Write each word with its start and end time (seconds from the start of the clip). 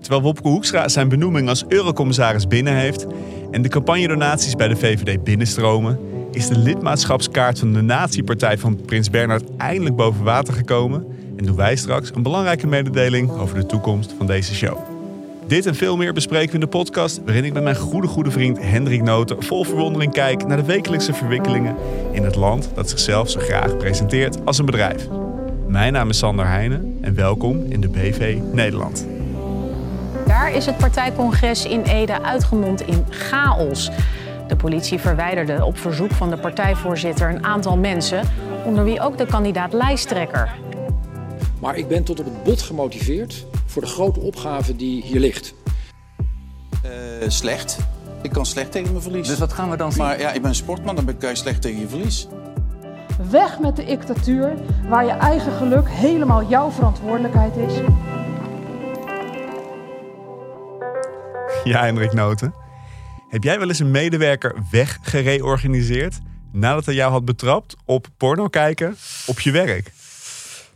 Terwijl 0.00 0.22
Wopke 0.22 0.48
Hoekstra 0.48 0.88
zijn 0.88 1.08
benoeming 1.08 1.48
als 1.48 1.64
eurocommissaris 1.68 2.46
binnen 2.46 2.74
heeft 2.74 3.06
en 3.50 3.62
de 3.62 3.68
campagnedonaties 3.68 4.56
bij 4.56 4.68
de 4.68 4.76
VVD 4.76 5.24
binnenstromen, 5.24 5.98
is 6.32 6.48
de 6.48 6.58
lidmaatschapskaart 6.58 7.58
van 7.58 7.72
de 7.72 7.80
natiepartij 7.80 8.58
van 8.58 8.80
Prins 8.86 9.10
Bernhard 9.10 9.44
eindelijk 9.56 9.96
boven 9.96 10.24
water 10.24 10.54
gekomen 10.54 11.06
en 11.36 11.44
doen 11.44 11.56
wij 11.56 11.76
straks 11.76 12.10
een 12.14 12.22
belangrijke 12.22 12.66
mededeling 12.66 13.30
over 13.30 13.56
de 13.56 13.66
toekomst 13.66 14.14
van 14.16 14.26
deze 14.26 14.54
show. 14.54 14.78
Dit 15.46 15.66
en 15.66 15.74
veel 15.74 15.96
meer 15.96 16.12
bespreken 16.12 16.48
we 16.48 16.54
in 16.54 16.60
de 16.60 16.66
podcast, 16.66 17.20
waarin 17.24 17.44
ik 17.44 17.52
met 17.52 17.62
mijn 17.62 17.76
goede 17.76 18.06
goede 18.06 18.30
vriend 18.30 18.58
Hendrik 18.60 19.02
Noten 19.02 19.42
vol 19.42 19.64
verwondering 19.64 20.12
kijk 20.12 20.46
naar 20.46 20.56
de 20.56 20.64
wekelijkse 20.64 21.12
verwikkelingen 21.12 21.76
in 22.12 22.24
het 22.24 22.34
land 22.34 22.70
dat 22.74 22.90
zichzelf 22.90 23.30
zo 23.30 23.40
graag 23.40 23.76
presenteert 23.76 24.44
als 24.44 24.58
een 24.58 24.66
bedrijf. 24.66 25.08
Mijn 25.66 25.92
naam 25.92 26.08
is 26.08 26.18
Sander 26.18 26.46
Heijnen 26.46 26.98
en 27.00 27.14
welkom 27.14 27.64
in 27.68 27.80
de 27.80 27.88
BV 27.88 28.38
Nederland. 28.52 29.06
Daar 30.30 30.52
is 30.52 30.66
het 30.66 30.76
partijcongres 30.76 31.64
in 31.64 31.82
Ede 31.82 32.22
uitgemond 32.22 32.80
in 32.80 33.06
chaos. 33.08 33.90
De 34.48 34.56
politie 34.56 34.98
verwijderde 34.98 35.64
op 35.64 35.78
verzoek 35.78 36.10
van 36.10 36.30
de 36.30 36.36
partijvoorzitter 36.36 37.30
een 37.30 37.44
aantal 37.44 37.76
mensen, 37.76 38.22
onder 38.64 38.84
wie 38.84 39.00
ook 39.00 39.18
de 39.18 39.26
kandidaat 39.26 39.72
lijsttrekker. 39.72 40.50
Maar 41.60 41.76
ik 41.76 41.88
ben 41.88 42.04
tot 42.04 42.20
op 42.20 42.24
het 42.24 42.42
bot 42.42 42.62
gemotiveerd 42.62 43.46
voor 43.66 43.82
de 43.82 43.88
grote 43.88 44.20
opgave 44.20 44.76
die 44.76 45.02
hier 45.02 45.20
ligt. 45.20 45.54
Uh, 46.84 46.90
slecht. 47.28 47.78
Ik 48.22 48.30
kan 48.30 48.46
slecht 48.46 48.72
tegen 48.72 48.90
mijn 48.90 49.02
verlies. 49.02 49.28
Dus 49.28 49.38
wat 49.38 49.52
gaan 49.52 49.70
we 49.70 49.76
dan 49.76 49.92
zien? 49.92 50.02
Maar 50.02 50.20
ja, 50.20 50.32
ik 50.32 50.40
ben 50.40 50.50
een 50.50 50.56
sportman, 50.56 50.94
dan 50.94 51.16
kan 51.18 51.30
je 51.30 51.36
slecht 51.36 51.62
tegen 51.62 51.80
je 51.80 51.88
verlies. 51.88 52.28
Weg 53.30 53.58
met 53.58 53.76
de 53.76 53.84
dictatuur, 53.84 54.54
waar 54.88 55.04
je 55.04 55.12
eigen 55.12 55.52
geluk 55.52 55.88
helemaal 55.88 56.44
jouw 56.44 56.70
verantwoordelijkheid 56.70 57.56
is. 57.56 57.72
Ja, 61.64 61.84
Hendrik 61.84 62.12
Noten. 62.12 62.54
Heb 63.28 63.42
jij 63.42 63.58
wel 63.58 63.68
eens 63.68 63.78
een 63.78 63.90
medewerker 63.90 64.54
weggereorganiseerd 64.70 66.18
nadat 66.52 66.86
hij 66.86 66.94
jou 66.94 67.12
had 67.12 67.24
betrapt 67.24 67.76
op 67.84 68.06
porno 68.16 68.48
kijken 68.48 68.96
op 69.26 69.40
je 69.40 69.50
werk? 69.50 69.92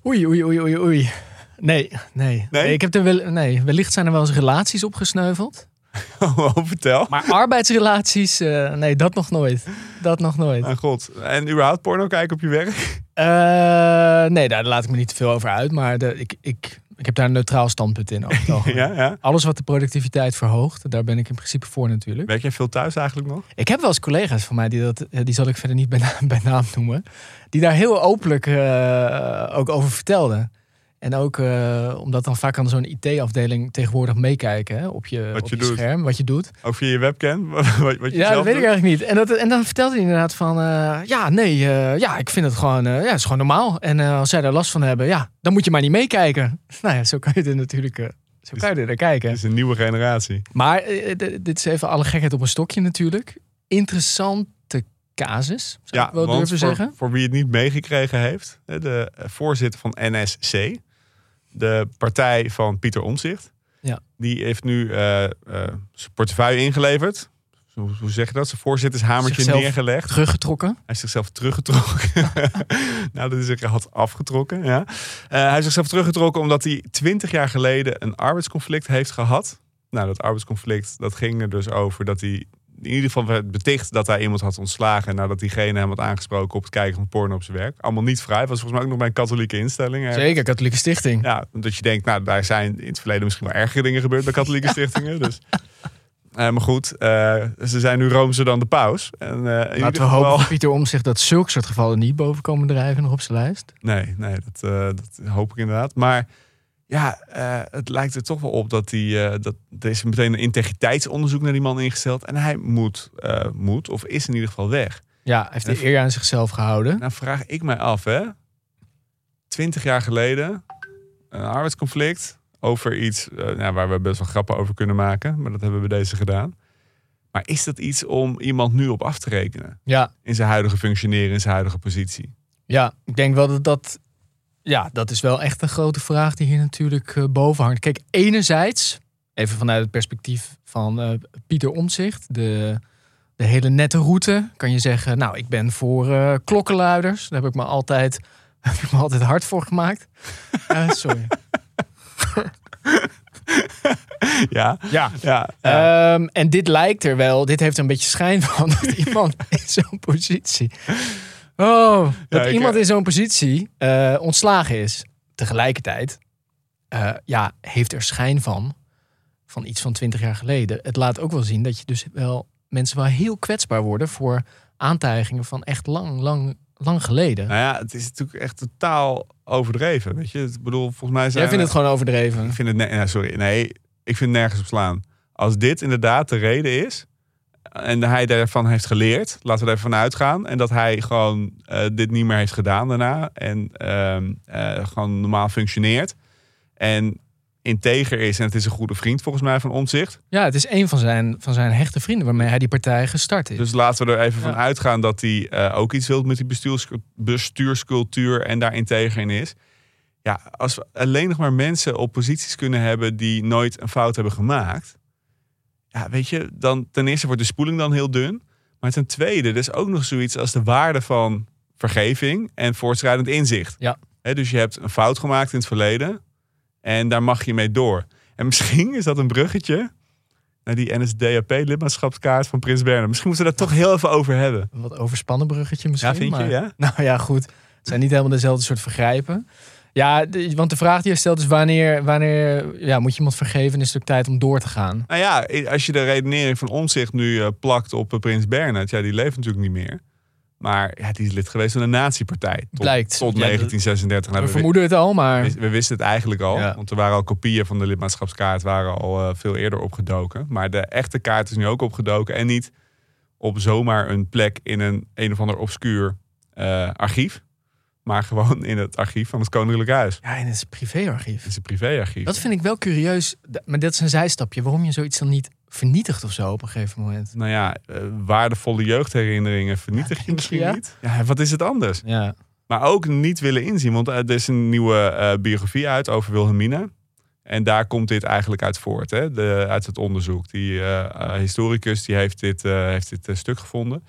Oei, 0.07 0.27
oei, 0.27 0.45
oei, 0.45 0.61
oei, 0.61 0.79
oei. 0.79 1.11
Nee, 1.59 1.91
nee. 2.13 2.49
nee? 2.51 2.73
ik 2.73 2.81
heb 2.81 2.95
er 2.95 3.03
wel, 3.03 3.31
nee, 3.31 3.63
wellicht 3.63 3.93
zijn 3.93 4.07
er 4.07 4.13
wel 4.13 4.21
eens 4.21 4.33
relaties 4.33 4.85
opgesneuveld. 4.85 5.67
Oh, 6.19 6.57
vertel. 6.63 7.07
Maar 7.09 7.25
arbeidsrelaties, 7.29 8.41
uh, 8.41 8.73
nee, 8.73 8.97
dat 8.97 9.15
nog 9.15 9.31
nooit. 9.31 9.67
Dat 10.03 10.19
nog 10.19 10.37
nooit. 10.37 10.61
Mijn 10.61 10.77
god. 10.77 11.09
En 11.23 11.49
überhaupt 11.49 11.83
porno 11.83 12.07
kijken 12.07 12.37
op 12.37 12.43
je 12.43 12.49
werk? 12.49 13.03
Uh, 13.15 14.31
nee, 14.31 14.49
daar 14.49 14.65
laat 14.65 14.85
ik 14.85 14.91
me 14.91 14.97
niet 14.97 15.09
te 15.09 15.15
veel 15.15 15.31
over 15.31 15.49
uit. 15.49 15.73
Maar 15.73 15.99
de, 15.99 16.15
ik, 16.15 16.35
ik, 16.41 16.81
ik 16.97 17.07
heb 17.07 17.15
daar 17.15 17.27
een 17.27 17.33
neutraal 17.33 17.69
standpunt 17.69 18.11
in. 18.11 18.27
ja, 18.65 18.93
ja. 18.93 19.17
Alles 19.21 19.45
wat 19.45 19.57
de 19.57 19.63
productiviteit 19.63 20.37
verhoogt, 20.37 20.91
daar 20.91 21.05
ben 21.05 21.19
ik 21.19 21.29
in 21.29 21.35
principe 21.35 21.67
voor 21.67 21.89
natuurlijk. 21.89 22.29
Werk 22.29 22.43
jij 22.43 22.51
veel 22.51 22.69
thuis 22.69 22.97
eigenlijk 22.97 23.29
nog? 23.29 23.45
Ik 23.55 23.69
heb 23.69 23.81
wel 23.81 23.89
eens 23.89 24.01
collega's 24.01 24.45
van 24.45 24.57
mij, 24.57 24.69
die, 24.69 24.81
dat, 24.81 25.07
die 25.11 25.35
zal 25.35 25.49
ik 25.49 25.57
verder 25.57 25.77
niet 25.77 25.89
bij 25.89 25.99
naam, 25.99 26.29
bij 26.35 26.41
naam 26.45 26.65
noemen. 26.75 27.03
Die 27.49 27.61
daar 27.61 27.73
heel 27.73 28.03
openlijk 28.03 28.47
uh, 28.47 29.53
ook 29.53 29.69
over 29.69 29.91
vertelden. 29.91 30.53
En 31.05 31.15
ook 31.15 31.37
uh, 31.37 31.95
omdat 32.01 32.25
dan 32.25 32.37
vaak 32.37 32.59
aan 32.59 32.69
zo'n 32.69 32.85
IT-afdeling 32.85 33.73
tegenwoordig 33.73 34.15
meekijken 34.15 34.79
hè, 34.79 34.89
op 34.89 35.07
je, 35.07 35.31
wat 35.33 35.43
op 35.43 35.49
je, 35.49 35.57
je 35.57 35.65
scherm, 35.65 36.03
wat 36.03 36.17
je 36.17 36.25
doet. 36.25 36.51
Ook 36.63 36.75
via 36.75 36.89
je 36.89 36.99
webcam? 36.99 37.51
wat, 37.51 37.65
wat 37.97 38.11
je 38.11 38.17
ja, 38.17 38.31
dat 38.31 38.45
weet 38.45 38.55
doet? 38.55 38.63
ik 38.63 38.69
eigenlijk 38.69 38.83
niet. 38.83 39.03
En, 39.03 39.15
dat, 39.15 39.31
en 39.31 39.49
dan 39.49 39.65
vertelt 39.65 39.93
hij 39.93 40.01
inderdaad 40.01 40.35
van, 40.35 40.59
uh, 40.59 41.01
ja, 41.05 41.29
nee, 41.29 41.57
uh, 41.59 41.99
ja, 41.99 42.17
ik 42.19 42.31
vind 42.31 42.47
het 42.47 42.55
gewoon, 42.55 42.85
ja, 42.85 42.91
het 42.91 43.15
is 43.15 43.23
gewoon 43.23 43.39
normaal. 43.39 43.79
En 43.79 44.01
als 44.01 44.31
zij 44.31 44.41
daar 44.41 44.53
last 44.53 44.71
van 44.71 44.83
hebben, 44.83 45.07
ja, 45.07 45.31
dan 45.41 45.53
moet 45.53 45.65
je 45.65 45.71
maar 45.71 45.81
niet 45.81 45.91
meekijken. 45.91 46.61
Nou 46.83 46.97
ja, 46.97 47.05
zo 47.05 47.19
kan 47.19 47.33
je 47.37 47.43
er 47.43 47.57
natuurlijk, 47.57 47.97
zo 48.43 48.57
kan 48.59 48.75
je 48.75 48.81
er 48.81 48.87
naar 48.87 48.97
kijken. 48.97 49.29
Het 49.29 49.39
is 49.39 49.45
een 49.45 49.55
nieuwe 49.55 49.77
generatie. 49.77 50.43
Maar 50.53 50.83
dit 51.41 51.59
is 51.59 51.65
even 51.65 51.89
alle 51.89 52.05
gekheid 52.05 52.33
op 52.33 52.41
een 52.41 52.49
stokje 52.49 52.81
natuurlijk. 52.81 53.37
Interessante 53.69 54.85
casus, 55.15 55.79
zou 55.85 56.03
ja, 56.03 56.09
ik 56.09 56.15
wel 56.15 56.27
durven 56.27 56.49
voor, 56.49 56.59
zeggen. 56.59 56.93
Voor 56.97 57.11
wie 57.11 57.23
het 57.23 57.33
niet 57.33 57.49
meegekregen 57.49 58.21
heeft, 58.21 58.61
de 58.65 59.13
voorzitter 59.17 59.81
van 59.81 59.97
NSC, 60.01 60.83
de 61.55 61.89
partij 61.99 62.51
van 62.51 62.79
Pieter 62.79 63.03
Omzicht. 63.03 63.53
Ja. 63.81 64.01
Die 64.17 64.45
heeft 64.45 64.65
nu 64.65 64.85
uh, 64.85 65.23
uh, 65.23 65.29
zijn 65.93 66.13
portefeuille 66.15 66.61
ingeleverd. 66.61 67.31
Hoe, 67.75 67.91
hoe 68.01 68.11
zeg 68.11 68.27
je 68.27 68.33
dat? 68.33 68.49
Zijn 68.49 68.61
voorzittershamertje 68.61 69.43
Zichzelf 69.43 69.61
neergelegd. 69.61 70.09
Teruggetrokken. 70.09 70.69
Hij 70.69 70.83
heeft 70.87 71.01
zichzelf 71.01 71.31
teruggetrokken. 71.31 72.31
nou, 73.13 73.31
dat 73.31 73.39
is 73.39 73.47
zich 73.47 73.61
had 73.61 73.93
afgetrokken. 73.93 74.65
Ja. 74.65 74.81
Uh, 74.81 74.95
hij 75.29 75.51
heeft 75.51 75.63
zichzelf 75.63 75.89
teruggetrokken 75.89 76.43
omdat 76.43 76.65
hij 76.65 76.85
twintig 76.91 77.31
jaar 77.31 77.49
geleden 77.49 78.03
een 78.03 78.15
arbeidsconflict 78.15 78.87
heeft 78.87 79.11
gehad. 79.11 79.61
Nou, 79.91 80.07
dat 80.07 80.21
arbeidsconflict 80.21 80.99
dat 80.99 81.15
ging 81.15 81.41
er 81.41 81.49
dus 81.49 81.71
over 81.71 82.05
dat 82.05 82.21
hij 82.21 82.45
in 82.83 82.91
ieder 82.91 83.03
geval 83.03 83.27
werd 83.27 83.51
beticht 83.51 83.93
dat 83.93 84.07
hij 84.07 84.21
iemand 84.21 84.41
had 84.41 84.59
ontslagen 84.59 85.15
nadat 85.15 85.39
diegene 85.39 85.79
hem 85.79 85.89
had 85.89 86.01
aangesproken 86.01 86.57
op 86.57 86.63
het 86.63 86.73
kijken 86.73 86.95
van 86.95 87.09
porno 87.09 87.35
op 87.35 87.43
zijn 87.43 87.57
werk. 87.57 87.81
Allemaal 87.81 88.03
niet 88.03 88.23
vrij. 88.23 88.47
Was 88.47 88.61
volgens 88.61 88.73
mij 88.73 88.81
ook 88.81 88.89
nog 88.89 88.99
bij 88.99 89.07
een 89.07 89.13
katholieke 89.13 89.59
instelling. 89.59 90.15
Zeker, 90.15 90.43
katholieke 90.43 90.77
stichting. 90.77 91.23
Ja, 91.25 91.45
dat 91.53 91.75
je 91.75 91.83
denkt, 91.83 92.05
nou, 92.05 92.23
daar 92.23 92.45
zijn 92.45 92.81
in 92.81 92.87
het 92.87 92.99
verleden 92.99 93.25
misschien 93.25 93.47
wel 93.47 93.57
ergere 93.57 93.83
dingen 93.83 94.01
gebeurd 94.01 94.25
bij 94.25 94.33
katholieke 94.33 94.69
stichtingen. 94.77 95.21
Dus. 95.21 95.41
Uh, 95.51 96.51
maar 96.51 96.61
goed, 96.61 96.93
uh, 96.99 97.45
ze 97.65 97.81
zijn 97.81 97.99
nu 97.99 98.09
roomser 98.09 98.45
dan 98.45 98.59
de 98.59 98.67
paus. 98.67 99.11
En, 99.19 99.37
uh, 99.37 99.45
Laten 99.45 99.81
we 99.81 99.87
geval... 99.87 100.25
hopen, 100.25 100.47
Pieter 100.47 100.69
Omzicht, 100.69 101.05
dat 101.05 101.21
zulke 101.21 101.51
soort 101.51 101.67
gevallen 101.67 101.99
niet 101.99 102.17
boven 102.17 102.43
komen 102.43 102.67
drijven 102.67 103.03
nog 103.03 103.13
op 103.13 103.21
zijn 103.21 103.39
lijst. 103.39 103.73
Nee, 103.81 104.15
nee 104.17 104.37
dat, 104.45 104.61
dat 104.97 105.29
hoop 105.29 105.51
ik 105.51 105.57
inderdaad. 105.57 105.95
Maar 105.95 106.27
ja, 106.87 107.19
uh, 107.37 107.61
het 107.71 107.89
lijkt 107.89 108.15
er 108.15 108.23
toch 108.23 108.41
wel 108.41 108.51
op 108.51 108.71
dat 108.71 108.91
hij. 108.91 109.01
Uh, 109.01 109.35
dat 109.41 109.55
er 109.79 109.91
is 109.91 110.03
meteen 110.03 110.33
een 110.33 110.39
integriteitsonderzoek 110.39 111.43
naar 111.43 111.53
die 111.53 111.61
man 111.61 111.81
ingesteld. 111.81 112.25
En 112.25 112.37
hij 112.37 112.57
moet, 112.57 113.11
uh, 113.19 113.45
moet 113.53 113.89
of 113.89 114.05
is 114.05 114.27
in 114.27 114.35
ieder 114.35 114.49
geval 114.49 114.69
weg. 114.69 115.03
Ja, 115.23 115.43
hij 115.43 115.51
heeft 115.53 115.67
de 115.67 115.87
eer 115.87 115.99
aan 115.99 116.11
zichzelf 116.11 116.51
gehouden. 116.51 116.99
Nou, 116.99 117.13
vraag 117.13 117.47
ik 117.47 117.63
mij 117.63 117.79
af, 117.79 118.05
hè. 118.05 118.23
Twintig 119.49 119.83
jaar 119.83 120.03
geleden, 120.03 120.65
een 121.29 121.45
arbeidsconflict 121.45 122.39
over 122.61 122.97
iets 122.99 123.29
nou, 123.57 123.73
waar 123.73 123.91
we 123.91 124.01
best 124.01 124.19
wel 124.19 124.29
grappen 124.29 124.57
over 124.57 124.75
kunnen 124.75 124.97
maken. 124.97 125.43
Maar 125.43 125.51
dat 125.51 125.61
hebben 125.61 125.81
we 125.81 125.89
deze 125.89 126.17
gedaan. 126.17 126.55
Maar 127.31 127.43
is 127.47 127.65
dat 127.65 127.79
iets 127.79 128.05
om 128.05 128.41
iemand 128.41 128.73
nu 128.73 128.89
op 128.89 129.03
af 129.03 129.19
te 129.19 129.29
rekenen? 129.29 129.81
Ja. 129.85 130.13
In 130.23 130.35
zijn 130.35 130.49
huidige 130.49 130.77
functioneren, 130.77 131.33
in 131.33 131.41
zijn 131.41 131.53
huidige 131.53 131.79
positie? 131.79 132.35
Ja, 132.67 132.95
ik 133.05 133.17
denk 133.17 133.35
wel 133.35 133.47
dat 133.47 133.65
dat 133.65 133.99
ja, 134.65 134.91
dat 134.93 135.11
is 135.11 135.21
wel 135.21 135.43
echt 135.43 135.63
een 135.63 135.69
grote 135.69 136.01
vraag 136.01 136.35
die 136.35 136.47
hier 136.47 136.59
natuurlijk 136.59 137.15
uh, 137.15 137.25
boven 137.31 137.65
hangt. 137.65 137.81
Kijk, 137.81 138.01
enerzijds, 138.11 138.99
even 139.35 139.59
vanuit 139.59 139.81
het 139.83 139.91
perspectief 139.91 140.57
van 140.65 141.01
uh, 141.01 141.19
Pieter 141.47 141.71
Omzicht, 141.71 142.35
de, 142.35 142.79
de 143.37 143.45
hele 143.45 143.69
nette 143.69 143.99
route, 143.99 144.49
kan 144.57 144.71
je 144.71 144.79
zeggen, 144.79 145.19
nou, 145.19 145.37
ik 145.37 145.49
ben 145.49 145.73
voor 145.73 146.09
uh, 146.09 146.35
klokkenluiders. 146.45 147.29
Daar 147.29 147.41
heb 147.41 147.49
ik 147.49 147.57
me 147.57 147.65
altijd, 147.65 148.21
heb 148.61 148.75
ik 148.75 148.93
me 148.93 148.99
altijd 148.99 149.23
hard 149.23 149.45
voor 149.45 149.63
gemaakt. 149.63 150.07
sorry. 150.89 151.27
ja, 154.51 154.79
ja. 154.91 155.11
ja, 155.21 155.49
ja. 155.63 156.15
Um, 156.15 156.29
en 156.29 156.51
dit 156.51 156.69
lijkt 156.69 157.05
er 157.05 157.17
wel, 157.17 157.45
dit 157.45 157.61
heeft 157.61 157.77
er 157.77 157.83
een 157.83 157.89
beetje 157.89 158.09
schijn 158.09 158.43
van 158.43 158.69
dat 158.81 158.93
iemand 158.93 159.35
in 159.49 159.59
zo'n 159.67 159.99
positie 159.99 160.71
Oh, 161.57 162.09
dat 162.29 162.45
Ja, 162.45 162.51
iemand 162.51 162.75
eh, 162.75 162.81
in 162.81 162.87
zo'n 162.87 163.03
positie 163.03 163.69
eh, 163.79 164.17
ontslagen 164.21 164.77
is. 164.79 165.05
Tegelijkertijd 165.35 166.19
eh, 166.89 167.11
ja, 167.25 167.53
heeft 167.61 167.93
er 167.93 168.03
schijn 168.03 168.41
van, 168.43 168.75
van 169.47 169.65
iets 169.67 169.81
van 169.81 169.93
twintig 169.93 170.21
jaar 170.21 170.35
geleden. 170.37 170.79
Het 170.83 170.97
laat 170.97 171.21
ook 171.21 171.31
wel 171.33 171.43
zien 171.43 171.63
dat 171.63 171.79
je 171.79 171.85
dus 171.85 172.07
wel 172.13 172.49
mensen 172.69 172.97
wel 172.97 173.07
heel 173.07 173.37
kwetsbaar 173.39 173.83
worden 173.83 174.09
voor 174.09 174.43
aantijgingen 174.77 175.45
van 175.45 175.63
echt 175.63 175.87
lang, 175.87 176.21
lang, 176.21 176.57
lang 176.75 177.05
geleden. 177.05 177.47
Nou 177.49 177.59
ja, 177.61 177.79
het 177.79 177.95
is 177.95 178.05
natuurlijk 178.05 178.39
echt 178.39 178.57
totaal 178.57 179.27
overdreven. 179.45 180.15
Weet 180.15 180.31
je, 180.31 180.43
ik 180.43 180.63
bedoel, 180.63 180.91
volgens 180.91 181.11
mij 181.11 181.31
zijn 181.31 181.43
Jij 181.45 181.53
vindt 181.53 181.57
we- 181.57 181.61
het 181.63 181.71
gewoon 181.71 181.93
overdreven. 181.93 182.47
Ik 182.47 182.53
vind 182.53 182.69
het, 182.69 182.77
ne- 182.77 182.87
nou, 182.97 183.09
sorry, 183.09 183.35
nee, 183.37 183.65
ik 184.05 184.17
vind 184.17 184.31
het 184.31 184.41
nergens 184.41 184.61
op 184.61 184.67
slaan. 184.67 185.03
Als 185.33 185.57
dit 185.57 185.83
inderdaad 185.83 186.29
de 186.29 186.37
reden 186.37 186.87
is 186.87 187.07
en 187.75 188.03
hij 188.03 188.27
daarvan 188.27 188.67
heeft 188.67 188.87
geleerd, 188.87 189.39
laten 189.43 189.65
we 189.65 189.71
er 189.71 189.77
even 189.77 189.91
van 189.91 190.01
uitgaan, 190.01 190.47
en 190.47 190.59
dat 190.59 190.71
hij 190.71 191.01
gewoon 191.01 191.53
eh, 191.65 191.87
dit 191.93 192.11
niet 192.11 192.25
meer 192.25 192.37
heeft 192.37 192.53
gedaan 192.53 192.89
daarna 192.89 193.31
en 193.33 193.69
ehm, 193.73 194.33
eh, 194.45 194.87
gewoon 194.87 195.21
normaal 195.21 195.49
functioneert 195.49 196.15
en 196.75 197.19
integer 197.63 198.21
is 198.21 198.39
en 198.39 198.45
het 198.45 198.55
is 198.55 198.65
een 198.65 198.71
goede 198.71 198.95
vriend 198.95 199.23
volgens 199.23 199.45
mij 199.45 199.61
van 199.61 199.71
omzicht. 199.71 200.21
Ja, 200.29 200.45
het 200.45 200.55
is 200.55 200.67
een 200.69 200.89
van 200.89 200.99
zijn, 200.99 201.37
van 201.39 201.55
zijn 201.55 201.73
hechte 201.73 202.01
vrienden 202.01 202.27
waarmee 202.27 202.49
hij 202.49 202.59
die 202.59 202.69
partij 202.69 203.07
gestart 203.07 203.51
is. 203.51 203.57
Dus 203.57 203.73
laten 203.73 204.07
we 204.07 204.13
er 204.13 204.21
even 204.21 204.41
Ja. 204.41 204.47
van 204.47 204.57
uitgaan 204.57 205.01
dat 205.01 205.21
hij 205.21 205.49
eh, 205.51 205.79
ook 205.79 205.93
iets 205.93 206.09
wil 206.09 206.23
met 206.23 206.37
die 206.37 206.47
bestuurs, 206.47 206.89
bestuurscultuur 207.15 208.41
en 208.47 208.59
daar 208.59 208.75
integer 208.75 209.21
in 209.23 209.31
is. 209.31 209.55
Ja, 210.23 210.41
als 210.51 210.75
we 210.75 210.87
alleen 210.93 211.29
nog 211.29 211.39
maar 211.39 211.53
mensen 211.53 211.97
op 211.97 212.13
posities 212.13 212.55
kunnen 212.55 212.81
hebben 212.81 213.17
die 213.17 213.45
nooit 213.45 213.81
een 213.83 213.89
fout 213.89 214.15
hebben 214.15 214.33
gemaakt. 214.33 214.97
Ja, 215.95 216.09
weet 216.11 216.29
je, 216.29 216.49
dan 216.53 216.89
ten 216.91 217.09
eerste 217.09 217.27
wordt 217.27 217.41
de 217.41 217.47
spoeling 217.47 217.79
dan 217.79 217.93
heel 217.93 218.11
dun. 218.11 218.43
Maar 218.81 218.91
ten 218.91 219.07
tweede, 219.07 219.49
er 219.49 219.57
is 219.57 219.73
ook 219.73 219.89
nog 219.89 220.05
zoiets 220.05 220.39
als 220.39 220.53
de 220.53 220.63
waarde 220.63 221.01
van 221.01 221.47
vergeving 221.77 222.51
en 222.55 222.75
voortschrijdend 222.75 223.29
inzicht. 223.29 223.77
Ja. 223.79 223.97
Dus 224.23 224.51
je 224.51 224.57
hebt 224.59 224.79
een 224.83 224.91
fout 224.91 225.19
gemaakt 225.19 225.53
in 225.53 225.59
het 225.59 225.67
verleden 225.67 226.21
en 226.81 227.09
daar 227.09 227.23
mag 227.23 227.45
je 227.45 227.55
mee 227.55 227.71
door. 227.71 228.05
En 228.37 228.45
misschien 228.47 228.95
is 228.95 229.05
dat 229.05 229.19
een 229.19 229.27
bruggetje 229.27 229.91
naar 230.65 230.75
die 230.75 230.99
NSDAP-lidmaatschapskaart 230.99 232.47
van 232.47 232.59
Prins 232.59 232.83
Bernhard. 232.83 233.09
Misschien 233.09 233.29
moeten 233.29 233.47
we 233.47 233.55
daar 233.57 233.67
toch 233.69 233.77
heel 233.77 233.93
even 233.95 234.11
over 234.11 234.35
hebben. 234.37 234.69
Een 234.73 234.81
wat 234.81 234.99
overspannen 234.99 235.47
bruggetje 235.47 235.89
misschien. 235.89 236.13
Ja, 236.13 236.19
vind 236.19 236.37
je, 236.37 236.41
maar- 236.41 236.51
ja? 236.51 236.73
Nou 236.89 237.03
ja, 237.03 237.19
goed. 237.19 237.45
Het 237.45 237.89
zijn 237.93 238.01
niet 238.01 238.11
helemaal 238.11 238.31
dezelfde 238.33 238.65
soort 238.65 238.81
vergrijpen. 238.81 239.49
Ja, 239.95 240.27
de- 240.27 240.53
want 240.55 240.71
de 240.71 240.77
vraag 240.77 241.03
die 241.03 241.13
je 241.13 241.19
stelt 241.19 241.39
is 241.39 241.47
wanneer, 241.47 242.05
wanneer 242.05 242.65
ja, 242.85 242.99
moet 242.99 243.11
je 243.13 243.17
iemand 243.19 243.37
vergeven 243.37 243.75
en 243.75 243.81
is 243.81 243.93
het 243.93 243.97
ook 244.03 244.09
tijd 244.09 244.29
om 244.29 244.39
door 244.39 244.61
te 244.61 244.69
gaan? 244.69 245.05
Nou 245.07 245.21
ja, 245.21 245.47
als 245.71 245.87
je 245.87 245.93
de 245.93 246.05
redenering 246.05 246.59
van 246.59 246.69
Omzicht 246.69 247.13
nu 247.13 247.41
eh, 247.41 247.49
plakt 247.61 247.93
op 247.93 248.13
eh, 248.13 248.19
Prins 248.19 248.49
Bernhard, 248.49 248.91
ja, 248.91 249.03
die 249.03 249.13
leeft 249.13 249.37
natuurlijk 249.37 249.63
niet 249.63 249.73
meer. 249.73 250.01
Maar 250.59 250.93
ja, 251.01 251.13
die 251.13 251.27
is 251.27 251.33
lid 251.33 251.49
geweest 251.49 251.73
van 251.73 251.81
de 251.83 251.87
nazi-partij. 251.89 252.57
Tot, 252.71 252.81
Blijkt. 252.81 253.19
Tot 253.19 253.33
Ja, 253.33 253.39
dat- 253.39 253.49
1936. 253.49 254.31
Nou, 254.31 254.43
We 254.43 254.49
we, 254.49 254.55
vermoeden 254.55 254.83
het 254.83 254.93
al, 254.93 255.13
maar 255.15 255.43
we, 255.43 255.53
we 255.61 255.69
wisten 255.69 255.97
het 255.97 256.05
eigenlijk 256.05 256.41
al. 256.41 256.59
Ja. 256.59 256.75
Want 256.75 256.91
er 256.91 256.97
waren 256.97 257.15
al 257.15 257.23
kopieën 257.25 257.67
van 257.67 257.79
de 257.79 257.87
lidmaatschapskaart 257.87 258.63
waren 258.63 258.95
al 258.95 259.21
eh, 259.29 259.35
veel 259.35 259.57
eerder 259.57 259.79
opgedoken. 259.79 260.47
Maar 260.49 260.71
de 260.71 260.81
echte 260.87 261.19
kaart 261.19 261.51
is 261.51 261.57
nu 261.57 261.67
ook 261.67 261.83
opgedoken. 261.83 262.35
En 262.35 262.47
niet 262.47 262.71
op 263.39 263.59
zomaar 263.61 264.11
een 264.11 264.29
plek 264.29 264.59
in 264.63 264.81
een 264.81 265.07
een 265.15 265.33
of 265.33 265.41
ander 265.41 265.57
obscuur 265.57 266.17
archief. 266.93 267.43
Maar 268.05 268.23
gewoon 268.23 268.65
in 268.65 268.79
het 268.79 268.97
archief 268.97 269.29
van 269.29 269.41
het 269.41 269.49
Koninklijk 269.49 269.91
Huis. 269.91 270.19
ja, 270.23 270.37
in 270.37 270.47
het 270.47 270.67
privéarchief. 270.69 271.43
Het 271.43 271.51
is 271.51 271.57
een 271.57 271.63
privéarchief. 271.63 272.25
Dat 272.25 272.39
vind 272.39 272.55
ik 272.55 272.63
wel 272.63 272.79
curieus, 272.79 273.35
maar 273.65 273.79
dat 273.79 273.93
is 273.93 274.01
een 274.01 274.09
zijstapje. 274.09 274.63
Waarom 274.63 274.85
je 274.85 274.93
zoiets 274.93 275.19
dan 275.19 275.29
niet 275.29 275.49
vernietigt 275.69 276.25
of 276.25 276.33
zo 276.33 276.53
op 276.53 276.63
een 276.63 276.69
gegeven 276.69 277.03
moment? 277.03 277.35
Nou 277.35 277.51
ja, 277.51 277.77
eh, 277.87 277.97
waardevolle 278.25 278.85
jeugdherinneringen 278.85 279.79
vernietig 279.79 280.19
Ja, 280.19 280.23
je 280.27 280.33
misschien 280.33 280.59
ja? 280.59 280.73
niet. 280.73 280.97
Ja, 281.01 281.25
wat 281.25 281.39
is 281.41 281.51
het 281.51 281.63
anders? 281.63 282.03
Ja, 282.05 282.35
Maar 282.67 282.83
ook 282.83 283.07
niet 283.07 283.41
willen 283.41 283.63
inzien. 283.63 283.93
Want 283.93 284.09
eh, 284.09 284.17
er 284.17 284.31
is 284.31 284.49
een 284.49 284.69
nieuwe 284.69 284.97
eh, 284.99 285.33
biografie 285.41 285.89
uit 285.89 286.09
over 286.09 286.33
Wilhelmina. 286.33 286.89
En 287.43 287.63
daar 287.63 287.87
komt 287.87 288.09
dit 288.09 288.23
eigenlijk 288.23 288.63
uit 288.63 288.79
voort. 288.79 289.11
Hè? 289.11 289.31
De, 289.31 289.67
uit 289.69 289.87
het 289.87 289.99
onderzoek. 289.99 290.51
Die 290.51 290.81
historicus 291.39 292.05
die 292.05 292.17
heeft 292.17 292.41
dit, 292.41 292.63
heeft 292.63 293.25
dit 293.25 293.39
stuk 293.39 293.59
gevonden. 293.59 294.05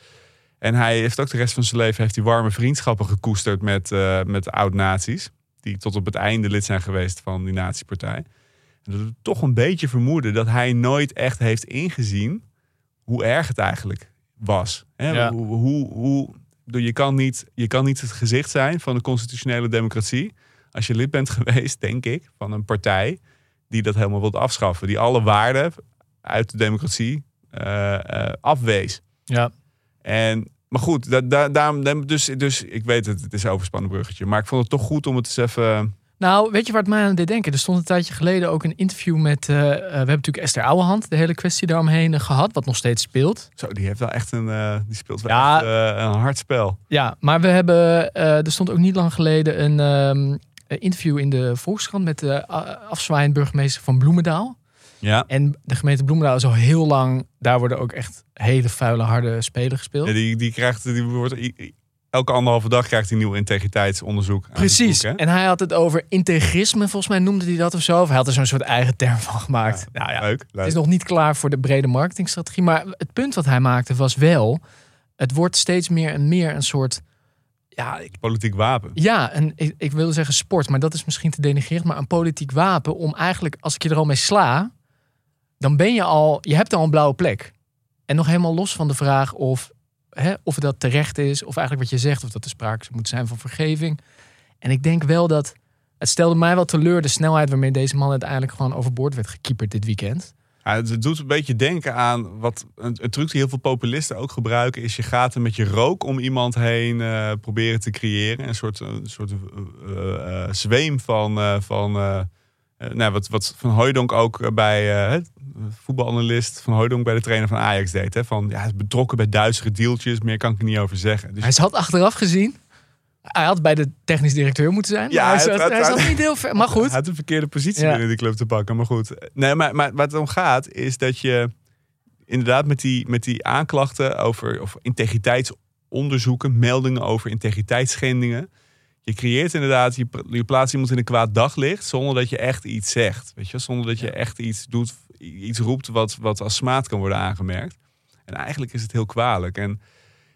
En 0.65 0.73
hij 0.73 0.99
heeft 0.99 1.19
ook 1.19 1.29
de 1.29 1.37
rest 1.37 1.53
van 1.53 1.63
zijn 1.63 1.81
leven 1.81 2.03
heeft 2.03 2.15
hij 2.15 2.23
warme 2.23 2.51
vriendschappen 2.51 3.05
gekoesterd 3.05 3.61
met, 3.61 3.91
eh, 3.91 4.23
met 4.23 4.49
oud-nazi's. 4.49 5.31
Die 5.59 5.77
tot 5.77 5.95
op 5.95 6.05
het 6.05 6.15
einde 6.15 6.49
lid 6.49 6.63
zijn 6.63 6.81
geweest 6.81 7.19
van 7.19 7.43
die 7.43 7.53
nazi-partij. 7.53 8.15
En 8.15 8.91
dat 8.91 8.99
doet 8.99 9.13
toch 9.21 9.41
een 9.41 9.53
beetje 9.53 9.87
vermoeden 9.87 10.33
dat 10.33 10.47
hij 10.47 10.73
nooit 10.73 11.13
echt 11.13 11.39
heeft 11.39 11.63
ingezien 11.63 12.43
hoe 13.03 13.23
erg 13.23 13.47
het 13.47 13.57
eigenlijk 13.57 14.11
was. 14.37 14.85
Hè? 14.95 15.09
Ja. 15.09 15.31
Hoe, 15.31 15.45
hoe, 15.45 15.93
hoe, 15.93 16.35
je, 16.65 16.93
kan 16.93 17.15
niet, 17.15 17.45
je 17.53 17.67
kan 17.67 17.85
niet 17.85 18.01
het 18.01 18.11
gezicht 18.11 18.49
zijn 18.49 18.79
van 18.79 18.95
de 18.95 19.01
constitutionele 19.01 19.67
democratie. 19.67 20.33
Als 20.71 20.87
je 20.87 20.95
lid 20.95 21.11
bent 21.11 21.29
geweest, 21.37 21.81
denk 21.81 22.05
ik, 22.05 22.29
van 22.37 22.51
een 22.51 22.65
partij 22.65 23.19
die 23.69 23.81
dat 23.81 23.95
helemaal 23.95 24.21
wil 24.21 24.39
afschaffen. 24.39 24.87
Die 24.87 24.99
alle 24.99 25.21
waarden 25.21 25.73
uit 26.21 26.51
de 26.51 26.57
democratie 26.57 27.23
eh, 27.49 28.27
eh, 28.27 28.33
afwees. 28.41 29.01
ja. 29.23 29.51
En, 30.01 30.53
maar 30.75 30.83
goed, 30.83 31.09
da, 31.11 31.21
da- 31.21 31.49
daarom, 31.49 32.05
dus, 32.07 32.25
dus 32.37 32.63
ik 32.63 32.85
weet 32.85 33.05
het, 33.05 33.21
het 33.21 33.33
is 33.33 33.45
overspannen 33.45 33.89
bruggetje. 33.89 34.25
Maar 34.25 34.39
ik 34.39 34.45
vond 34.47 34.61
het 34.61 34.69
toch 34.69 34.81
goed 34.81 35.07
om 35.07 35.15
het 35.15 35.25
eens 35.25 35.37
even... 35.37 35.95
Nou, 36.17 36.51
weet 36.51 36.65
je 36.65 36.71
waar 36.71 36.81
het 36.81 36.89
mij 36.89 37.03
aan 37.03 37.15
deed 37.15 37.27
denken? 37.27 37.51
Er 37.51 37.57
stond 37.59 37.77
een 37.77 37.83
tijdje 37.83 38.13
geleden 38.13 38.49
ook 38.51 38.63
een 38.63 38.75
interview 38.77 39.15
met... 39.17 39.49
eh, 39.49 39.55
we 39.55 39.63
hebben 39.63 40.05
natuurlijk 40.05 40.37
Esther 40.37 40.63
Ouwehand, 40.63 41.09
de 41.09 41.15
hele 41.15 41.33
kwestie 41.35 41.67
daaromheen 41.67 42.13
eh, 42.13 42.19
gehad, 42.19 42.53
wat 42.53 42.65
nog 42.65 42.75
steeds 42.75 43.01
speelt. 43.01 43.49
Zo, 43.55 43.67
die 43.67 43.85
heeft 43.85 43.99
wel 43.99 44.09
echt 44.09 44.31
een... 44.31 44.45
die 44.87 44.95
speelt 44.95 45.21
wel 45.21 45.31
Ja. 45.37 45.55
echt 45.55 45.97
een 46.15 46.19
hard 46.19 46.37
spel. 46.37 46.77
Ja, 46.87 47.15
maar 47.19 47.41
we 47.41 47.47
hebben, 47.47 48.11
er 48.13 48.51
stond 48.51 48.69
ook 48.69 48.77
niet 48.77 48.95
lang 48.95 49.13
geleden 49.13 49.63
een 49.63 49.79
ehm, 49.79 50.37
interview 50.81 51.17
in 51.17 51.29
de 51.29 51.55
Volkskrant 51.55 52.03
met 52.03 52.19
de 52.19 52.45
uh, 52.49 52.61
afzwaaiend 52.89 53.33
burgemeester 53.33 53.81
van 53.83 53.97
Bloemendaal. 53.97 54.57
Ja. 55.05 55.23
En 55.27 55.55
de 55.63 55.75
gemeente 55.75 56.03
Bloemendaal 56.03 56.35
is 56.35 56.45
al 56.45 56.53
heel 56.53 56.87
lang, 56.87 57.27
daar 57.39 57.59
worden 57.59 57.79
ook 57.79 57.91
echt 57.91 58.23
hele 58.33 58.69
vuile, 58.69 59.03
harde 59.03 59.41
spelen 59.41 59.77
gespeeld. 59.77 60.07
Ja, 60.07 60.13
die, 60.13 60.35
die 60.35 60.51
krijgt, 60.51 60.83
die 60.83 61.03
wordt, 61.03 61.35
elke 62.09 62.31
anderhalve 62.31 62.69
dag 62.69 62.87
krijgt 62.87 63.09
hij 63.09 63.17
nieuw 63.17 63.33
integriteitsonderzoek. 63.33 64.47
Precies. 64.53 65.01
boek, 65.01 65.19
en 65.19 65.27
hij 65.27 65.45
had 65.45 65.59
het 65.59 65.73
over 65.73 66.05
integrisme, 66.09 66.79
volgens 66.79 67.07
mij 67.07 67.19
noemde 67.19 67.45
hij 67.45 67.55
dat 67.55 67.73
of 67.73 67.81
zo. 67.81 68.01
Of 68.01 68.07
hij 68.07 68.17
had 68.17 68.27
er 68.27 68.33
zo'n 68.33 68.45
soort 68.45 68.61
eigen 68.61 68.95
term 68.95 69.17
van 69.17 69.39
gemaakt. 69.39 69.87
nou 69.91 70.11
ja, 70.11 70.19
Leuk, 70.19 70.45
leuk. 70.51 70.65
Het 70.65 70.67
is 70.67 70.73
nog 70.73 70.87
niet 70.87 71.03
klaar 71.03 71.35
voor 71.35 71.49
de 71.49 71.59
brede 71.59 71.87
marketingstrategie. 71.87 72.63
Maar 72.63 72.85
het 72.85 73.13
punt 73.13 73.35
wat 73.35 73.45
hij 73.45 73.59
maakte 73.59 73.95
was 73.95 74.15
wel... 74.15 74.59
het 75.15 75.33
wordt 75.33 75.55
steeds 75.55 75.89
meer 75.89 76.13
en 76.13 76.27
meer 76.27 76.55
een 76.55 76.63
soort... 76.63 77.01
Ja, 77.69 77.99
ik, 77.99 78.19
Politiek 78.19 78.55
wapen. 78.55 78.91
ja 78.93 79.35
een, 79.35 79.51
ik, 79.55 79.75
ik 79.77 79.91
wilde 79.91 80.13
zeggen 80.13 80.33
sport, 80.33 80.69
maar 80.69 80.79
dat 80.79 80.93
is 80.93 81.05
misschien 81.05 81.31
te 81.31 81.41
denigrerend. 81.41 81.87
Maar 81.87 81.97
een 81.97 82.07
politiek 82.07 82.51
wapen 82.51 82.95
om 82.95 83.15
eigenlijk, 83.15 83.57
als 83.59 83.75
ik 83.75 83.83
je 83.83 83.89
er 83.89 83.95
al 83.95 84.05
mee 84.05 84.15
sla... 84.15 84.71
dan 85.57 85.77
ben 85.77 85.93
je 85.93 86.03
al... 86.03 86.37
Je 86.41 86.55
hebt 86.55 86.73
al 86.73 86.83
een 86.83 86.89
blauwe 86.89 87.13
plek. 87.13 87.51
En 88.05 88.15
nog 88.15 88.25
helemaal 88.25 88.55
los 88.55 88.75
van 88.75 88.87
de 88.87 88.93
vraag 88.93 89.33
of, 89.33 89.71
hè, 90.09 90.33
of 90.43 90.55
dat 90.55 90.79
terecht 90.79 91.17
is... 91.17 91.43
of 91.43 91.57
eigenlijk 91.57 91.89
wat 91.89 91.99
je 91.99 92.07
zegt, 92.07 92.23
of 92.23 92.29
dat 92.29 92.43
er 92.43 92.49
sprake 92.49 92.85
moet 92.91 93.07
zijn 93.07 93.27
van 93.27 93.37
vergeving. 93.37 93.99
En 94.59 94.71
ik 94.71 94.83
denk 94.83 95.03
wel 95.03 95.27
dat... 95.27 95.53
Het 95.97 96.09
stelde 96.09 96.35
mij 96.35 96.55
wel 96.55 96.65
teleur 96.65 97.01
de 97.01 97.07
snelheid 97.07 97.49
waarmee 97.49 97.71
deze 97.71 97.95
man 97.95 98.09
uiteindelijk 98.09 98.51
gewoon 98.51 98.73
overboord 98.73 99.15
werd 99.15 99.27
gekieperd 99.27 99.71
dit 99.71 99.85
weekend. 99.85 100.33
Ja, 100.63 100.75
het 100.75 101.01
doet 101.01 101.19
een 101.19 101.27
beetje 101.27 101.55
denken 101.55 101.95
aan 101.95 102.39
wat 102.39 102.65
een, 102.75 102.93
truc 102.93 103.31
die 103.31 103.39
heel 103.39 103.49
veel 103.49 103.57
populisten 103.57 104.17
ook 104.17 104.31
gebruiken, 104.31 104.81
is 104.81 104.95
je 104.95 105.03
gaat 105.03 105.35
er 105.35 105.41
met 105.41 105.55
je 105.55 105.65
rook 105.65 106.03
om 106.03 106.19
iemand 106.19 106.55
heen 106.55 107.01
eh, 107.01 107.31
proberen 107.41 107.79
te 107.79 107.89
creëren. 107.89 108.47
Een 108.47 108.55
soort, 108.55 108.79
een 108.79 109.05
soort 109.05 109.31
eh, 109.87 110.47
zweem 110.51 110.99
van, 110.99 111.61
van 111.61 111.95
nou, 112.77 113.11
wat, 113.11 113.27
wat 113.27 113.53
Van 113.57 113.69
Hooijdonk 113.69 114.11
ook 114.11 114.53
bij 114.53 115.05
eh, 115.05 115.11
het 115.11 115.31
voetbalanalist 115.83 116.61
Van 116.61 116.73
Hooijdonk 116.73 117.03
bij 117.03 117.13
de 117.13 117.21
trainer 117.21 117.47
van 117.47 117.57
Ajax 117.57 117.91
deed. 117.91 118.13
Hè? 118.13 118.23
Van 118.23 118.47
ja, 118.49 118.57
hij 118.57 118.65
is 118.67 118.75
betrokken 118.75 119.17
bij 119.17 119.29
duistere 119.29 119.71
deeltjes, 119.71 120.19
meer 120.21 120.37
kan 120.37 120.51
ik 120.51 120.57
er 120.59 120.63
niet 120.65 120.77
over 120.77 120.97
zeggen. 120.97 121.33
Dus 121.33 121.43
Hij 121.43 121.51
zat 121.51 121.73
achteraf 121.73 122.13
gezien. 122.13 122.55
Hij 123.21 123.45
had 123.45 123.61
bij 123.61 123.75
de 123.75 123.91
technisch 124.03 124.33
directeur 124.33 124.71
moeten 124.71 124.91
zijn. 124.95 125.11
Ja, 125.11 125.29
hij, 125.29 125.39
zat, 125.39 125.69
hij 125.69 125.83
zat 125.83 126.07
niet 126.07 126.17
heel 126.17 126.35
ver. 126.35 126.55
Maar 126.55 126.67
Hij 126.71 126.75
goed. 126.81 126.91
had 126.91 127.07
een 127.07 127.15
verkeerde 127.15 127.47
positie 127.47 127.83
Ja. 127.83 127.89
binnen 127.89 128.07
die 128.07 128.17
club 128.17 128.33
te 128.33 128.45
pakken. 128.45 128.75
Maar 128.75 128.85
goed. 128.85 129.29
Nee, 129.33 129.55
maar, 129.55 129.75
maar 129.75 129.93
waar 129.93 130.05
het 130.05 130.15
om 130.15 130.27
gaat 130.27 130.71
is 130.71 130.97
dat 130.97 131.19
je 131.19 131.49
inderdaad 132.25 132.65
met 132.65 132.81
die, 132.81 133.07
met 133.09 133.23
die 133.23 133.45
aanklachten 133.45 134.17
over 134.19 134.61
of 134.61 134.75
integriteitsonderzoeken, 134.81 136.59
meldingen 136.59 137.01
over 137.01 137.29
integriteitsschendingen. 137.29 138.49
Je 139.05 139.13
creëert 139.13 139.53
inderdaad, 139.53 139.95
je, 139.95 140.07
je 140.29 140.43
plaatst 140.43 140.73
iemand 140.73 140.91
in 140.91 140.97
een 140.97 141.03
kwaad 141.03 141.33
daglicht 141.33 141.83
zonder 141.83 142.15
dat 142.15 142.29
je 142.29 142.37
echt 142.37 142.65
iets 142.65 142.91
zegt. 142.91 143.31
Weet 143.35 143.49
je? 143.49 143.57
Zonder 143.57 143.85
dat 143.85 143.99
je 143.99 144.11
echt 144.11 144.39
iets 144.39 144.65
doet, 144.65 144.93
iets 145.17 145.59
roept 145.59 145.87
wat, 145.87 146.15
wat 146.15 146.41
als 146.41 146.55
smaad 146.55 146.87
kan 146.87 146.99
worden 146.99 147.17
aangemerkt. 147.17 147.77
En 148.25 148.33
eigenlijk 148.33 148.73
is 148.73 148.81
het 148.81 148.91
heel 148.91 149.05
kwalijk. 149.05 149.57
En, 149.57 149.81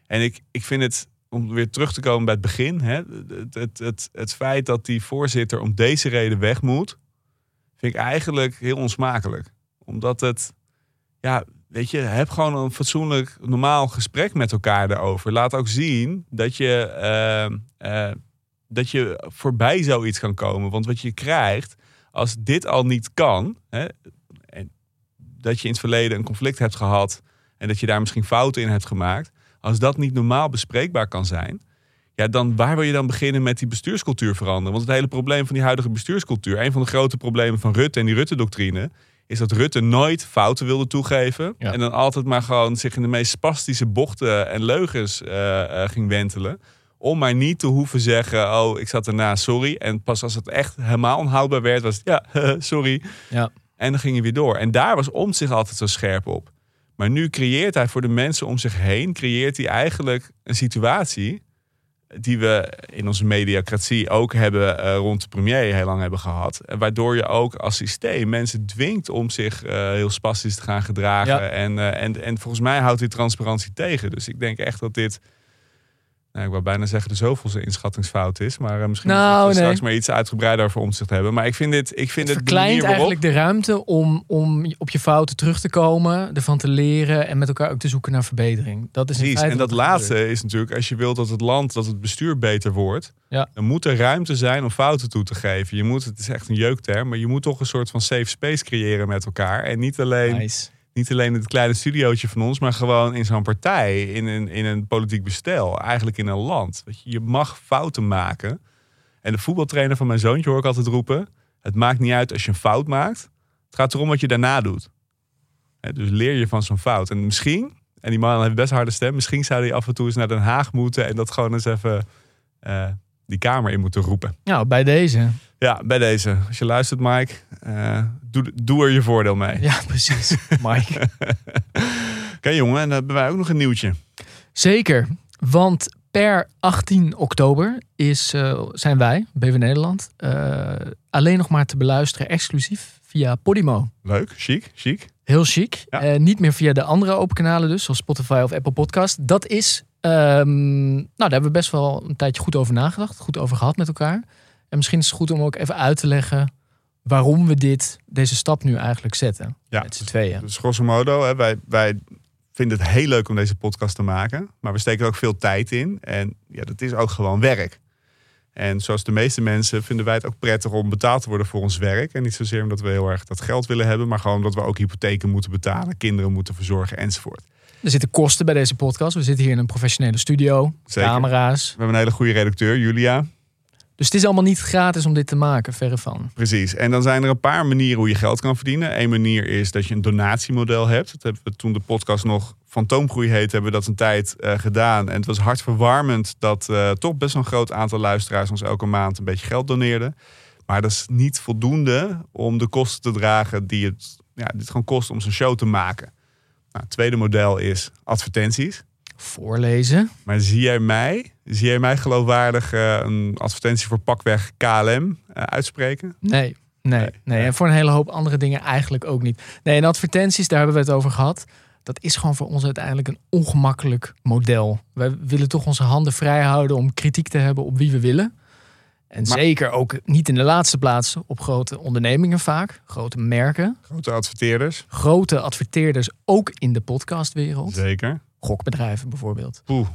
en 0.07 0.21
ik, 0.21 0.41
ik 0.51 0.63
vind 0.63 0.81
het, 0.81 1.07
om 1.29 1.53
weer 1.53 1.69
terug 1.69 1.93
te 1.93 2.01
komen 2.01 2.25
bij 2.25 2.33
het 2.33 2.43
begin, 2.43 2.79
hè, 2.79 3.01
het, 3.27 3.53
het, 3.53 3.79
het, 3.79 4.09
het 4.11 4.33
feit 4.33 4.65
dat 4.65 4.85
die 4.85 5.03
voorzitter 5.03 5.59
om 5.59 5.75
deze 5.75 6.09
reden 6.09 6.39
weg 6.39 6.61
moet, 6.61 6.97
vind 7.77 7.93
ik 7.93 7.99
eigenlijk 7.99 8.55
heel 8.55 8.77
onsmakelijk. 8.77 9.53
Omdat 9.77 10.19
het, 10.19 10.53
ja, 11.19 11.43
weet 11.67 11.91
je, 11.91 11.97
heb 11.97 12.29
gewoon 12.29 12.55
een 12.55 12.71
fatsoenlijk, 12.71 13.37
normaal 13.41 13.87
gesprek 13.87 14.33
met 14.33 14.51
elkaar 14.51 14.87
daarover. 14.87 15.31
Laat 15.31 15.53
ook 15.53 15.67
zien 15.67 16.25
dat 16.29 16.55
je, 16.55 16.81
eh, 16.83 17.45
eh, 18.09 18.15
dat 18.69 18.89
je 18.89 19.23
voorbij 19.27 19.83
zoiets 19.83 20.19
kan 20.19 20.33
komen. 20.33 20.69
Want 20.69 20.85
wat 20.85 20.99
je 20.99 21.11
krijgt, 21.11 21.75
als 22.11 22.35
dit 22.39 22.65
al 22.65 22.85
niet 22.85 23.13
kan, 23.13 23.57
hè, 23.69 23.85
en 24.45 24.71
dat 25.17 25.57
je 25.57 25.63
in 25.63 25.71
het 25.71 25.79
verleden 25.79 26.17
een 26.17 26.23
conflict 26.23 26.59
hebt 26.59 26.75
gehad 26.75 27.21
en 27.57 27.67
dat 27.67 27.79
je 27.79 27.85
daar 27.85 27.99
misschien 27.99 28.23
fouten 28.23 28.61
in 28.61 28.69
hebt 28.69 28.85
gemaakt, 28.85 29.31
als 29.59 29.79
dat 29.79 29.97
niet 29.97 30.13
normaal 30.13 30.49
bespreekbaar 30.49 31.07
kan 31.07 31.25
zijn, 31.25 31.61
ja, 32.15 32.27
dan 32.27 32.55
waar 32.55 32.75
wil 32.75 32.85
je 32.85 32.91
dan 32.91 33.07
beginnen 33.07 33.43
met 33.43 33.57
die 33.57 33.67
bestuurscultuur 33.67 34.35
veranderen? 34.35 34.71
Want 34.71 34.85
het 34.85 34.95
hele 34.95 35.07
probleem 35.07 35.45
van 35.45 35.55
die 35.55 35.63
huidige 35.63 35.89
bestuurscultuur, 35.89 36.61
een 36.61 36.71
van 36.71 36.81
de 36.81 36.87
grote 36.87 37.17
problemen 37.17 37.59
van 37.59 37.73
Rutte 37.73 37.99
en 37.99 38.05
die 38.05 38.15
Rutte-doctrine, 38.15 38.91
is 39.27 39.39
dat 39.39 39.51
Rutte 39.51 39.79
nooit 39.79 40.25
fouten 40.25 40.65
wilde 40.65 40.87
toegeven. 40.87 41.55
Ja. 41.57 41.73
En 41.73 41.79
dan 41.79 41.91
altijd 41.91 42.25
maar 42.25 42.41
gewoon 42.41 42.75
zich 42.75 42.95
in 42.95 43.01
de 43.01 43.07
meest 43.07 43.31
spastische 43.31 43.85
bochten 43.85 44.49
en 44.49 44.63
leugens 44.63 45.23
eh, 45.23 45.83
eh, 45.83 45.89
ging 45.89 46.07
wentelen. 46.07 46.61
Om 47.01 47.17
maar 47.17 47.35
niet 47.35 47.59
te 47.59 47.67
hoeven 47.67 47.99
zeggen, 47.99 48.53
oh, 48.53 48.79
ik 48.79 48.87
zat 48.87 49.07
erna, 49.07 49.35
sorry. 49.35 49.75
En 49.75 50.03
pas 50.03 50.23
als 50.23 50.35
het 50.35 50.49
echt 50.49 50.75
helemaal 50.75 51.17
onhoudbaar 51.17 51.61
werd, 51.61 51.81
was 51.81 52.01
het, 52.03 52.05
ja, 52.05 52.25
sorry. 52.59 53.01
Ja. 53.29 53.49
En 53.75 53.91
dan 53.91 53.99
ging 53.99 54.13
hij 54.13 54.23
weer 54.23 54.33
door. 54.33 54.55
En 54.55 54.71
daar 54.71 54.95
was 54.95 55.11
om 55.11 55.33
zich 55.33 55.51
altijd 55.51 55.77
zo 55.77 55.85
scherp 55.85 56.27
op. 56.27 56.51
Maar 56.95 57.09
nu 57.09 57.29
creëert 57.29 57.73
hij 57.73 57.87
voor 57.87 58.01
de 58.01 58.07
mensen 58.07 58.47
om 58.47 58.57
zich 58.57 58.77
heen, 58.77 59.13
creëert 59.13 59.57
hij 59.57 59.67
eigenlijk 59.67 60.31
een 60.43 60.55
situatie 60.55 61.41
die 62.17 62.39
we 62.39 62.73
in 62.85 63.07
onze 63.07 63.25
mediacratie 63.25 64.09
ook 64.09 64.33
hebben 64.33 64.79
eh, 64.79 64.95
rond 64.95 65.21
de 65.21 65.27
premier 65.27 65.73
heel 65.73 65.85
lang 65.85 66.01
hebben 66.01 66.19
gehad. 66.19 66.59
En 66.65 66.77
Waardoor 66.77 67.15
je 67.15 67.25
ook 67.25 67.55
als 67.55 67.75
systeem 67.75 68.29
mensen 68.29 68.65
dwingt 68.65 69.09
om 69.09 69.29
zich 69.29 69.63
eh, 69.63 69.91
heel 69.91 70.09
spastisch 70.09 70.55
te 70.55 70.61
gaan 70.61 70.81
gedragen. 70.81 71.33
Ja. 71.33 71.49
En, 71.49 71.79
eh, 71.79 72.01
en, 72.01 72.23
en 72.23 72.37
volgens 72.37 72.63
mij 72.63 72.79
houdt 72.79 72.99
dit 72.99 73.11
transparantie 73.11 73.73
tegen. 73.73 74.09
Dus 74.09 74.27
ik 74.27 74.39
denk 74.39 74.57
echt 74.57 74.79
dat 74.79 74.93
dit 74.93 75.19
Nou, 76.33 76.45
ik 76.45 76.51
wou 76.51 76.63
bijna 76.63 76.85
zeggen 76.85 77.09
de 77.09 77.15
zoveelste 77.15 77.61
inschattingsfout 77.61 78.39
is. 78.39 78.57
Maar 78.57 78.81
eh, 78.81 78.87
misschien 78.87 79.09
Nou, 79.09 79.45
nee. 79.45 79.53
straks 79.55 79.81
maar 79.81 79.93
iets 79.93 80.09
uitgebreider 80.09 80.65
over 80.65 80.81
omzicht 80.81 81.09
hebben. 81.09 81.33
Maar 81.33 81.45
ik 81.45 81.55
vind 81.55 81.71
dit, 81.71 81.91
ik 81.95 82.11
vind 82.11 82.27
Het 82.27 82.37
het 82.37 82.45
de 82.47 82.51
verkleint 82.53 82.81
waarop- 82.81 82.89
eigenlijk 82.89 83.21
de 83.21 83.31
ruimte 83.31 83.85
om, 83.85 84.23
om 84.27 84.73
op 84.77 84.89
je 84.89 84.99
fouten 84.99 85.35
terug 85.35 85.59
te 85.59 85.69
komen, 85.69 86.33
ervan 86.35 86.57
te 86.57 86.67
leren 86.67 87.27
en 87.27 87.37
met 87.37 87.47
elkaar 87.47 87.71
ook 87.71 87.79
te 87.79 87.87
zoeken 87.87 88.11
naar 88.11 88.23
verbetering. 88.23 88.89
Dat 88.91 89.09
is 89.09 89.17
Precies. 89.17 89.41
En 89.41 89.57
dat 89.57 89.71
laatste 89.71 90.13
gebeurt. 90.13 90.31
is 90.31 90.41
natuurlijk, 90.43 90.73
als 90.75 90.89
je 90.89 90.95
wilt 90.95 91.15
dat 91.15 91.29
het 91.29 91.41
land, 91.41 91.73
dat 91.73 91.85
het 91.85 92.01
bestuur 92.01 92.37
beter 92.39 92.71
wordt, 92.71 93.13
Ja. 93.29 93.47
dan 93.53 93.63
moet 93.65 93.85
er 93.85 93.95
ruimte 93.97 94.35
zijn 94.35 94.63
om 94.63 94.69
fouten 94.69 95.09
toe 95.09 95.23
te 95.23 95.35
geven. 95.35 95.77
Je 95.77 95.83
moet, 95.83 96.05
het 96.05 96.19
is 96.19 96.29
echt 96.29 96.49
een 96.49 96.55
jeukterm, 96.55 97.09
maar 97.09 97.17
je 97.17 97.27
moet 97.27 97.41
toch 97.43 97.59
een 97.59 97.65
soort 97.65 97.89
van 97.89 98.01
safe 98.01 98.25
space 98.25 98.63
creëren 98.63 99.07
met 99.07 99.25
elkaar. 99.25 99.63
En 99.63 99.79
niet 99.79 99.99
alleen, 99.99 100.37
Nice. 100.37 100.67
Niet 100.93 101.11
alleen 101.11 101.33
het 101.33 101.47
kleine 101.47 101.73
studiootje 101.73 102.27
van 102.27 102.41
ons, 102.41 102.59
maar 102.59 102.73
gewoon 102.73 103.15
in 103.15 103.25
zo'n 103.25 103.43
partij, 103.43 104.03
in 104.03 104.25
een, 104.25 104.47
in 104.47 104.65
een 104.65 104.87
politiek 104.87 105.23
bestel, 105.23 105.79
eigenlijk 105.79 106.17
in 106.17 106.27
een 106.27 106.37
land. 106.37 106.83
Je, 107.03 107.19
mag 107.19 107.59
fouten 107.59 108.07
maken. 108.07 108.61
En 109.21 109.31
de 109.31 109.37
voetbaltrainer 109.37 109.97
van 109.97 110.07
mijn 110.07 110.19
zoontje 110.19 110.49
hoor 110.49 110.59
ik 110.59 110.65
altijd 110.65 110.87
roepen, 110.87 111.27
het 111.61 111.75
maakt 111.75 111.99
niet 111.99 112.11
uit 112.11 112.31
als 112.31 112.43
je 112.43 112.49
een 112.49 112.55
fout 112.55 112.87
maakt. 112.87 113.29
Het 113.65 113.75
gaat 113.75 113.93
erom 113.93 114.07
wat 114.07 114.19
je 114.19 114.27
daarna 114.27 114.61
doet. 114.61 114.89
Dus 115.79 116.09
leer 116.09 116.33
je 116.33 116.47
van 116.47 116.63
zo'n 116.63 116.77
fout. 116.77 117.09
En 117.09 117.25
misschien, 117.25 117.77
en 117.99 118.09
die 118.09 118.19
man 118.19 118.43
heeft 118.43 118.55
best 118.55 118.71
harde 118.71 118.91
stem, 118.91 119.15
misschien 119.15 119.43
zou 119.43 119.61
hij 119.61 119.73
af 119.73 119.87
en 119.87 119.93
toe 119.93 120.05
eens 120.05 120.15
naar 120.15 120.27
Den 120.27 120.41
Haag 120.41 120.73
moeten 120.73 121.07
en 121.07 121.15
dat 121.15 121.31
gewoon 121.31 121.53
eens 121.53 121.65
even 121.65 122.05
eh, 122.59 122.87
die 123.25 123.37
kamer 123.37 123.71
in 123.71 123.79
moeten 123.79 124.01
roepen. 124.01 124.35
Nou, 124.43 124.65
bij 124.65 124.83
deze. 124.83 125.29
Ja, 125.59 125.81
bij 125.85 125.97
deze. 125.97 126.37
Als 126.47 126.57
je 126.57 126.65
luistert, 126.65 126.99
Mike, 126.99 127.33
eh, 127.59 128.03
doe, 128.21 128.51
doe 128.63 128.83
er 128.83 128.89
je 128.89 129.01
voordeel 129.01 129.35
mee. 129.35 129.61
Ja, 129.61 129.79
precies. 129.87 130.35
Mike. 130.67 131.09
Oké, 132.35 132.49
jongen, 132.49 132.81
en 132.81 132.89
dan 132.89 132.97
hebben 132.97 133.15
wij 133.15 133.29
ook 133.29 133.37
nog 133.37 133.49
een 133.49 133.57
nieuwtje. 133.57 133.93
Zeker, 134.51 135.07
want 135.39 135.95
per 136.11 136.47
18 136.59 137.15
oktober 137.15 137.81
is, 137.95 138.33
eh, 138.33 138.65
zijn 138.71 138.97
wij, 138.97 139.25
BV 139.33 139.55
Nederland, 139.55 140.09
eh, 140.17 140.73
alleen 141.09 141.37
nog 141.37 141.49
maar 141.49 141.65
te 141.65 141.77
beluisteren 141.77 142.29
exclusief 142.29 142.99
via 143.01 143.35
Podimo. 143.35 143.89
Leuk, 144.03 144.31
chic, 144.35 144.71
chic. 144.75 145.07
Heel 145.23 145.43
chic. 145.43 145.85
Ja. 145.89 146.17
Niet 146.17 146.39
meer 146.39 146.53
via 146.53 146.73
de 146.73 146.83
andere 146.83 147.11
open 147.11 147.35
kanalen 147.35 147.69
dus, 147.69 147.83
zoals 147.83 147.99
Spotify 147.99 148.41
of 148.43 148.51
Apple 148.51 148.71
Podcast. 148.71 149.27
Dat 149.27 149.47
is, 149.47 149.83
ehm, 150.01 150.93
nou 150.93 151.07
daar 151.15 151.29
hebben 151.29 151.51
we 151.51 151.57
best 151.57 151.71
wel 151.71 152.03
een 152.07 152.15
tijdje 152.15 152.41
goed 152.41 152.55
over 152.55 152.73
nagedacht, 152.73 153.17
goed 153.17 153.37
over 153.37 153.57
gehad 153.57 153.77
met 153.77 153.87
elkaar. 153.87 154.23
En 154.69 154.77
misschien 154.77 154.99
is 154.99 155.05
het 155.05 155.15
goed 155.15 155.31
om 155.31 155.41
ook 155.41 155.55
even 155.55 155.75
uit 155.75 155.97
te 155.97 156.07
leggen 156.07 156.51
waarom 157.01 157.47
we 157.47 157.55
dit, 157.55 157.97
deze 158.05 158.35
stap 158.35 158.63
nu 158.63 158.75
eigenlijk 158.75 159.15
zetten. 159.15 159.57
Ja. 159.69 159.81
Met 159.81 159.95
z'n 159.95 160.05
tweeën. 160.05 160.39
Dus 160.41 160.57
grosso 160.57 160.83
modo, 160.83 161.23
hè, 161.23 161.35
wij, 161.35 161.55
wij 161.67 161.99
vinden 162.53 162.77
het 162.77 162.87
heel 162.87 163.07
leuk 163.07 163.29
om 163.29 163.35
deze 163.35 163.55
podcast 163.55 163.95
te 163.95 164.01
maken. 164.01 164.49
Maar 164.59 164.73
we 164.73 164.79
steken 164.79 165.01
er 165.01 165.07
ook 165.07 165.15
veel 165.15 165.37
tijd 165.37 165.71
in. 165.71 165.97
En 166.01 166.35
ja, 166.47 166.63
dat 166.63 166.81
is 166.81 166.93
ook 166.93 167.09
gewoon 167.09 167.39
werk. 167.39 167.79
En 168.53 168.79
zoals 168.79 169.03
de 169.03 169.11
meeste 169.11 169.41
mensen 169.41 169.83
vinden 169.83 170.05
wij 170.05 170.13
het 170.13 170.25
ook 170.25 170.39
prettig 170.39 170.71
om 170.71 170.89
betaald 170.89 171.21
te 171.21 171.29
worden 171.29 171.47
voor 171.47 171.61
ons 171.61 171.77
werk. 171.77 172.13
En 172.13 172.23
niet 172.23 172.33
zozeer 172.33 172.63
omdat 172.63 172.79
we 172.79 172.89
heel 172.89 173.09
erg 173.09 173.23
dat 173.23 173.41
geld 173.41 173.65
willen 173.65 173.87
hebben. 173.87 174.07
Maar 174.07 174.19
gewoon 174.19 174.37
omdat 174.37 174.53
we 174.53 174.61
ook 174.61 174.77
hypotheken 174.77 175.29
moeten 175.29 175.51
betalen. 175.51 175.97
Kinderen 175.97 176.31
moeten 176.31 176.55
verzorgen 176.55 176.97
enzovoort. 176.97 177.43
Er 177.83 177.89
zitten 177.89 178.09
kosten 178.09 178.45
bij 178.45 178.53
deze 178.53 178.75
podcast. 178.75 179.13
We 179.13 179.23
zitten 179.23 179.43
hier 179.43 179.53
in 179.53 179.59
een 179.59 179.65
professionele 179.65 180.17
studio, 180.17 180.73
Zeker. 180.85 181.09
camera's. 181.09 181.63
We 181.63 181.69
hebben 181.69 181.95
een 181.95 182.01
hele 182.01 182.11
goede 182.11 182.31
redacteur, 182.31 182.77
Julia. 182.77 183.25
Dus 183.99 184.07
het 184.07 184.17
is 184.17 184.25
allemaal 184.25 184.43
niet 184.43 184.59
gratis 184.59 185.05
om 185.05 185.13
dit 185.13 185.27
te 185.27 185.35
maken, 185.35 185.73
verre 185.73 185.97
van. 185.97 186.31
Precies. 186.33 186.75
En 186.75 186.91
dan 186.91 187.01
zijn 187.01 187.23
er 187.23 187.29
een 187.29 187.39
paar 187.39 187.65
manieren 187.65 187.97
hoe 187.97 188.07
je 188.07 188.15
geld 188.15 188.41
kan 188.41 188.55
verdienen. 188.55 189.01
Eén 189.01 189.09
manier 189.09 189.47
is 189.47 189.71
dat 189.71 189.85
je 189.85 189.95
een 189.95 190.01
donatiemodel 190.01 190.87
hebt. 190.87 191.11
Dat 191.11 191.23
hebben 191.23 191.41
we 191.43 191.51
toen 191.51 191.73
de 191.73 191.79
podcast 191.79 192.23
nog 192.23 192.55
Fantoomgroei 192.67 193.29
heet, 193.29 193.51
hebben 193.51 193.71
we 193.71 193.77
dat 193.77 193.87
een 193.87 193.95
tijd 193.95 194.35
eh, 194.35 194.59
gedaan. 194.59 195.09
En 195.09 195.15
het 195.15 195.25
was 195.25 195.37
hartverwarmend 195.37 196.35
dat 196.37 196.69
eh, 196.69 196.91
toch 196.91 197.15
best 197.15 197.35
een 197.35 197.45
groot 197.45 197.71
aantal 197.71 197.99
luisteraars 197.99 198.51
ons 198.51 198.61
elke 198.61 198.85
maand 198.85 199.17
een 199.17 199.25
beetje 199.25 199.47
geld 199.47 199.67
doneerden. 199.67 200.15
Maar 200.65 200.81
dat 200.81 200.91
is 200.91 201.05
niet 201.11 201.39
voldoende 201.39 202.21
om 202.31 202.57
de 202.57 202.67
kosten 202.67 203.13
te 203.13 203.19
dragen 203.19 203.67
die 203.67 203.85
het 203.85 204.17
ja, 204.35 204.51
dit 204.55 204.67
gewoon 204.67 204.83
kost 204.83 205.09
om 205.09 205.21
zo'n 205.21 205.31
show 205.31 205.55
te 205.55 205.65
maken. 205.65 206.13
Nou, 206.71 206.83
het 206.83 206.89
tweede 206.89 207.15
model 207.15 207.57
is 207.57 207.91
advertenties. 208.03 208.83
Voorlezen. 209.15 210.09
Maar 210.23 210.39
zie 210.39 210.61
jij 210.61 210.79
mij, 210.79 211.33
zie 211.49 211.67
jij 211.67 211.79
mij 211.79 211.97
geloofwaardig 211.97 212.73
eh, 212.73 212.99
een 213.03 213.35
advertentie 213.37 213.87
voor 213.87 213.99
pakweg 213.99 214.51
KLM 214.57 215.17
eh, 215.33 215.43
uitspreken? 215.43 216.15
Nee, 216.19 216.55
nee, 216.81 216.99
nee, 216.99 217.09
nee. 217.23 217.45
En 217.45 217.53
voor 217.53 217.67
een 217.67 217.73
hele 217.73 217.91
hoop 217.91 218.09
andere 218.09 218.37
dingen 218.37 218.61
eigenlijk 218.61 219.05
ook 219.05 219.21
niet. 219.21 219.41
Nee, 219.63 219.77
en 219.77 219.83
advertenties, 219.83 220.47
daar 220.47 220.57
hebben 220.57 220.75
we 220.77 220.81
het 220.81 220.91
over 220.91 221.11
gehad. 221.11 221.45
Dat 221.83 222.03
is 222.03 222.15
gewoon 222.15 222.35
voor 222.35 222.47
ons 222.47 222.63
uiteindelijk 222.65 223.07
een 223.07 223.17
ongemakkelijk 223.29 224.13
model. 224.21 224.79
Wij 224.93 225.17
willen 225.19 225.47
toch 225.49 225.65
onze 225.65 225.83
handen 225.83 226.13
vrij 226.13 226.41
houden 226.41 226.77
om 226.77 226.93
kritiek 226.93 227.27
te 227.27 227.37
hebben 227.37 227.63
op 227.65 227.77
wie 227.77 227.91
we 227.91 227.99
willen. 227.99 228.33
En 229.07 229.23
Maar- 229.27 229.37
zeker 229.37 229.71
ook 229.71 229.99
niet 230.05 230.29
in 230.29 230.35
de 230.35 230.43
laatste 230.43 230.77
plaats 230.77 231.15
op 231.27 231.39
grote 231.41 231.79
ondernemingen 231.79 232.39
vaak. 232.39 232.81
Grote 232.85 233.17
merken. 233.17 233.77
Grote 233.81 234.11
adverteerders. 234.11 234.85
Grote 234.87 235.39
adverteerders 235.39 236.09
ook 236.25 236.51
in 236.53 236.73
de 236.73 236.81
podcastwereld. 236.81 237.73
Zeker. 237.73 238.21
Gokbedrijven 238.39 239.09
bijvoorbeeld. 239.09 239.61
Poeh, 239.65 239.87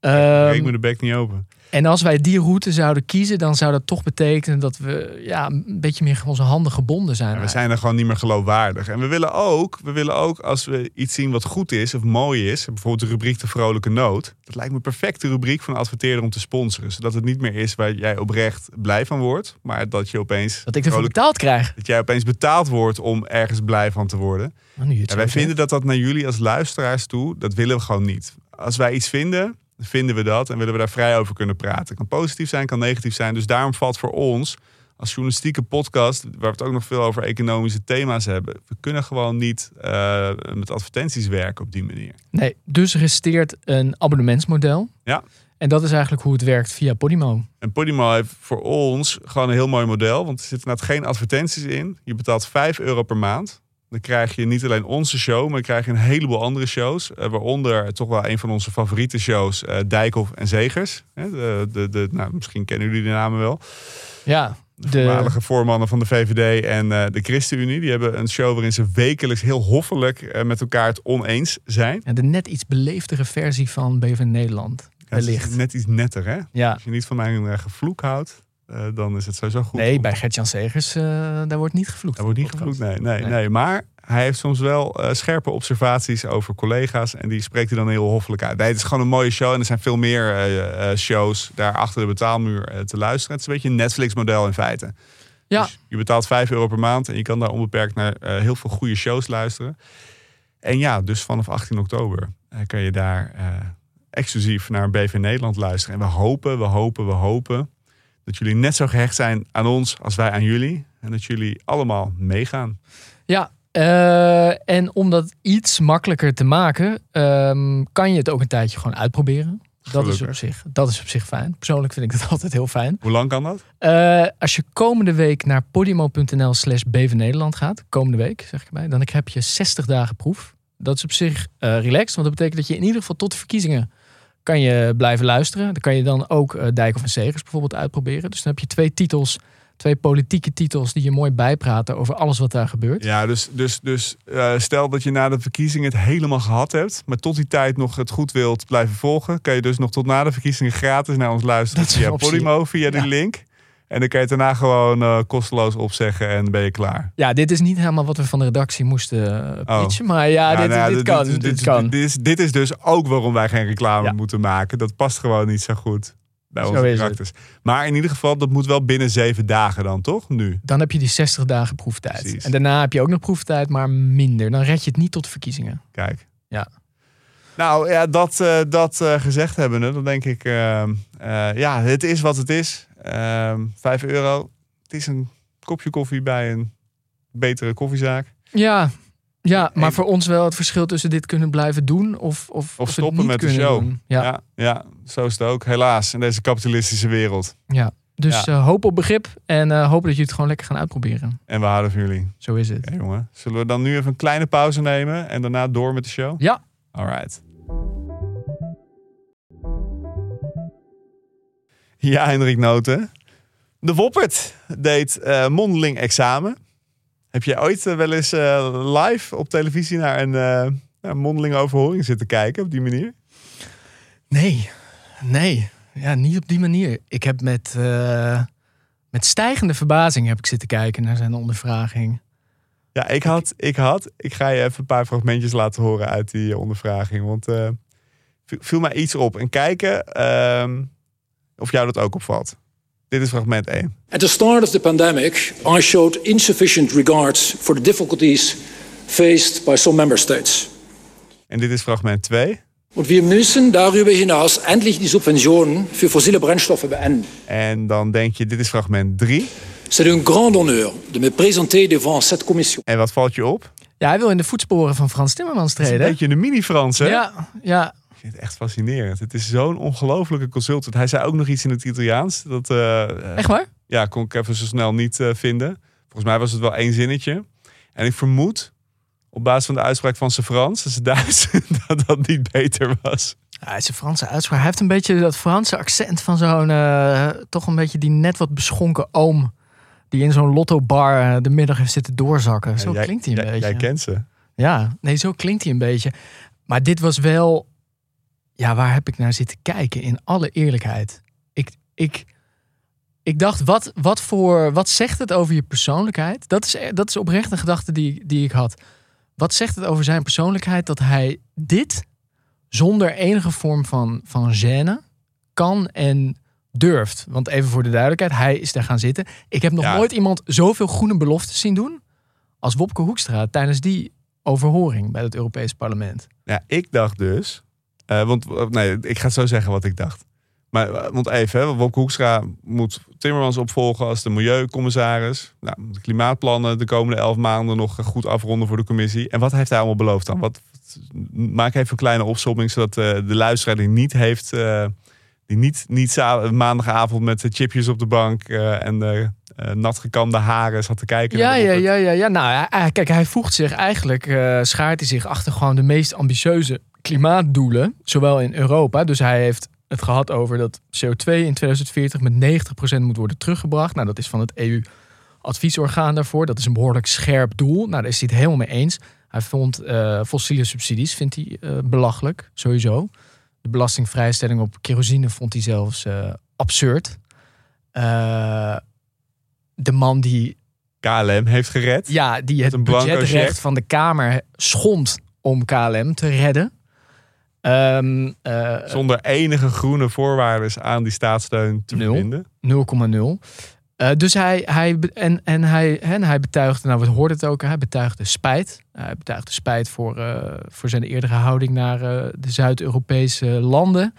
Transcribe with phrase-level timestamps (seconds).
[0.00, 1.46] Ehm, ik moet de bek niet open.
[1.70, 5.46] En als wij die route zouden kiezen, dan zou dat toch betekenen dat we ja,
[5.46, 7.34] een beetje meer onze handen gebonden zijn.
[7.34, 8.88] Ja, we zijn er gewoon niet meer geloofwaardig.
[8.88, 12.02] En we willen ook, we willen ook als we iets zien wat goed is of
[12.02, 14.34] mooi is, bijvoorbeeld de rubriek De Vrolijke Noot.
[14.44, 16.92] Dat lijkt me een perfecte rubriek van adverteerder om te sponsoren.
[16.92, 20.62] Zodat het niet meer is waar jij oprecht blij van wordt, maar dat je opeens,
[20.64, 21.74] Dat ik ervoor betaald krijg.
[21.74, 24.54] dat jij opeens betaald wordt om ergens blij van te worden.
[24.74, 27.82] Nou, Ja, zo wij vinden dat dat naar jullie als luisteraars toe, dat willen we
[27.82, 28.34] gewoon niet.
[28.50, 31.86] Als wij iets vinden, vinden we dat en willen we daar vrij over kunnen praten.
[31.86, 33.34] Het kan positief zijn, kan negatief zijn.
[33.34, 34.56] Dus daarom valt voor ons
[34.98, 39.04] als journalistieke podcast, waar we het ook nog veel over economische thema's hebben, we kunnen
[39.04, 42.14] gewoon niet eh, met advertenties werken op die manier.
[42.30, 44.88] Nee, dus resteert een abonnementsmodel.
[45.04, 45.22] Ja.
[45.58, 47.44] En dat is eigenlijk hoe het werkt via Podimo.
[47.58, 51.04] En Podimo heeft voor ons gewoon een heel mooi model, want er zitten net geen
[51.04, 51.98] advertenties in.
[52.04, 53.62] Je betaalt 5 euro per maand.
[53.90, 57.14] Dan krijg je niet alleen onze show, maar dan krijg je een heleboel andere shows.
[57.14, 61.04] eh, waaronder toch wel een van onze favoriete shows, eh Dijkhoff en Zegers.
[61.14, 63.60] Hè, De, de, de, nou, misschien kennen jullie de namen wel.
[64.24, 67.80] Ja, De, voormalige voormannen van de VVD en eh, de ChristenUnie.
[67.80, 72.00] Die hebben een show waarin ze wekelijks heel hoffelijk met elkaar het oneens zijn.
[72.04, 74.88] ja, de net iets beleefdere versie van BV Nederland.
[74.90, 75.56] Ja, het is Wellicht.
[75.56, 76.38] net iets netter, hè?
[76.52, 76.72] Ja.
[76.72, 79.80] Als je niet van mijn uh, gevloek houdt, uh, dan is het sowieso goed.
[79.80, 81.02] Nee, om- bij Gert-Jan Segers, uh,
[81.46, 82.16] daar wordt niet gevloekt.
[82.16, 83.30] Daar wordt niet gevloekt, nee, nee, Nee.
[83.30, 83.48] nee.
[83.50, 87.14] Maar hij heeft soms wel uh, scherpe observaties over collega's.
[87.14, 88.56] En die spreekt hij dan heel hoffelijk uit.
[88.58, 89.52] Nee, het is gewoon een mooie show.
[89.52, 90.48] En er zijn veel meer
[90.90, 93.32] uh, shows daar achter de betaalmuur uh, te luisteren.
[93.36, 94.94] Het is een beetje een Netflix-model in feite.
[95.46, 95.62] Ja.
[95.62, 97.08] Dus je betaalt 5 euro per maand.
[97.08, 99.76] En je kan daar onbeperkt naar uh, heel veel goede shows luisteren.
[100.60, 103.44] En ja, dus vanaf 18 oktober uh, kan je daar uh,
[104.10, 106.00] exclusief naar BV Nederland luisteren.
[106.00, 107.70] En we hopen, we hopen, we hopen
[108.28, 110.86] dat jullie net zo gehecht zijn aan ons als wij aan jullie.
[111.00, 112.78] En dat jullie allemaal meegaan.
[113.26, 118.46] Ja, uh, en om dat iets makkelijker te maken, um, kan je het ook een
[118.46, 119.62] tijdje gewoon uitproberen.
[119.92, 121.54] Dat is, op zich, dat is op zich fijn.
[121.58, 122.96] Persoonlijk vind ik dat altijd heel fijn.
[123.00, 123.64] Hoe lang kan dat?
[123.80, 128.88] Uh, als je komende week naar podimo.nl slash Nederland gaat, komende week zeg ik erbij,
[128.88, 130.54] dan heb je 60 dagen proef.
[130.78, 133.30] Dat is op zich uh, relaxed, want dat betekent dat je in ieder geval tot
[133.30, 133.90] de verkiezingen
[134.48, 135.64] kan je blijven luisteren.
[135.66, 138.30] Dan kan je dan ook uh, Dijkhoff en Segers bijvoorbeeld uitproberen.
[138.30, 139.38] Dus dan heb je twee titels,
[139.76, 143.04] twee politieke titels die je mooi bijpraten over alles wat daar gebeurt.
[143.04, 147.02] Ja, dus, dus, dus uh, stel dat je na de verkiezingen het helemaal gehad hebt,
[147.06, 150.06] maar tot die tijd nog het goed wilt blijven volgen, kan je dus nog tot
[150.06, 152.10] na de verkiezingen gratis naar ons luisteren via.
[152.10, 153.06] Podimo, via die Ja.
[153.06, 153.46] link.
[153.88, 157.12] En dan kan je het daarna gewoon eh, kosteloos opzeggen en ben je klaar.
[157.14, 159.18] Ja, dit is niet helemaal wat we van de redactie moesten
[159.68, 159.82] uh, Oh.
[159.82, 160.06] pitchen.
[160.06, 161.24] Maar ja, dit, nou ja, dit, kan.
[161.24, 161.88] Dit, dit, kan.
[161.90, 164.12] Dit is, dit is dus ook waarom wij geen reclame Ja.
[164.12, 164.78] moeten maken.
[164.78, 166.16] Dat past gewoon niet zo goed
[166.48, 167.30] bij Zo onze karakters.
[167.62, 170.28] Maar in ieder geval, dat moet wel binnen zeven dagen dan, toch?
[170.28, 170.58] Nu.
[170.62, 172.20] Dan heb je die 60 dagen proeftijd.
[172.22, 172.44] Precies.
[172.44, 174.50] En daarna heb je ook nog proeftijd, maar minder.
[174.50, 175.80] Dan red je het niet tot verkiezingen.
[175.92, 176.26] Kijk.
[176.48, 176.68] Ja.
[177.58, 182.02] Nou ja, dat, eh, dat eh, gezegd hebbende, dan denk ik, eh, eh, ja, het
[182.02, 182.86] is wat het is.
[183.02, 184.50] Ehm vijf euro,
[184.82, 185.28] het is een
[185.64, 186.72] kopje koffie bij een
[187.30, 188.32] betere koffiezaak.
[188.42, 188.90] Ja,
[189.42, 192.74] ja maar En- voor ons wel het verschil tussen dit kunnen blijven doen of, of,
[192.84, 193.90] stoppen met de show.
[194.06, 195.64] Ja, Ja, ja, zo is het ook.
[195.64, 197.56] Helaas, in deze kapitalistische wereld.
[198.14, 198.60] Dus Ja.
[198.60, 201.40] hoop op begrip en hoop dat jullie het gewoon lekker gaan uitproberen.
[201.46, 202.30] En we houden van jullie.
[202.36, 202.90] Zo is het.
[202.96, 203.28] Jongen.
[203.32, 206.40] Zullen we dan nu even een kleine pauze nemen en daarna door met de show?
[206.40, 206.62] Ja.
[206.90, 207.42] Alright.
[212.14, 213.10] Ja, Hendrik Noten.
[213.80, 216.56] De Woppert deed eh, mondeling examen.
[217.30, 221.56] Heb je ooit eh, wel eens eh, live op televisie naar een, naar een mondelinge
[221.56, 223.14] overhoring zitten kijken op die manier?
[224.28, 224.70] Nee,
[225.22, 225.70] nee.
[225.92, 226.98] Ja, niet op die manier.
[227.08, 227.74] Ik heb met,
[229.10, 232.20] met stijgende verbazing heb ik zitten kijken naar zijn ondervraging.
[232.92, 234.10] Ja, ik had, ik had.
[234.16, 237.24] Ik ga je even een paar fragmentjes laten horen uit die ondervraging.
[237.26, 237.44] Want
[238.46, 239.36] viel- viel mij iets op.
[239.36, 240.82] En kijken ehm,
[241.58, 242.54] of jou dat ook opvalt.
[243.08, 243.94] Dit is fragment 1.
[244.10, 248.56] At the start of the pandemic, I showed insufficient regard for the difficulties
[249.06, 250.68] faced by some member states.
[251.46, 252.60] En dit is fragment 2.
[252.94, 257.24] Und wir müssen darüber hinaus endlich die Subventionen für fossile Brennstoffe beenden.
[257.44, 259.44] En dan denk je, dit is fragment 3.
[259.88, 262.82] C'est un grand honneur de me présenter devant cette commission.
[262.84, 263.70] En wat valt je op?
[263.98, 266.10] Ja, hij wil in de voetsporen van Frans Timmermans Het is een treden.
[266.12, 267.08] beetje een mini-Frans, hè?
[267.08, 267.94] Ja, ja.
[268.18, 269.18] Ik vind het echt fascinerend.
[269.18, 270.94] Het is zo'n ongelofelijke consultant.
[270.94, 272.42] Hij zei ook nog iets in het Italiaans.
[272.42, 273.66] Dat, eh, Echt waar?
[273.86, 275.80] Ja, kon ik even zo snel niet eh, vinden.
[276.02, 277.44] Volgens mij was het wel één zinnetje.
[277.92, 278.72] En ik vermoed,
[279.30, 281.48] op basis van de uitspraak van zijn Frans, zijn Duits,
[281.86, 283.36] dat dat niet beter was.
[283.50, 284.58] Ja, hij is een Franse uitspraak.
[284.58, 286.70] Hij heeft een beetje dat Franse accent van zo'n...
[286.70, 289.52] eh, toch een beetje die net wat beschonken oom...
[290.08, 292.78] die in zo'n lotto-bar eh, de middag heeft zitten doorzakken.
[292.78, 293.68] Zo Ja, jij- klinkt hij een jij, beetje.
[293.68, 294.22] Jij kent ze.
[294.54, 296.12] Ja, nee, zo klinkt hij een beetje.
[296.66, 297.66] Maar dit was wel...
[298.58, 300.00] Ja, waar heb ik naar zitten kijken?
[300.00, 301.22] In alle eerlijkheid.
[301.52, 302.24] Ik, ik,
[303.22, 306.48] ik dacht, wat, wat, voor, wat zegt het over je persoonlijkheid?
[306.48, 308.82] Dat is, dat is oprecht een gedachte die, die ik had.
[309.34, 312.02] Wat zegt het over zijn persoonlijkheid dat hij dit
[312.68, 315.04] zonder enige vorm van, van gêne
[315.54, 316.36] kan en
[316.72, 317.26] durft?
[317.28, 319.26] Want even voor de duidelijkheid, hij is daar gaan zitten.
[319.48, 319.96] Ik heb nog Ja.
[319.96, 322.02] nooit iemand zoveel groene beloftes zien doen
[322.58, 326.26] als Wopke Hoekstra tijdens die overhoring bij het Europees Parlement.
[326.44, 327.62] Ja, ik dacht dus...
[328.08, 330.24] eh, want eh, nee, ik ga zo zeggen wat ik dacht.
[330.70, 335.54] Maar, eh, want even, hè, Wopke Hoekstra moet Timmermans opvolgen als de milieucommissaris.
[335.60, 339.28] Nou, de klimaatplannen de komende elf maanden nog goed afronden voor de commissie.
[339.28, 340.38] En wat heeft hij allemaal beloofd dan?
[340.38, 340.60] Wat,
[341.32, 344.50] maak even een kleine opsomming, zodat de luisteraar die niet heeft...
[345.46, 346.16] die niet, niet
[346.50, 349.30] maandagavond met de chipjes op de bank en de
[349.74, 351.38] natgekamde haren zat te kijken.
[351.38, 352.28] Ja, ja, ja, ja, ja.
[352.28, 354.24] Nou, kijk, hij voegt zich eigenlijk,
[354.62, 359.04] schaart hij zich achter gewoon de meest ambitieuze klimaatdoelen, zowel in Europa.
[359.04, 362.62] Dus hij heeft het gehad over dat CO2 in 2040 met
[362.96, 363.94] 90% moet worden teruggebracht.
[363.94, 366.46] Nou, dat is van het EU-adviesorgaan daarvoor.
[366.46, 367.86] Dat is een behoorlijk scherp doel.
[367.86, 368.98] Nou, daar is hij het helemaal mee eens.
[369.28, 373.08] Hij vond eh, fossiele subsidies vindt hij, eh, belachelijk, sowieso.
[373.60, 377.18] De belastingvrijstelling op kerosine vond hij zelfs eh, absurd.
[379.74, 380.56] De man die
[381.00, 382.08] KLM heeft gered.
[382.08, 386.77] ja, die het budgetrecht van de Kamer schond om KLM te redden.
[387.60, 392.14] Ehm, eh, Zonder enige groene voorwaarden aan die staatssteun te Nul.
[392.14, 392.46] verbinden.
[392.60, 393.38] 0,0.
[393.96, 397.62] Eh, dus hij, hij, en, en, hij, en hij betuigde, nou we hoorden het ook,
[397.62, 398.80] hij betuigde spijt.
[398.92, 401.98] Hij betuigde spijt voor, eh, voor zijn eerdere houding naar
[402.38, 404.14] de Zuid-Europese landen.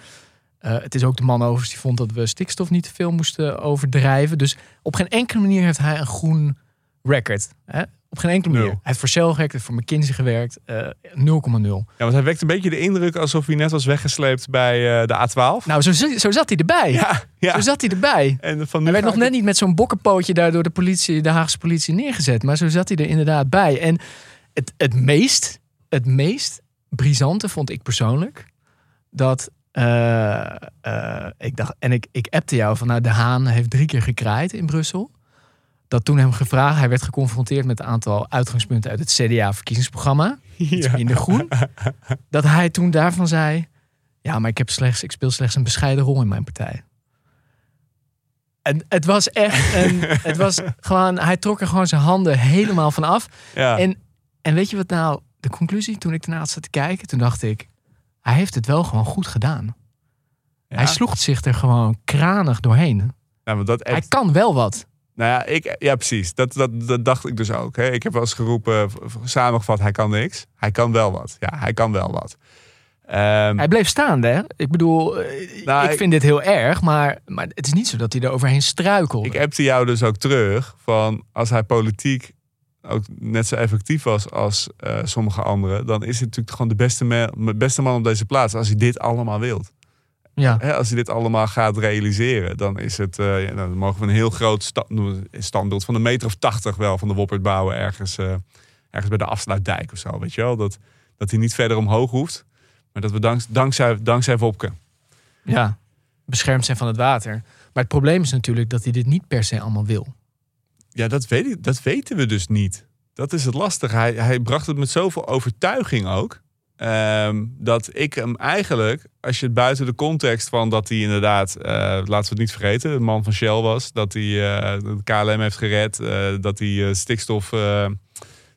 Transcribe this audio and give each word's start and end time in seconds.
Het 0.60 0.96
is 0.96 1.04
ook 1.04 1.18
de 1.18 1.24
man 1.24 1.42
overigens 1.42 1.70
die 1.70 1.80
vond 1.80 1.98
dat 1.98 2.12
we 2.12 2.26
stikstof 2.26 2.70
niet 2.70 2.84
te 2.84 2.94
veel 2.94 3.12
moesten 3.12 3.60
overdrijven. 3.60 4.38
Dus 4.38 4.58
op 4.82 4.96
geen 4.96 5.08
enkele 5.08 5.42
manier 5.42 5.64
heeft 5.64 5.78
hij 5.78 6.00
een 6.00 6.06
groen 6.06 6.58
record. 7.04 7.50
Hè? 7.66 7.84
Op 8.10 8.18
geen 8.18 8.32
enkele 8.32 8.54
manier. 8.54 8.68
Nul. 8.70 8.76
Hij 8.78 8.86
heeft 8.86 9.00
voor 9.00 9.10
Shell 9.10 9.30
gewerkt, 9.30 9.54
heeft 9.54 9.66
voor 9.66 9.76
McKinsey 9.76 10.14
gewerkt. 10.14 10.60
eh 10.66 10.88
0,0. 11.02 11.16
Ja, 11.18 11.84
want 11.98 12.14
hij 12.14 12.24
wekt 12.24 12.42
een 12.42 12.48
beetje 12.48 12.70
de 12.70 12.80
indruk 12.80 13.16
alsof 13.16 13.46
hij 13.46 13.56
net 13.56 13.72
was 13.72 13.86
weggesleept 13.86 14.50
bij 14.50 15.02
eh, 15.02 15.08
de 15.08 15.30
A12. 15.30 15.66
Nou, 15.66 15.82
zo, 15.82 15.92
zo 16.18 16.32
zat 16.32 16.50
hij 16.50 16.58
erbij. 16.58 16.92
ja, 16.92 17.24
ja. 17.38 17.54
Zo 17.54 17.60
zat 17.60 17.82
hij 17.82 17.90
erbij. 17.90 18.38
En 18.40 18.68
van 18.68 18.84
Hij 18.84 18.92
werd 18.92 19.04
nog 19.04 19.14
ik 19.14 19.20
net 19.20 19.32
niet 19.32 19.44
met 19.44 19.58
zo'n 19.58 19.76
bokkenpootje 19.76 20.34
daar 20.34 20.52
door 20.52 20.64
de 20.64 20.70
politie, 20.70 21.22
de 21.22 21.30
Haagse 21.30 21.58
politie 21.58 21.94
neergezet. 21.94 22.44
Maar 22.44 22.58
zo 22.58 22.68
zat 22.68 22.88
hij 22.88 22.98
er 22.98 23.10
inderdaad 23.10 23.50
bij. 23.50 23.80
En 23.82 24.00
het, 24.54 24.74
het 24.78 24.94
meest, 24.94 25.60
het 25.90 26.06
meest 26.06 26.62
brisante 26.90 27.50
vond 27.50 27.70
ik 27.70 27.82
persoonlijk 27.84 28.46
dat 29.12 29.50
eh, 29.72 30.56
eh, 30.82 31.26
ik 31.38 31.56
dacht, 31.56 31.76
en 31.80 31.92
ik, 31.92 32.08
ik 32.12 32.28
appte 32.30 32.56
jou 32.56 32.78
van, 32.78 32.88
nou, 32.88 33.02
De 33.02 33.10
Haan 33.10 33.46
heeft 33.48 33.70
drie 33.70 33.86
keer 33.86 34.02
gekraaid 34.02 34.54
in 34.54 34.66
Brussel. 34.66 35.12
Dat 35.90 36.06
toen 36.06 36.18
hem 36.18 36.32
gevraagd, 36.32 36.78
hij 36.80 36.90
werd 36.90 37.02
geconfronteerd 37.02 37.66
met 37.66 37.80
een 37.80 37.86
aantal 37.86 38.30
uitgangspunten 38.32 38.90
uit 38.92 39.00
het 39.00 39.10
CDA-verkiezingsprogramma. 39.14 40.38
Iets 40.58 40.86
Ja. 40.86 40.92
minder 40.92 41.16
groen. 41.16 41.50
Dat 42.30 42.44
hij 42.44 42.70
toen 42.70 42.92
daarvan 42.92 43.28
zei, 43.28 43.68
ja, 44.22 44.40
maar 44.40 44.50
ik, 44.50 44.58
heb 44.58 44.70
slechts, 44.70 45.04
ik 45.04 45.12
speel 45.12 45.32
slechts 45.32 45.56
een 45.56 45.64
bescheiden 45.64 46.04
rol 46.04 46.22
in 46.22 46.28
mijn 46.28 46.44
partij. 46.44 46.84
En 48.62 48.86
het 48.90 49.06
was 49.06 49.30
echt, 49.30 49.74
een, 49.76 50.00
het 50.30 50.38
was 50.38 50.60
gewoon, 50.80 51.20
hij 51.20 51.38
trok 51.38 51.62
er 51.62 51.68
gewoon 51.68 51.88
zijn 51.88 52.02
handen 52.02 52.40
helemaal 52.40 52.92
van 52.92 53.04
af. 53.04 53.28
Ja. 53.56 53.78
En, 53.78 53.98
en 54.42 54.54
weet 54.54 54.70
je 54.70 54.76
wat 54.78 54.90
nou 54.90 55.20
de 55.40 55.50
conclusie? 55.50 55.98
Toen 55.98 56.14
ik 56.14 56.26
daarna 56.26 56.46
zat 56.46 56.64
te 56.64 56.70
kijken, 56.70 57.08
toen 57.08 57.20
dacht 57.20 57.42
ik, 57.44 57.68
hij 58.22 58.34
heeft 58.34 58.56
het 58.56 58.66
wel 58.66 58.84
gewoon 58.84 59.06
goed 59.06 59.28
gedaan. 59.28 59.76
Ja. 60.68 60.76
Hij 60.78 60.86
sloeg 60.86 61.18
zich 61.18 61.42
er 61.44 61.54
gewoon 61.54 61.98
kranig 62.06 62.60
doorheen. 62.60 62.98
Nou, 63.44 63.58
maar 63.58 63.66
dat 63.66 63.88
Hij 63.88 64.04
kan 64.08 64.32
wel 64.34 64.54
wat. 64.54 64.86
Nou 65.20 65.32
ja, 65.32 65.46
ik, 65.46 65.76
ja 65.80 65.96
precies. 65.96 66.34
Dat, 66.34 66.54
dat, 66.54 66.88
dat 66.88 67.06
dacht 67.06 67.28
ik 67.28 67.38
dus 67.38 67.52
ook. 67.52 67.76
Hè. 67.76 67.92
Ik 67.92 68.04
heb 68.04 68.12
wel 68.14 68.22
eens 68.22 68.34
geroepen, 68.34 68.90
samengevat, 69.24 69.80
hij 69.80 69.92
kan 69.92 70.10
niks. 70.10 70.46
Hij 70.56 70.72
kan 70.72 70.92
wel 70.92 71.12
wat. 71.12 71.38
Ja, 71.40 71.50
hij 71.58 71.74
kan 71.74 71.92
wel 71.92 72.12
wat. 72.12 72.38
Ehm, 73.06 73.58
Hij 73.58 73.68
bleef 73.68 73.88
staande, 73.88 74.28
hè? 74.28 74.42
Ik 74.56 74.70
bedoel, 74.70 75.20
eh, 75.24 75.66
Nou, 75.66 75.86
ik 75.86 75.92
ik- 75.92 75.98
vind 75.98 76.12
dit 76.12 76.22
heel 76.22 76.42
erg, 76.42 76.82
maar, 76.82 77.18
maar 77.26 77.48
het 77.54 77.66
is 77.68 77.74
niet 77.74 77.88
zo 77.88 77.98
dat 77.98 78.14
hij 78.14 78.22
er 78.22 78.30
overheen 78.30 78.62
struikelde. 78.62 79.28
ik 79.28 79.38
appte 79.40 79.64
jou 79.64 79.86
dus 79.86 80.04
ook 80.04 80.18
terug 80.18 80.76
van 80.84 81.24
als 81.32 81.50
hij 81.50 81.64
politiek 81.64 82.32
ook 82.82 83.04
net 83.20 83.48
zo 83.48 83.56
effectief 83.56 84.04
was 84.04 84.32
als 84.32 84.68
eh, 84.78 84.98
sommige 85.04 85.42
anderen, 85.42 85.86
dan 85.86 86.04
is 86.04 86.18
hij 86.18 86.26
natuurlijk 86.26 86.52
gewoon 86.52 86.68
de 86.68 86.76
beste, 86.76 87.06
me- 87.06 87.54
beste 87.56 87.82
man 87.82 87.96
op 87.96 88.04
deze 88.04 88.26
plaats 88.26 88.56
als 88.56 88.68
hij 88.68 88.76
dit 88.78 89.00
allemaal 89.00 89.40
wilt. 89.40 89.72
Ja. 90.40 90.58
Hè, 90.60 90.74
als 90.76 90.88
hij 90.88 90.98
dit 90.98 91.10
allemaal 91.10 91.48
gaat 91.48 91.78
realiseren, 91.78 92.58
dan 92.58 92.80
is 92.80 92.98
het, 92.98 93.20
eh, 93.20 93.48
ja, 93.48 93.54
dan 93.54 93.78
mogen 93.78 94.02
we 94.02 94.08
een 94.08 94.14
heel 94.14 94.30
groot 94.30 94.64
sta- 94.64 94.86
standbeeld 95.32 95.86
van 95.86 95.96
een 95.96 96.02
meter 96.02 96.28
of 96.28 96.36
tachtig 96.36 96.76
wel 96.76 96.98
van 96.98 97.08
de 97.08 97.14
Woppert 97.14 97.42
bouwen 97.42 97.76
ergens, 97.76 98.18
eh, 98.18 98.26
ergens 98.90 99.10
bij 99.10 99.18
de 99.18 99.26
afsluitdijk 99.26 99.92
of 99.92 99.98
zo, 99.98 100.20
weet 100.20 100.34
je 100.34 100.42
wel? 100.42 100.56
Dat, 100.56 100.78
dat 101.18 101.30
hij 101.30 101.40
niet 101.40 101.54
verder 101.54 101.78
omhoog 101.78 102.12
hoeft, 102.12 102.46
maar 102.94 103.02
dat 103.02 103.12
we 103.12 103.20
dank, 103.20 103.42
dankzij, 103.50 103.98
dankzij 104.02 104.38
Wopke. 104.38 104.72
ja, 105.44 105.78
beschermd 106.26 106.66
zijn 106.66 106.78
van 106.78 106.88
het 106.88 106.98
water. 106.98 107.32
Maar 107.74 107.84
het 107.84 107.88
probleem 107.88 108.22
is 108.22 108.32
natuurlijk 108.32 108.70
dat 108.70 108.84
hij 108.84 108.92
dit 108.92 109.06
niet 109.06 109.28
per 109.28 109.44
se 109.44 109.60
allemaal 109.60 109.86
wil. 109.86 110.08
Ja, 110.90 111.08
dat, 111.08 111.28
weet 111.28 111.64
dat 111.64 111.84
weten 111.84 112.18
we 112.18 112.26
dus 112.26 112.48
niet. 112.48 112.86
Dat 113.14 113.34
is 113.34 113.46
het 113.46 113.54
lastige. 113.54 113.96
Hij, 113.96 114.14
hij 114.14 114.40
bracht 114.40 114.66
het 114.66 114.78
met 114.78 114.90
zoveel 114.90 115.28
overtuiging 115.28 116.08
ook. 116.08 116.42
Ehm, 116.80 117.46
dat 117.58 117.90
ik 117.94 118.14
hem 118.14 118.36
eigenlijk, 118.36 119.04
als 119.22 119.40
je 119.40 119.46
het 119.46 119.56
buiten 119.56 119.86
de 119.86 119.96
context 119.96 120.50
van 120.50 120.70
dat 120.70 120.90
hij 120.90 120.98
inderdaad, 121.00 121.56
eh, 121.56 121.72
laten 122.06 122.08
we 122.08 122.16
het 122.30 122.38
niet 122.38 122.52
vergeten, 122.52 122.92
de 122.92 123.00
man 123.00 123.24
van 123.24 123.34
Shell 123.34 123.62
was, 123.62 123.92
dat 123.92 124.14
hij 124.14 124.22
eh, 124.24 124.80
de 124.80 124.98
KLM 125.04 125.40
heeft 125.40 125.58
gered, 125.58 126.00
eh, 126.00 126.28
dat 126.42 126.60
hij 126.60 126.88
eh, 126.88 126.94
stikstof, 126.94 127.52
eh, 127.54 127.86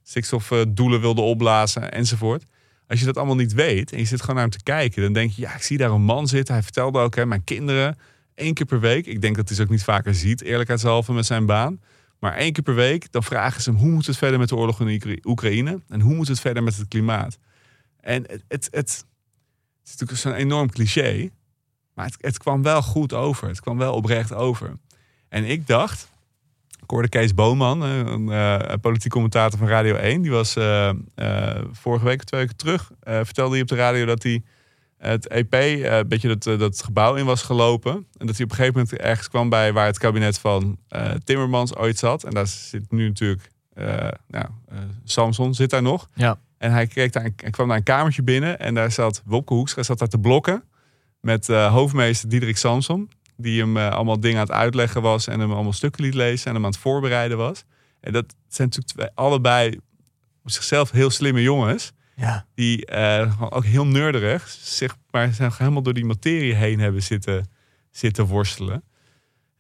stikstofdoelen 0.02 1.00
wilde 1.00 1.20
opblazen 1.20 1.92
enzovoort. 1.92 2.44
Als 2.88 3.00
je 3.00 3.06
dat 3.06 3.16
allemaal 3.16 3.37
niet 3.37 3.52
weet 3.54 3.92
en 3.92 3.98
je 3.98 4.04
zit 4.04 4.20
gewoon 4.20 4.35
naar 4.37 4.44
hem 4.44 4.52
te 4.58 4.62
kijken, 4.62 5.02
dan 5.02 5.12
denk 5.12 5.30
je, 5.30 5.42
ja, 5.42 5.54
ik 5.54 5.62
zie 5.62 5.78
daar 5.78 5.90
een 5.90 6.02
man 6.02 6.28
zitten. 6.28 6.54
Hij 6.54 6.62
vertelde 6.62 6.98
ook, 6.98 7.14
hè, 7.14 7.26
mijn 7.26 7.44
kinderen, 7.44 7.98
één 8.35 8.54
keer 8.54 8.66
per 8.66 8.80
week. 8.80 9.06
Ik 9.06 9.20
denk 9.20 9.37
dat 9.37 9.48
hij 9.48 9.56
ze 9.56 9.62
ook 9.62 9.68
niet 9.68 9.85
vaker 9.85 10.14
ziet, 10.14 10.42
eerlijkheidshalve 10.42 11.12
met 11.12 11.26
zijn 11.26 11.46
baan. 11.46 11.80
Maar 12.18 12.35
één 12.37 12.52
keer 12.52 12.62
per 12.62 12.74
week, 12.74 13.12
dan 13.12 13.22
vragen 13.22 13.62
ze 13.62 13.70
hem 13.70 13.78
hoe 13.78 13.90
moet 13.90 14.06
het 14.06 14.16
verder 14.16 14.38
met 14.38 14.48
de 14.48 14.56
oorlog 14.56 14.80
in 14.80 14.88
Oekra- 14.88 15.16
Oekraïne 15.24 15.80
en 15.88 16.00
hoe 16.00 16.14
moet 16.14 16.28
het 16.28 16.40
verder 16.40 16.62
met 16.62 16.76
het 16.76 16.88
klimaat. 16.88 17.38
En 18.02 18.24
het, 18.48 18.68
is 18.72 19.04
natuurlijk 19.90 20.18
zo'n 20.18 20.34
enorm 20.34 20.70
cliché, 20.70 21.30
maar 21.94 22.04
het, 22.04 22.16
het 22.20 22.38
kwam 22.38 22.62
wel 22.62 22.82
goed 22.82 23.12
over. 23.12 23.48
Het 23.48 23.60
kwam 23.60 23.78
wel 23.78 23.94
oprecht 23.94 24.32
over. 24.32 24.76
En 25.28 25.44
ik 25.44 25.66
dacht, 25.66 26.08
ik 26.82 26.90
hoorde 26.90 27.08
Kees 27.08 27.34
Boonman, 27.34 27.84
eh, 27.84 27.98
een 27.98 28.28
eh, 28.28 28.74
politiek 28.80 29.12
commentator 29.12 29.58
van 29.58 29.68
Radio 29.68 29.94
1, 29.94 30.22
die 30.22 30.30
was 30.30 30.56
eh, 30.56 30.90
vorige 31.72 32.04
week 32.04 32.22
twee 32.22 32.40
weken 32.40 32.56
terug, 32.56 32.90
vertelde 33.02 33.52
hij 33.52 33.62
op 33.62 33.68
de 33.68 33.74
radio 33.74 34.04
dat 34.04 34.22
hij 34.22 34.42
het 34.98 35.26
EP 35.28 35.52
een 35.52 36.08
beetje 36.08 36.36
dat, 36.36 36.58
dat 36.58 36.82
gebouw 36.82 37.14
in 37.14 37.24
was 37.24 37.42
gelopen. 37.42 37.92
En 37.92 38.26
dat 38.26 38.36
hij 38.36 38.44
op 38.44 38.50
een 38.50 38.56
gegeven 38.56 38.80
moment 38.80 38.96
ergens 38.96 39.28
kwam 39.28 39.48
bij 39.48 39.72
waar 39.72 39.86
het 39.86 39.98
kabinet 39.98 40.38
van 40.38 40.78
Timmermans 41.24 41.76
ooit 41.76 41.98
zat. 41.98 42.24
En 42.24 42.30
daar 42.30 42.46
zit 42.46 42.90
nu 42.90 43.06
natuurlijk 43.08 43.50
nou, 44.26 44.46
Samson 45.04 45.54
zit 45.54 45.70
daar 45.70 45.82
nog. 45.82 46.08
Ja. 46.14 46.38
En 46.62 46.72
hij, 46.72 46.87
kreeg 46.87 47.11
daar, 47.11 47.29
hij 47.37 47.51
kwam 47.51 47.66
naar 47.66 47.77
een 47.77 47.83
kamertje 47.83 48.22
binnen 48.22 48.59
en 48.59 48.75
daar 48.75 48.92
zat 48.92 49.22
Wopke 49.25 49.55
Hoekstra 49.55 49.83
zat 49.83 49.98
daar 49.98 50.09
te 50.09 50.18
blokken 50.18 50.64
met 51.20 51.48
eh, 51.48 51.72
hoofdmeester 51.72 52.29
Diederik 52.29 52.57
Samson. 52.57 53.11
Die 53.37 53.61
hem 53.61 53.77
eh, 53.77 53.90
allemaal 53.90 54.20
dingen 54.20 54.38
aan 54.38 54.46
het 54.46 54.55
uitleggen 54.55 55.03
was 55.03 55.27
en 55.27 55.40
hem 55.40 55.53
allemaal 55.53 55.72
stukken 55.72 56.05
liet 56.05 56.14
lezen 56.14 56.46
en 56.46 56.55
hem 56.55 56.64
aan 56.64 56.70
het 56.70 56.81
voorbereiden 56.81 57.37
was. 57.38 57.64
En 58.01 58.12
dat 58.12 58.35
zijn 58.48 58.68
natuurlijk 58.68 58.94
twee, 58.94 59.09
allebei 59.14 59.81
op 60.44 60.51
zichzelf 60.51 60.90
heel 60.90 61.11
slimme 61.11 61.42
jongens 61.42 61.92
Ja. 62.16 62.46
die 62.55 62.87
eh, 62.87 63.42
ook 63.51 63.64
heel 63.64 63.87
nerderig, 63.87 64.48
zeg 64.48 64.96
maar, 65.11 65.33
zijn 65.33 65.53
helemaal 65.57 65.83
door 65.83 65.94
die 65.94 66.05
materie 66.05 66.55
heen 66.55 66.81
hebben 66.81 67.03
zitten, 67.03 67.51
zitten 67.90 68.27
worstelen. 68.27 68.85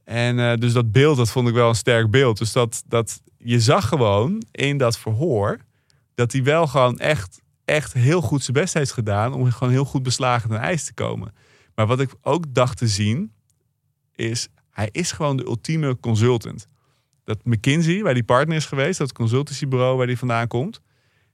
En 0.04 0.60
dus 0.60 0.72
dat 0.72 0.92
beeld, 0.92 1.16
dat 1.16 1.30
vond 1.30 1.48
ik 1.48 1.54
wel 1.54 1.68
een 1.68 1.74
sterk 1.74 2.10
beeld. 2.10 2.38
Dus 2.38 2.52
dat, 2.52 2.82
dat 2.86 3.22
je 3.38 3.60
zag 3.60 3.88
gewoon 3.88 4.42
in 4.50 4.76
dat 4.76 4.98
verhoor 4.98 5.58
dat 6.14 6.32
hij 6.32 6.42
wel 6.42 6.66
gewoon 6.66 6.98
echt, 6.98 7.40
echt 7.64 7.92
heel 7.92 8.20
goed 8.20 8.42
zijn 8.42 8.56
best 8.56 8.74
heeft 8.74 8.92
gedaan 8.92 9.32
om 9.32 9.50
gewoon 9.50 9.72
heel 9.72 9.84
goed 9.84 10.02
beslagen 10.02 10.48
ten 10.50 10.58
ijs 10.58 10.84
te 10.84 10.94
komen. 10.94 11.34
Maar 11.74 11.86
wat 11.86 12.00
ik 12.00 12.10
ook 12.20 12.54
dacht 12.54 12.78
te 12.78 12.88
zien, 12.88 13.32
is 14.14 14.48
hij 14.70 14.88
is 14.92 15.12
gewoon 15.12 15.36
de 15.36 15.44
ultieme 15.44 16.00
consultant. 16.00 16.66
Dat 17.24 17.44
McKinsey, 17.44 18.02
waar 18.02 18.14
die 18.14 18.24
partner 18.24 18.56
is 18.56 18.66
geweest, 18.66 18.98
dat 18.98 19.12
consultancybureau 19.12 19.96
waar 19.96 20.06
die 20.06 20.18
vandaan 20.18 20.46
komt, 20.46 20.80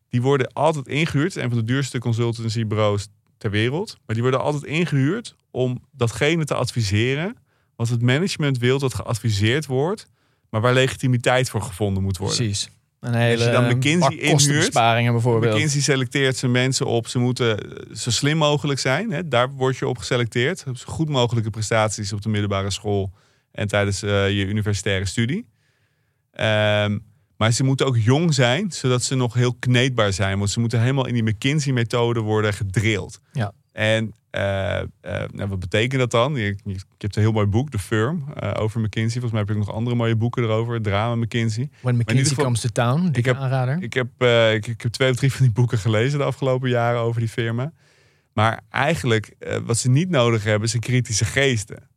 die 0.09 0.23
worden 0.23 0.53
altijd 0.53 0.89
ingehuurd. 0.89 1.37
Een 1.37 1.49
van 1.49 1.59
de 1.59 1.65
duurste 1.65 1.99
consultancybureaus 1.99 3.09
ter 3.39 3.51
wereld. 3.51 3.97
Maar 4.07 4.15
die 4.15 4.23
worden 4.23 4.41
altijd 4.41 4.65
ingehuurd 4.65 5.37
om 5.51 5.85
datgene 5.93 6.45
te 6.45 6.55
adviseren 6.55 7.37
wat 7.77 7.89
het 7.89 8.03
management 8.03 8.59
wil 8.59 8.79
dat 8.79 8.95
geadviseerd 8.95 9.67
wordt, 9.67 10.07
maar 10.51 10.61
waar 10.61 10.73
legitimiteit 10.73 11.51
voor 11.51 11.63
gevonden 11.63 12.03
moet 12.03 12.19
worden. 12.19 12.37
Precies. 12.37 12.71
Een 13.01 13.15
hele 13.15 13.45
je 13.45 13.51
dan 13.51 13.77
McKinsey 13.77 14.17
kostenbesparingen 14.31 15.13
bijvoorbeeld. 15.13 15.55
McKinsey 15.55 15.81
selecteert 15.81 16.37
zijn 16.37 16.51
mensen 16.51 16.87
op. 16.87 17.07
Ze 17.07 17.19
moeten 17.19 17.59
zo 17.95 18.11
slim 18.11 18.37
mogelijk 18.37 18.81
zijn. 18.81 19.11
Hè? 19.11 19.29
Daar 19.29 19.51
word 19.51 19.77
je 19.77 19.89
op 19.89 19.99
geselecteerd. 19.99 20.59
Zo 20.59 20.73
goed 20.85 21.09
mogelijke 21.09 21.51
prestaties 21.51 22.13
op 22.13 22.23
de 22.23 22.29
middelbare 22.29 22.71
school 22.71 23.13
en 23.53 23.69
tijdens 23.69 24.03
eh, 24.03 24.31
je 24.31 24.45
universitaire 24.45 25.05
studie. 25.05 25.47
Ehm, 26.33 26.99
maar 27.37 27.53
ze 27.53 27.65
moeten 27.65 27.87
ook 27.87 27.99
jong 27.99 28.35
zijn, 28.35 28.73
zodat 28.73 29.03
ze 29.03 29.15
nog 29.15 29.35
heel 29.35 29.55
kneedbaar 29.55 30.13
zijn. 30.13 30.39
Want 30.39 30.51
ze 30.51 30.61
moeten 30.61 30.81
helemaal 30.81 31.07
in 31.07 31.15
die 31.15 31.23
McKinsey-methode 31.23 32.21
worden 32.21 32.55
gedrild. 32.55 33.21
Ja. 33.33 33.53
En 33.73 34.15
nou, 34.31 35.49
wat 35.49 35.59
betekent 35.59 36.01
dat 36.01 36.11
dan? 36.11 36.35
Je, 36.35 36.57
hebt 36.99 37.17
een 37.17 37.23
heel 37.23 37.33
mooi 37.33 37.47
boek, 37.47 37.71
The 37.71 37.79
Firm, 37.79 38.25
eh, 38.35 38.51
over 38.63 38.81
McKinsey. 38.81 39.21
Volgens 39.21 39.33
mij 39.33 39.41
heb 39.41 39.51
ik 39.51 39.57
nog 39.57 39.73
andere 39.73 39.97
mooie 39.97 40.17
boeken 40.17 40.43
erover. 40.43 40.75
Het 40.75 40.83
drama 40.83 41.15
McKinsey. 41.15 41.71
When 41.81 41.97
McKinsey 41.97 42.25
geval- 42.29 42.45
comes 42.45 42.61
to 42.61 42.69
town, 42.73 43.09
Ik 43.13 43.25
heb- 43.25 43.37
aanrader. 43.37 43.83
Ik 43.83 43.93
heb, 43.93 44.23
ik, 44.55 44.67
ik 44.67 44.81
heb 44.83 44.93
twee 44.93 45.11
of 45.11 45.17
drie 45.17 45.33
van 45.33 45.45
die 45.45 45.55
boeken 45.55 45.79
gelezen 45.79 46.19
de 46.19 46.25
afgelopen 46.25 46.69
jaren 46.69 47.01
over 47.01 47.21
die 47.21 47.29
firma. 47.31 47.73
Maar 48.33 48.61
eigenlijk, 48.71 49.35
wat 49.65 49.77
ze 49.79 49.91
niet 49.91 50.09
nodig 50.11 50.45
hebben, 50.45 50.69
zijn 50.69 50.83
kritische 50.83 51.25
geesten. 51.25 51.89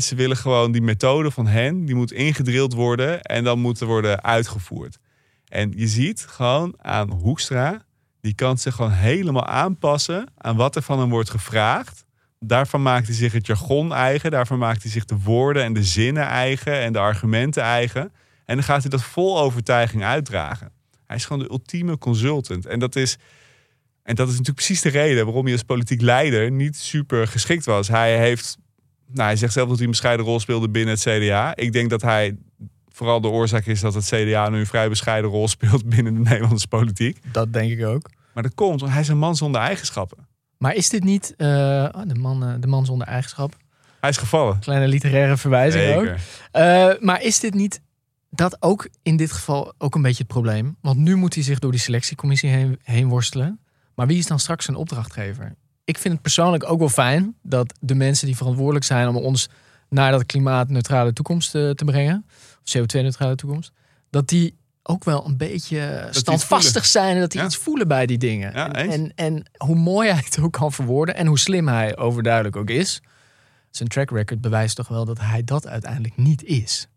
Ze 0.00 0.14
willen 0.14 0.36
gewoon 0.36 0.72
die 0.72 0.82
methode 0.82 1.30
van 1.30 1.46
hen, 1.46 1.84
die 1.84 1.94
moet 1.94 2.12
ingedrild 2.12 2.72
worden 2.74 3.22
en 3.22 3.44
dan 3.44 3.58
moet 3.60 3.80
er 3.80 3.86
worden 3.86 4.22
uitgevoerd. 4.22 4.98
En 5.48 5.72
je 5.76 5.86
ziet 5.86 6.24
gewoon 6.28 6.74
aan 6.76 7.10
Hoekstra, 7.10 7.84
die 8.20 8.34
kan 8.34 8.58
zich 8.58 8.74
gewoon 8.74 8.90
helemaal 8.90 9.46
aanpassen 9.46 10.26
aan 10.36 10.56
wat 10.56 10.76
er 10.76 10.82
van 10.82 10.98
hem 10.98 11.10
wordt 11.10 11.30
gevraagd. 11.30 12.04
Daarvan 12.38 12.82
maakt 12.82 13.06
hij 13.06 13.16
zich 13.16 13.32
het 13.32 13.46
jargon 13.46 13.92
eigen, 13.92 14.30
daarvan 14.30 14.58
maakt 14.58 14.82
hij 14.82 14.90
zich 14.90 15.04
de 15.04 15.18
woorden 15.18 15.62
en 15.62 15.72
de 15.72 15.84
zinnen 15.84 16.26
eigen 16.26 16.80
en 16.80 16.92
de 16.92 16.98
argumenten 16.98 17.62
eigen. 17.62 18.12
En 18.44 18.54
dan 18.54 18.64
gaat 18.64 18.80
hij 18.80 18.90
dat 18.90 19.02
vol 19.02 19.38
overtuiging 19.38 20.04
uitdragen. 20.04 20.72
Hij 21.06 21.16
is 21.16 21.24
gewoon 21.24 21.42
de 21.42 21.50
ultieme 21.50 21.98
consultant. 21.98 22.66
En 22.66 22.78
dat 22.78 22.96
is, 22.96 23.18
en 24.02 24.14
dat 24.14 24.26
is 24.26 24.32
natuurlijk 24.32 24.66
precies 24.66 24.82
de 24.82 24.88
reden 24.88 25.24
waarom 25.24 25.44
hij 25.44 25.52
als 25.52 25.62
politiek 25.62 26.00
leider 26.00 26.50
niet 26.50 26.76
super 26.76 27.26
geschikt 27.26 27.64
was. 27.64 27.88
Hij 27.88 28.18
heeft, 28.18 28.58
nou, 29.06 29.26
hij 29.26 29.36
zegt 29.36 29.52
zelf 29.52 29.68
dat 29.68 29.76
hij 29.76 29.84
een 29.84 29.90
bescheiden 29.90 30.26
rol 30.26 30.40
speelde 30.40 30.68
binnen 30.68 30.94
het 30.94 31.02
CDA. 31.02 31.56
Ik 31.56 31.72
denk 31.72 31.90
dat 31.90 32.02
hij 32.02 32.36
vooral 32.92 33.20
de 33.20 33.28
oorzaak 33.28 33.66
is 33.66 33.80
dat 33.80 33.94
het 33.94 34.04
CDA 34.04 34.48
nu 34.48 34.58
een 34.58 34.66
vrij 34.66 34.88
bescheiden 34.88 35.30
rol 35.30 35.48
speelt 35.48 35.84
binnen 35.88 36.14
de 36.14 36.20
Nederlandse 36.20 36.68
politiek. 36.68 37.18
Dat 37.32 37.52
denk 37.52 37.70
ik 37.70 37.86
ook. 37.86 38.10
Maar 38.34 38.42
dat 38.42 38.54
komt, 38.54 38.80
want 38.80 38.92
hij 38.92 39.00
is 39.00 39.08
een 39.08 39.18
man 39.18 39.36
zonder 39.36 39.60
eigenschappen. 39.60 40.28
Maar 40.58 40.74
is 40.74 40.88
dit 40.88 41.04
niet 41.04 41.34
eh, 41.36 41.48
oh, 41.48 42.00
de, 42.06 42.14
man, 42.14 42.44
eh, 42.44 42.54
de 42.60 42.66
man 42.66 42.84
zonder 42.84 43.06
eigenschap? 43.06 43.56
Hij 44.00 44.10
is 44.10 44.16
gevallen. 44.16 44.58
Kleine 44.58 44.88
literaire 44.88 45.36
verwijzing 45.36 45.94
ook. 45.94 46.14
Eh, 46.52 46.90
maar 47.00 47.22
is 47.22 47.40
dit 47.40 47.54
niet 47.54 47.80
dat 48.30 48.56
ook 48.60 48.88
in 49.02 49.16
dit 49.16 49.32
geval 49.32 49.72
ook 49.78 49.94
een 49.94 50.02
beetje 50.02 50.22
het 50.22 50.32
probleem? 50.32 50.76
Want 50.80 50.98
nu 50.98 51.16
moet 51.16 51.34
hij 51.34 51.42
zich 51.42 51.58
door 51.58 51.70
die 51.70 51.80
selectiecommissie 51.80 52.50
heen, 52.50 52.78
heen 52.82 53.08
worstelen. 53.08 53.60
Maar 53.94 54.06
wie 54.06 54.18
is 54.18 54.26
dan 54.26 54.38
straks 54.38 54.64
zijn 54.64 54.76
opdrachtgever? 54.76 55.56
ik 55.90 55.98
vind 55.98 56.14
het 56.14 56.22
persoonlijk 56.22 56.70
ook 56.70 56.78
wel 56.78 56.88
fijn 56.88 57.34
dat 57.42 57.74
de 57.80 57.94
mensen 57.94 58.26
die 58.26 58.36
verantwoordelijk 58.36 58.84
zijn 58.84 59.08
om 59.08 59.16
ons 59.16 59.48
naar 59.88 60.10
dat 60.10 60.26
klimaatneutrale 60.26 61.12
toekomst 61.12 61.50
te 61.50 61.82
brengen, 61.84 62.26
CO2-neutrale 62.64 63.34
toekomst, 63.34 63.72
dat 64.10 64.28
die 64.28 64.58
ook 64.82 65.04
wel 65.04 65.26
een 65.26 65.36
beetje 65.36 66.08
standvastig 66.10 66.86
zijn 66.86 67.14
en 67.14 67.20
dat 67.20 67.30
die 67.30 67.40
Ja. 67.40 67.46
iets 67.46 67.56
voelen 67.56 67.88
bij 67.88 68.06
die 68.06 68.18
dingen. 68.18 68.52
Ja, 68.52 68.72
en, 68.72 68.90
en, 68.90 69.12
en 69.14 69.50
hoe 69.56 69.76
mooi 69.76 70.08
hij 70.10 70.22
het 70.24 70.38
ook 70.40 70.52
kan 70.52 70.72
verwoorden 70.72 71.14
en 71.14 71.26
hoe 71.26 71.38
slim 71.38 71.68
hij 71.68 71.96
overduidelijk 71.96 72.56
ook 72.56 72.70
is, 72.70 73.00
zijn 73.70 73.88
track 73.88 74.10
record 74.10 74.40
bewijst 74.40 74.76
toch 74.76 74.88
wel 74.88 75.04
dat 75.04 75.18
hij 75.20 75.44
dat 75.44 75.66
uiteindelijk 75.66 76.16
niet 76.16 76.44
is. 76.44 76.88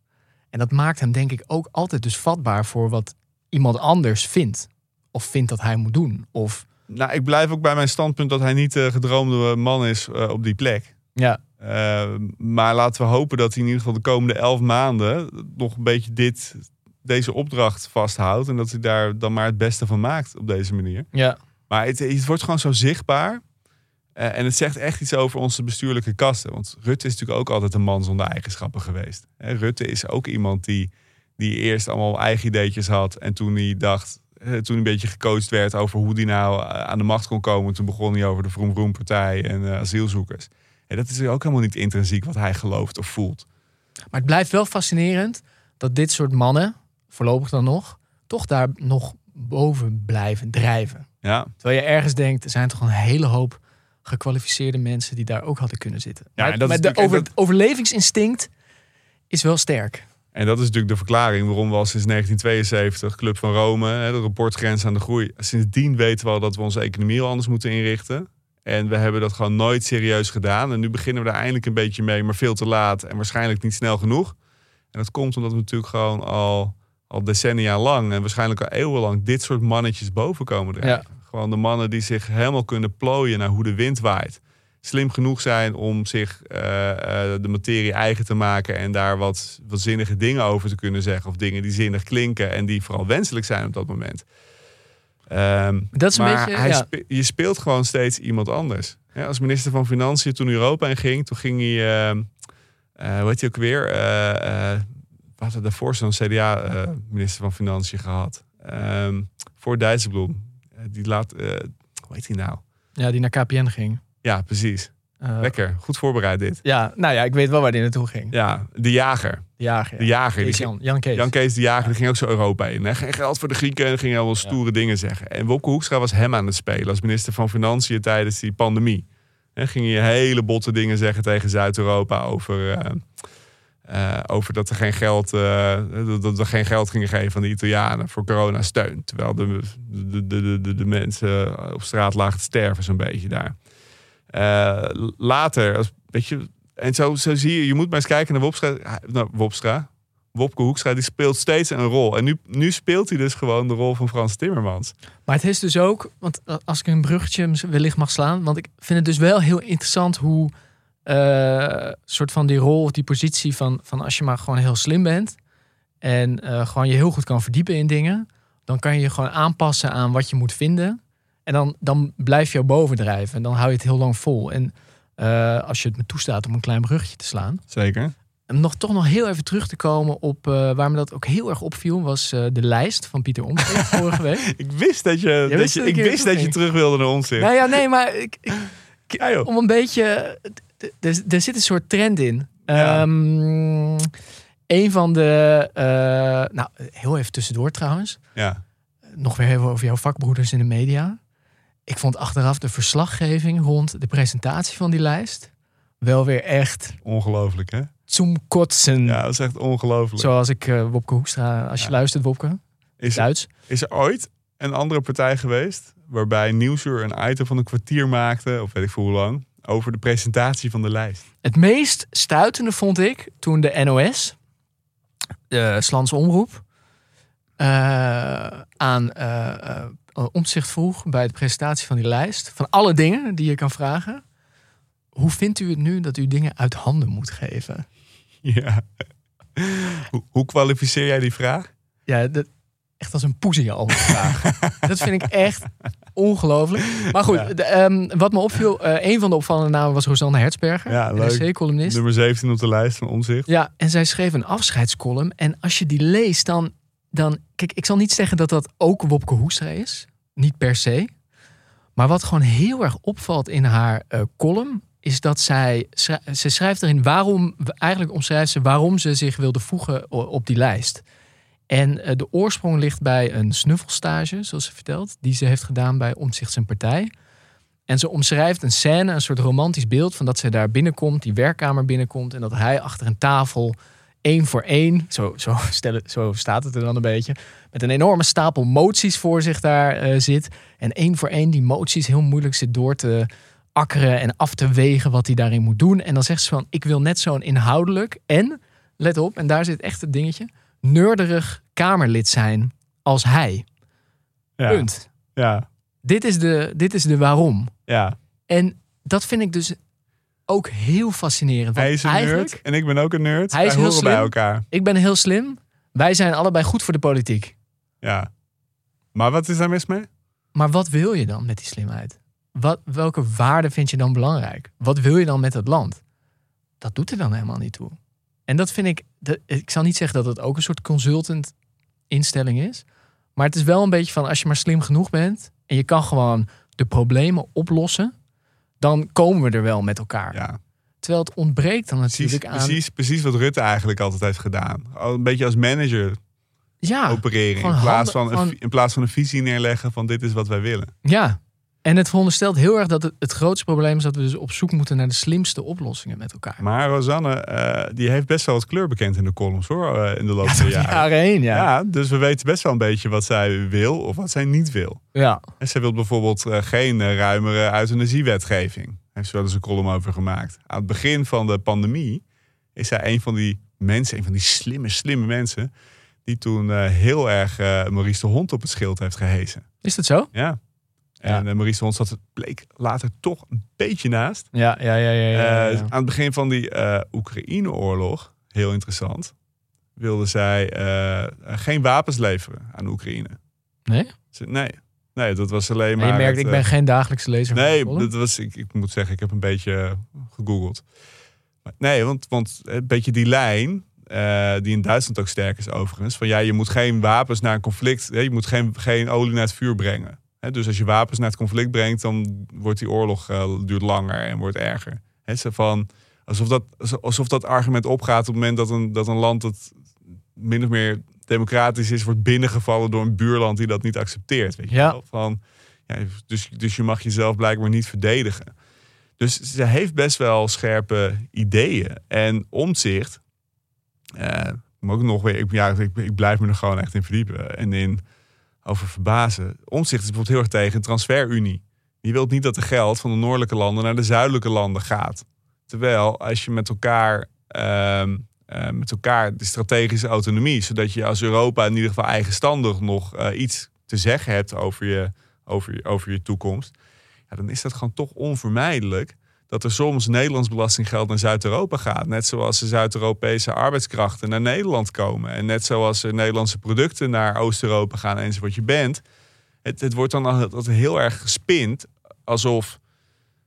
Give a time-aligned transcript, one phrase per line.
[0.50, 3.16] En dat maakt hem denk ik ook altijd dus vatbaar voor wat
[3.50, 4.68] iemand anders vindt.
[5.12, 6.26] Of vindt dat hij moet doen.
[6.32, 10.08] Of Nou, ik blijf ook bij mijn standpunt dat hij niet de gedroomde man is
[10.08, 10.96] eh, op die plek.
[11.14, 15.30] ja, Eh, maar laten we hopen dat hij in ieder geval de komende elf maanden
[15.56, 16.56] nog een beetje dit,
[17.02, 18.48] deze opdracht vasthoudt.
[18.48, 21.06] En dat hij daar dan maar het beste van maakt op deze manier.
[21.12, 23.42] ja, Maar het, het wordt gewoon zo zichtbaar.
[24.14, 26.52] Eh, en het zegt echt iets over onze bestuurlijke kasten.
[26.52, 29.28] Want Rutte is natuurlijk ook altijd een man zonder eigenschappen geweest.
[29.38, 30.92] Hè, Rutte is ook iemand die,
[31.38, 33.16] die eerst allemaal eigen ideetjes had.
[33.16, 36.64] En toen hij dacht, eh, toen hij een beetje gecoacht werd over hoe hij nou
[36.68, 37.74] aan de macht kon komen.
[37.74, 40.48] Toen begon hij over de Vroom Vroom partij en asielzoekers.
[40.88, 43.46] En dat is ook helemaal niet intrinsiek wat hij gelooft of voelt.
[43.96, 45.42] Maar het blijft wel fascinerend
[45.78, 46.76] dat dit soort mannen,
[47.10, 51.08] voorlopig dan nog, toch daar nog boven blijven drijven.
[51.20, 53.60] Ja, Terwijl je ergens denkt, er zijn toch een hele hoop
[54.02, 56.26] gekwalificeerde mensen die daar ook hadden kunnen zitten.
[56.36, 58.50] Ja, maar en dat maar de overlevingsinstinct
[59.28, 60.06] is wel sterk.
[60.32, 64.20] En dat is natuurlijk de verklaring waarom we al sinds 1972, Club van Rome, de
[64.20, 65.32] rapportgrens aan de groei.
[65.38, 68.28] Sindsdien weten we al dat we onze economie al anders moeten inrichten.
[68.64, 70.74] En we hebben dat gewoon nooit serieus gedaan.
[70.74, 73.64] En nu beginnen we daar eindelijk een beetje mee, maar veel te laat en waarschijnlijk
[73.64, 74.36] niet snel genoeg.
[74.92, 76.76] En dat komt omdat we natuurlijk gewoon al,
[77.08, 81.22] al decennia lang en waarschijnlijk al eeuwenlang dit soort mannetjes boven komen drijven.
[81.30, 84.42] Gewoon de mannen die zich helemaal kunnen plooien naar hoe de wind waait.
[84.82, 89.60] Slim genoeg zijn om zich eh, eh, de materie eigen te maken en daar wat,
[89.68, 91.30] wat zinnige dingen over te kunnen zeggen.
[91.30, 94.26] Of dingen die zinnig klinken en die vooral wenselijk zijn op dat moment.
[95.28, 96.76] Ehm, Dat is een maar beetje, hij ja.
[96.76, 98.98] spe- je speelt gewoon steeds iemand anders.
[99.14, 102.22] Ja, als minister van Financiën toen Europa in ging, toen ging hij, ehm,
[102.94, 103.88] eh, hoe heet hij ook weer?
[103.90, 104.80] Eh eh
[105.36, 108.44] we hadden daarvoor zo'n CDA-minister van Financiën gehad.
[108.66, 109.22] Ehm,
[109.56, 110.52] voor Dijsselbloem.
[110.90, 111.32] Die laat,
[112.08, 112.58] hoe heet hij nou?
[112.94, 114.00] Ja, die naar KPN ging.
[114.22, 114.92] Ja, precies.
[115.20, 116.60] Lekker, goed voorbereid dit.
[116.62, 118.28] Ja, nou ja, ik weet wel waar die naartoe ging.
[118.32, 119.44] Ja, de jager.
[119.64, 119.98] De jager.
[119.98, 120.44] De jager.
[120.44, 121.16] Kees Jan, Jan Kees.
[121.16, 122.86] Jan Kees de Jager, die ging ook zo Europa in.
[122.86, 122.96] Hè?
[122.96, 125.28] Geen geld voor de Grieken en ging allemaal stoere dingen zeggen.
[125.28, 129.08] En Wopke Hoekstra was hem aan het spelen als minister van Financiën tijdens die pandemie.
[129.54, 132.92] Hè, ging hij hele botte dingen zeggen tegen Zuid-Europa over, eh,
[133.84, 137.42] eh, over dat, er geen geld, eh, dat- dat we geen geld gingen geven aan
[137.42, 139.04] de Italianen voor coronasteun.
[139.04, 143.28] Terwijl de, de, de, de, de, de mensen op straat lagen te sterven zo'n beetje
[143.28, 143.56] daar.
[145.18, 148.44] Later, als, weet je, en zo, zo zie je, je moet maar eens kijken naar
[148.44, 149.00] Wopstra.
[149.08, 149.92] Nou, Wopstra.
[150.32, 152.18] Wopke Hoekstra, die speelt steeds een rol.
[152.18, 154.94] En nu, nu speelt hij dus gewoon de rol van Frans Timmermans.
[155.26, 158.68] Maar het is dus ook, want als ik een bruggetje wellicht mag slaan, want ik
[158.78, 160.50] vind het dus wel heel interessant hoe
[161.04, 164.76] eh soort van die rol of die positie van, van als je maar gewoon heel
[164.76, 165.36] slim bent
[166.00, 168.28] en eh, gewoon je heel goed kan verdiepen in dingen,
[168.64, 171.02] dan kan je je gewoon aanpassen aan wat je moet vinden.
[171.44, 174.52] En dan, dan blijf je bovendrijven en dan hou je het heel lang vol.
[174.52, 174.74] En
[175.16, 177.58] eh, als je het me toestaat om een klein bruggetje te slaan.
[177.66, 178.14] Zeker.
[178.48, 181.26] Om nog toch nog heel even terug te komen op eh, waar me dat ook
[181.26, 184.54] heel erg opviel, was eh, de lijst van Pieter Omtzigt vorige week.
[184.58, 187.08] Ik wist dat je, dat wist je, dat ik wist dat je terug wilde naar
[187.08, 187.30] ons.
[187.30, 188.54] Nou ja, nee, maar ik, ik-
[189.08, 189.48] Ja, joh.
[189.48, 190.04] om een beetje.
[191.30, 192.48] Er zit een soort trend in.
[192.66, 193.02] Ja.
[193.02, 193.98] Ehm,
[194.68, 195.70] een van de.
[196.52, 198.20] nou, heel even tussendoor trouwens.
[198.34, 198.64] ja.
[199.16, 201.20] Nog weer even over jouw vakbroeders in de media.
[201.84, 205.52] Ik vond achteraf de verslaggeving rond de presentatie van die lijst.
[205.98, 207.82] wel weer echt Ongelooflijk, hè?
[208.06, 209.06] zum kotsen.
[209.06, 210.22] Ja, dat is echt ongelooflijk.
[210.22, 211.92] Zoals ik eh, Wopke Hoekstra, als je Ja.
[211.92, 212.60] luistert, Wopke,
[212.98, 213.48] Is, Duits.
[213.68, 218.60] is er ooit een andere partij geweest waarbij Nieuwsuur een item van een kwartier maakte,
[218.62, 221.24] of weet ik veel hoe lang, over de presentatie van de lijst?
[221.42, 224.36] Het meest stuitende vond ik toen de NOS,
[225.48, 226.64] de Slans Omroep,
[227.56, 227.68] eh,
[228.78, 232.52] aan eh eh, omzicht vroeg bij de presentatie van die lijst.
[232.56, 234.24] Van alle dingen die je kan vragen.
[235.10, 237.88] Hoe vindt u het nu dat u dingen uit handen moet geven?
[238.42, 238.82] Ja.
[240.12, 241.74] hoe, hoe kwalificeer jij die vraag?
[242.04, 242.46] Ja, dat,
[242.98, 244.42] echt als een poesie al vraag.
[244.90, 245.64] dat vind ik echt
[246.14, 246.84] ongelooflijk.
[247.12, 247.54] Maar goed, Ja.
[247.54, 250.92] de, ehm, wat me opviel, eh, een van de opvallende namen was Rosanne Hertzberger.
[250.92, 251.12] Ja.
[251.12, 251.96] NRC-columnist.
[251.96, 253.48] Nummer 17 op de lijst van Omzicht.
[253.48, 255.32] Ja, en zij schreef een afscheidscolumn.
[255.36, 256.72] En als je die leest, dan,
[257.14, 257.38] dan...
[257.56, 260.06] Kijk, ik zal niet zeggen dat dat ook Wopke Hoekstra is.
[260.34, 261.08] Niet per se.
[261.94, 264.82] Maar wat gewoon heel erg opvalt in haar eh, column...
[265.00, 265.88] is dat zij...
[266.34, 267.56] Ze schrijft erin waarom...
[267.66, 271.02] Eigenlijk omschrijft ze waarom ze zich wilde voegen op die lijst.
[271.66, 275.18] En eh, de oorsprong ligt bij een snuffelstage, zoals ze vertelt...
[275.20, 277.12] die ze heeft gedaan bij Omtzigt zijn partij.
[277.86, 281.34] En ze omschrijft een scène, een soort romantisch beeld van dat ze daar binnenkomt, die
[281.34, 282.34] werkkamer binnenkomt.
[282.34, 283.76] En dat hij achter een tafel
[284.24, 287.36] één voor één, zo, zo, stellen, zo staat het er dan een beetje,
[287.72, 290.48] met een enorme stapel moties voor zich daar eh, zit.
[290.78, 293.26] En één voor één die moties heel moeilijk zit door te
[293.72, 296.02] akkeren en af te wegen wat hij daarin moet doen.
[296.02, 298.62] En dan zegt ze van, ik wil net zo'n inhoudelijk en,
[298.98, 303.66] let op, en daar zit echt het dingetje, neurderig kamerlid zijn als hij.
[304.56, 304.70] Ja.
[304.70, 305.10] Punt.
[305.34, 305.70] Ja.
[306.02, 307.68] Dit is, de, dit is de waarom.
[307.86, 308.18] ja.
[308.46, 309.74] En dat vind ik dus
[310.46, 311.76] ook heel fascinerend.
[311.76, 313.52] Hij is een nerd en ik ben ook een nerd.
[313.52, 314.24] Hij is Wij heel horen bij slim.
[314.24, 314.64] elkaar.
[314.70, 315.58] ik ben heel slim.
[315.92, 317.56] Wij zijn allebei goed voor de politiek.
[318.00, 318.32] Ja.
[319.12, 320.04] Maar wat is daar mis mee?
[320.52, 322.20] Maar wat wil je dan met die slimheid?
[322.52, 324.72] Wat, welke waarden vind je dan belangrijk?
[324.78, 326.02] Wat wil je dan met het land?
[326.78, 327.92] Dat doet er dan helemaal niet toe.
[328.46, 329.04] En dat vind ik,
[329.46, 331.54] ik zal niet zeggen dat het ook een soort consultant
[332.08, 332.86] instelling is.
[333.34, 335.84] Maar het is wel een beetje van als je maar slim genoeg bent en je
[335.84, 338.14] kan gewoon de problemen oplossen,
[338.84, 340.36] dan komen we er wel met elkaar.
[340.36, 340.60] Ja.
[341.00, 342.66] Terwijl het ontbreekt dan Precies, natuurlijk aan.
[342.66, 344.84] precies, precies wat Rutte eigenlijk altijd heeft gedaan.
[344.94, 346.12] Al Een beetje als manager
[346.80, 347.64] Ja, opereren.
[347.64, 350.62] In plaats van, een, in plaats van een visie neerleggen van dit is wat wij
[350.62, 350.88] willen.
[351.02, 351.42] ja.
[351.84, 354.52] En het veronderstelt heel erg dat het, het grootste probleem is dat we dus op
[354.52, 356.56] zoek moeten naar de slimste oplossingen met elkaar.
[356.60, 360.20] Maar Rosanne, eh, die heeft best wel wat kleur bekend in de columns hoor, eh,
[360.20, 360.90] in de loop Ja, door de jaren.
[360.92, 361.56] jaren heen, ja.
[361.56, 364.72] Ja, dus we weten best wel een beetje wat zij wil of wat zij niet
[364.72, 365.02] wil.
[365.12, 365.42] ja.
[365.58, 368.86] En zij wil bijvoorbeeld eh, geen ruimere euthanasiewetgeving.
[368.86, 370.58] Daar heeft ze wel eens een column over gemaakt.
[370.68, 372.26] Aan het begin van de pandemie
[372.74, 375.74] is zij een van die mensen, een van die slimme, slimme mensen,
[376.24, 377.58] die toen heel erg
[377.90, 379.64] Maurice de Hond op het schild heeft gehezen.
[379.82, 380.28] Is dat zo?
[380.32, 380.60] Ja.
[381.24, 384.48] En eh, Maurice Hond zat het bleek later toch een beetje naast.
[384.52, 385.30] Ja, ja, ja, ja.
[385.30, 385.80] ja, Eh, ja.
[385.82, 389.34] aan het begin van die eh, Oekraïne-oorlog, heel interessant,
[389.94, 390.72] wilde zij
[391.42, 393.30] geen wapens leveren aan Oekraïne.
[393.84, 394.12] Nee?
[394.30, 394.70] Ze- Nee,
[395.14, 396.08] nee, dat was alleen En maar.
[396.08, 397.56] je merkt, het, ik ben geen dagelijkse lezer.
[397.56, 399.98] Nee, dat was, ik, ik moet zeggen, ik heb een beetje
[400.30, 400.84] gegoogeld.
[401.78, 403.84] Nee, want, want een beetje die lijn,
[404.64, 407.62] die in Duitsland ook sterk is overigens, van ja, je moet geen wapens naar een
[407.62, 410.20] conflict, je moet geen, geen olie naar het vuur brengen.
[410.52, 414.20] Dus als je wapens naar het conflict brengt, dan wordt die oorlog eh, duurt langer
[414.20, 415.02] en wordt erger.
[415.24, 415.90] Hè, zo van,
[416.26, 416.64] alsof, dat,
[417.02, 419.72] alsof dat argument opgaat op het moment dat een, dat een land dat
[420.34, 424.56] min of meer democratisch is, wordt binnengevallen door een buurland die dat niet accepteert.
[424.56, 424.92] Weet je Ja.
[424.92, 425.04] wel?
[425.10, 425.42] Van,
[425.88, 428.56] ja, dus, dus je mag jezelf blijkbaar niet verdedigen.
[429.16, 431.90] Dus ze heeft best wel scherpe ideeën.
[432.08, 433.20] En omzicht,
[434.16, 437.04] eh, maar ook nog weer, ik, ja, ik, ik blijf me er gewoon echt in
[437.04, 438.00] verdiepen en in
[438.64, 439.58] over verbazen.
[439.64, 441.64] Omzicht is bijvoorbeeld heel erg tegen een transferunie.
[442.02, 445.26] Die wil niet dat er geld van de noordelijke landen naar de zuidelijke landen gaat.
[445.66, 451.22] Terwijl als je met elkaar, ehm, eh, met elkaar de strategische autonomie, zodat je als
[451.22, 455.12] Europa in ieder geval eigenstandig nog eh, iets te zeggen hebt over je,
[455.44, 456.78] over je, over je toekomst,
[457.30, 459.16] ja, dan is dat gewoon toch onvermijdelijk
[459.54, 462.08] dat er soms Nederlands belastinggeld naar Zuid-Europa gaat.
[462.08, 465.32] Net zoals de Zuid-Europese arbeidskrachten naar Nederland komen.
[465.32, 468.56] En net zoals er Nederlandse producten naar Oost-Europa gaan enzovoort.
[468.56, 469.02] Je bent,
[469.62, 471.86] het, het wordt dan altijd heel erg gespind
[472.24, 472.80] alsof,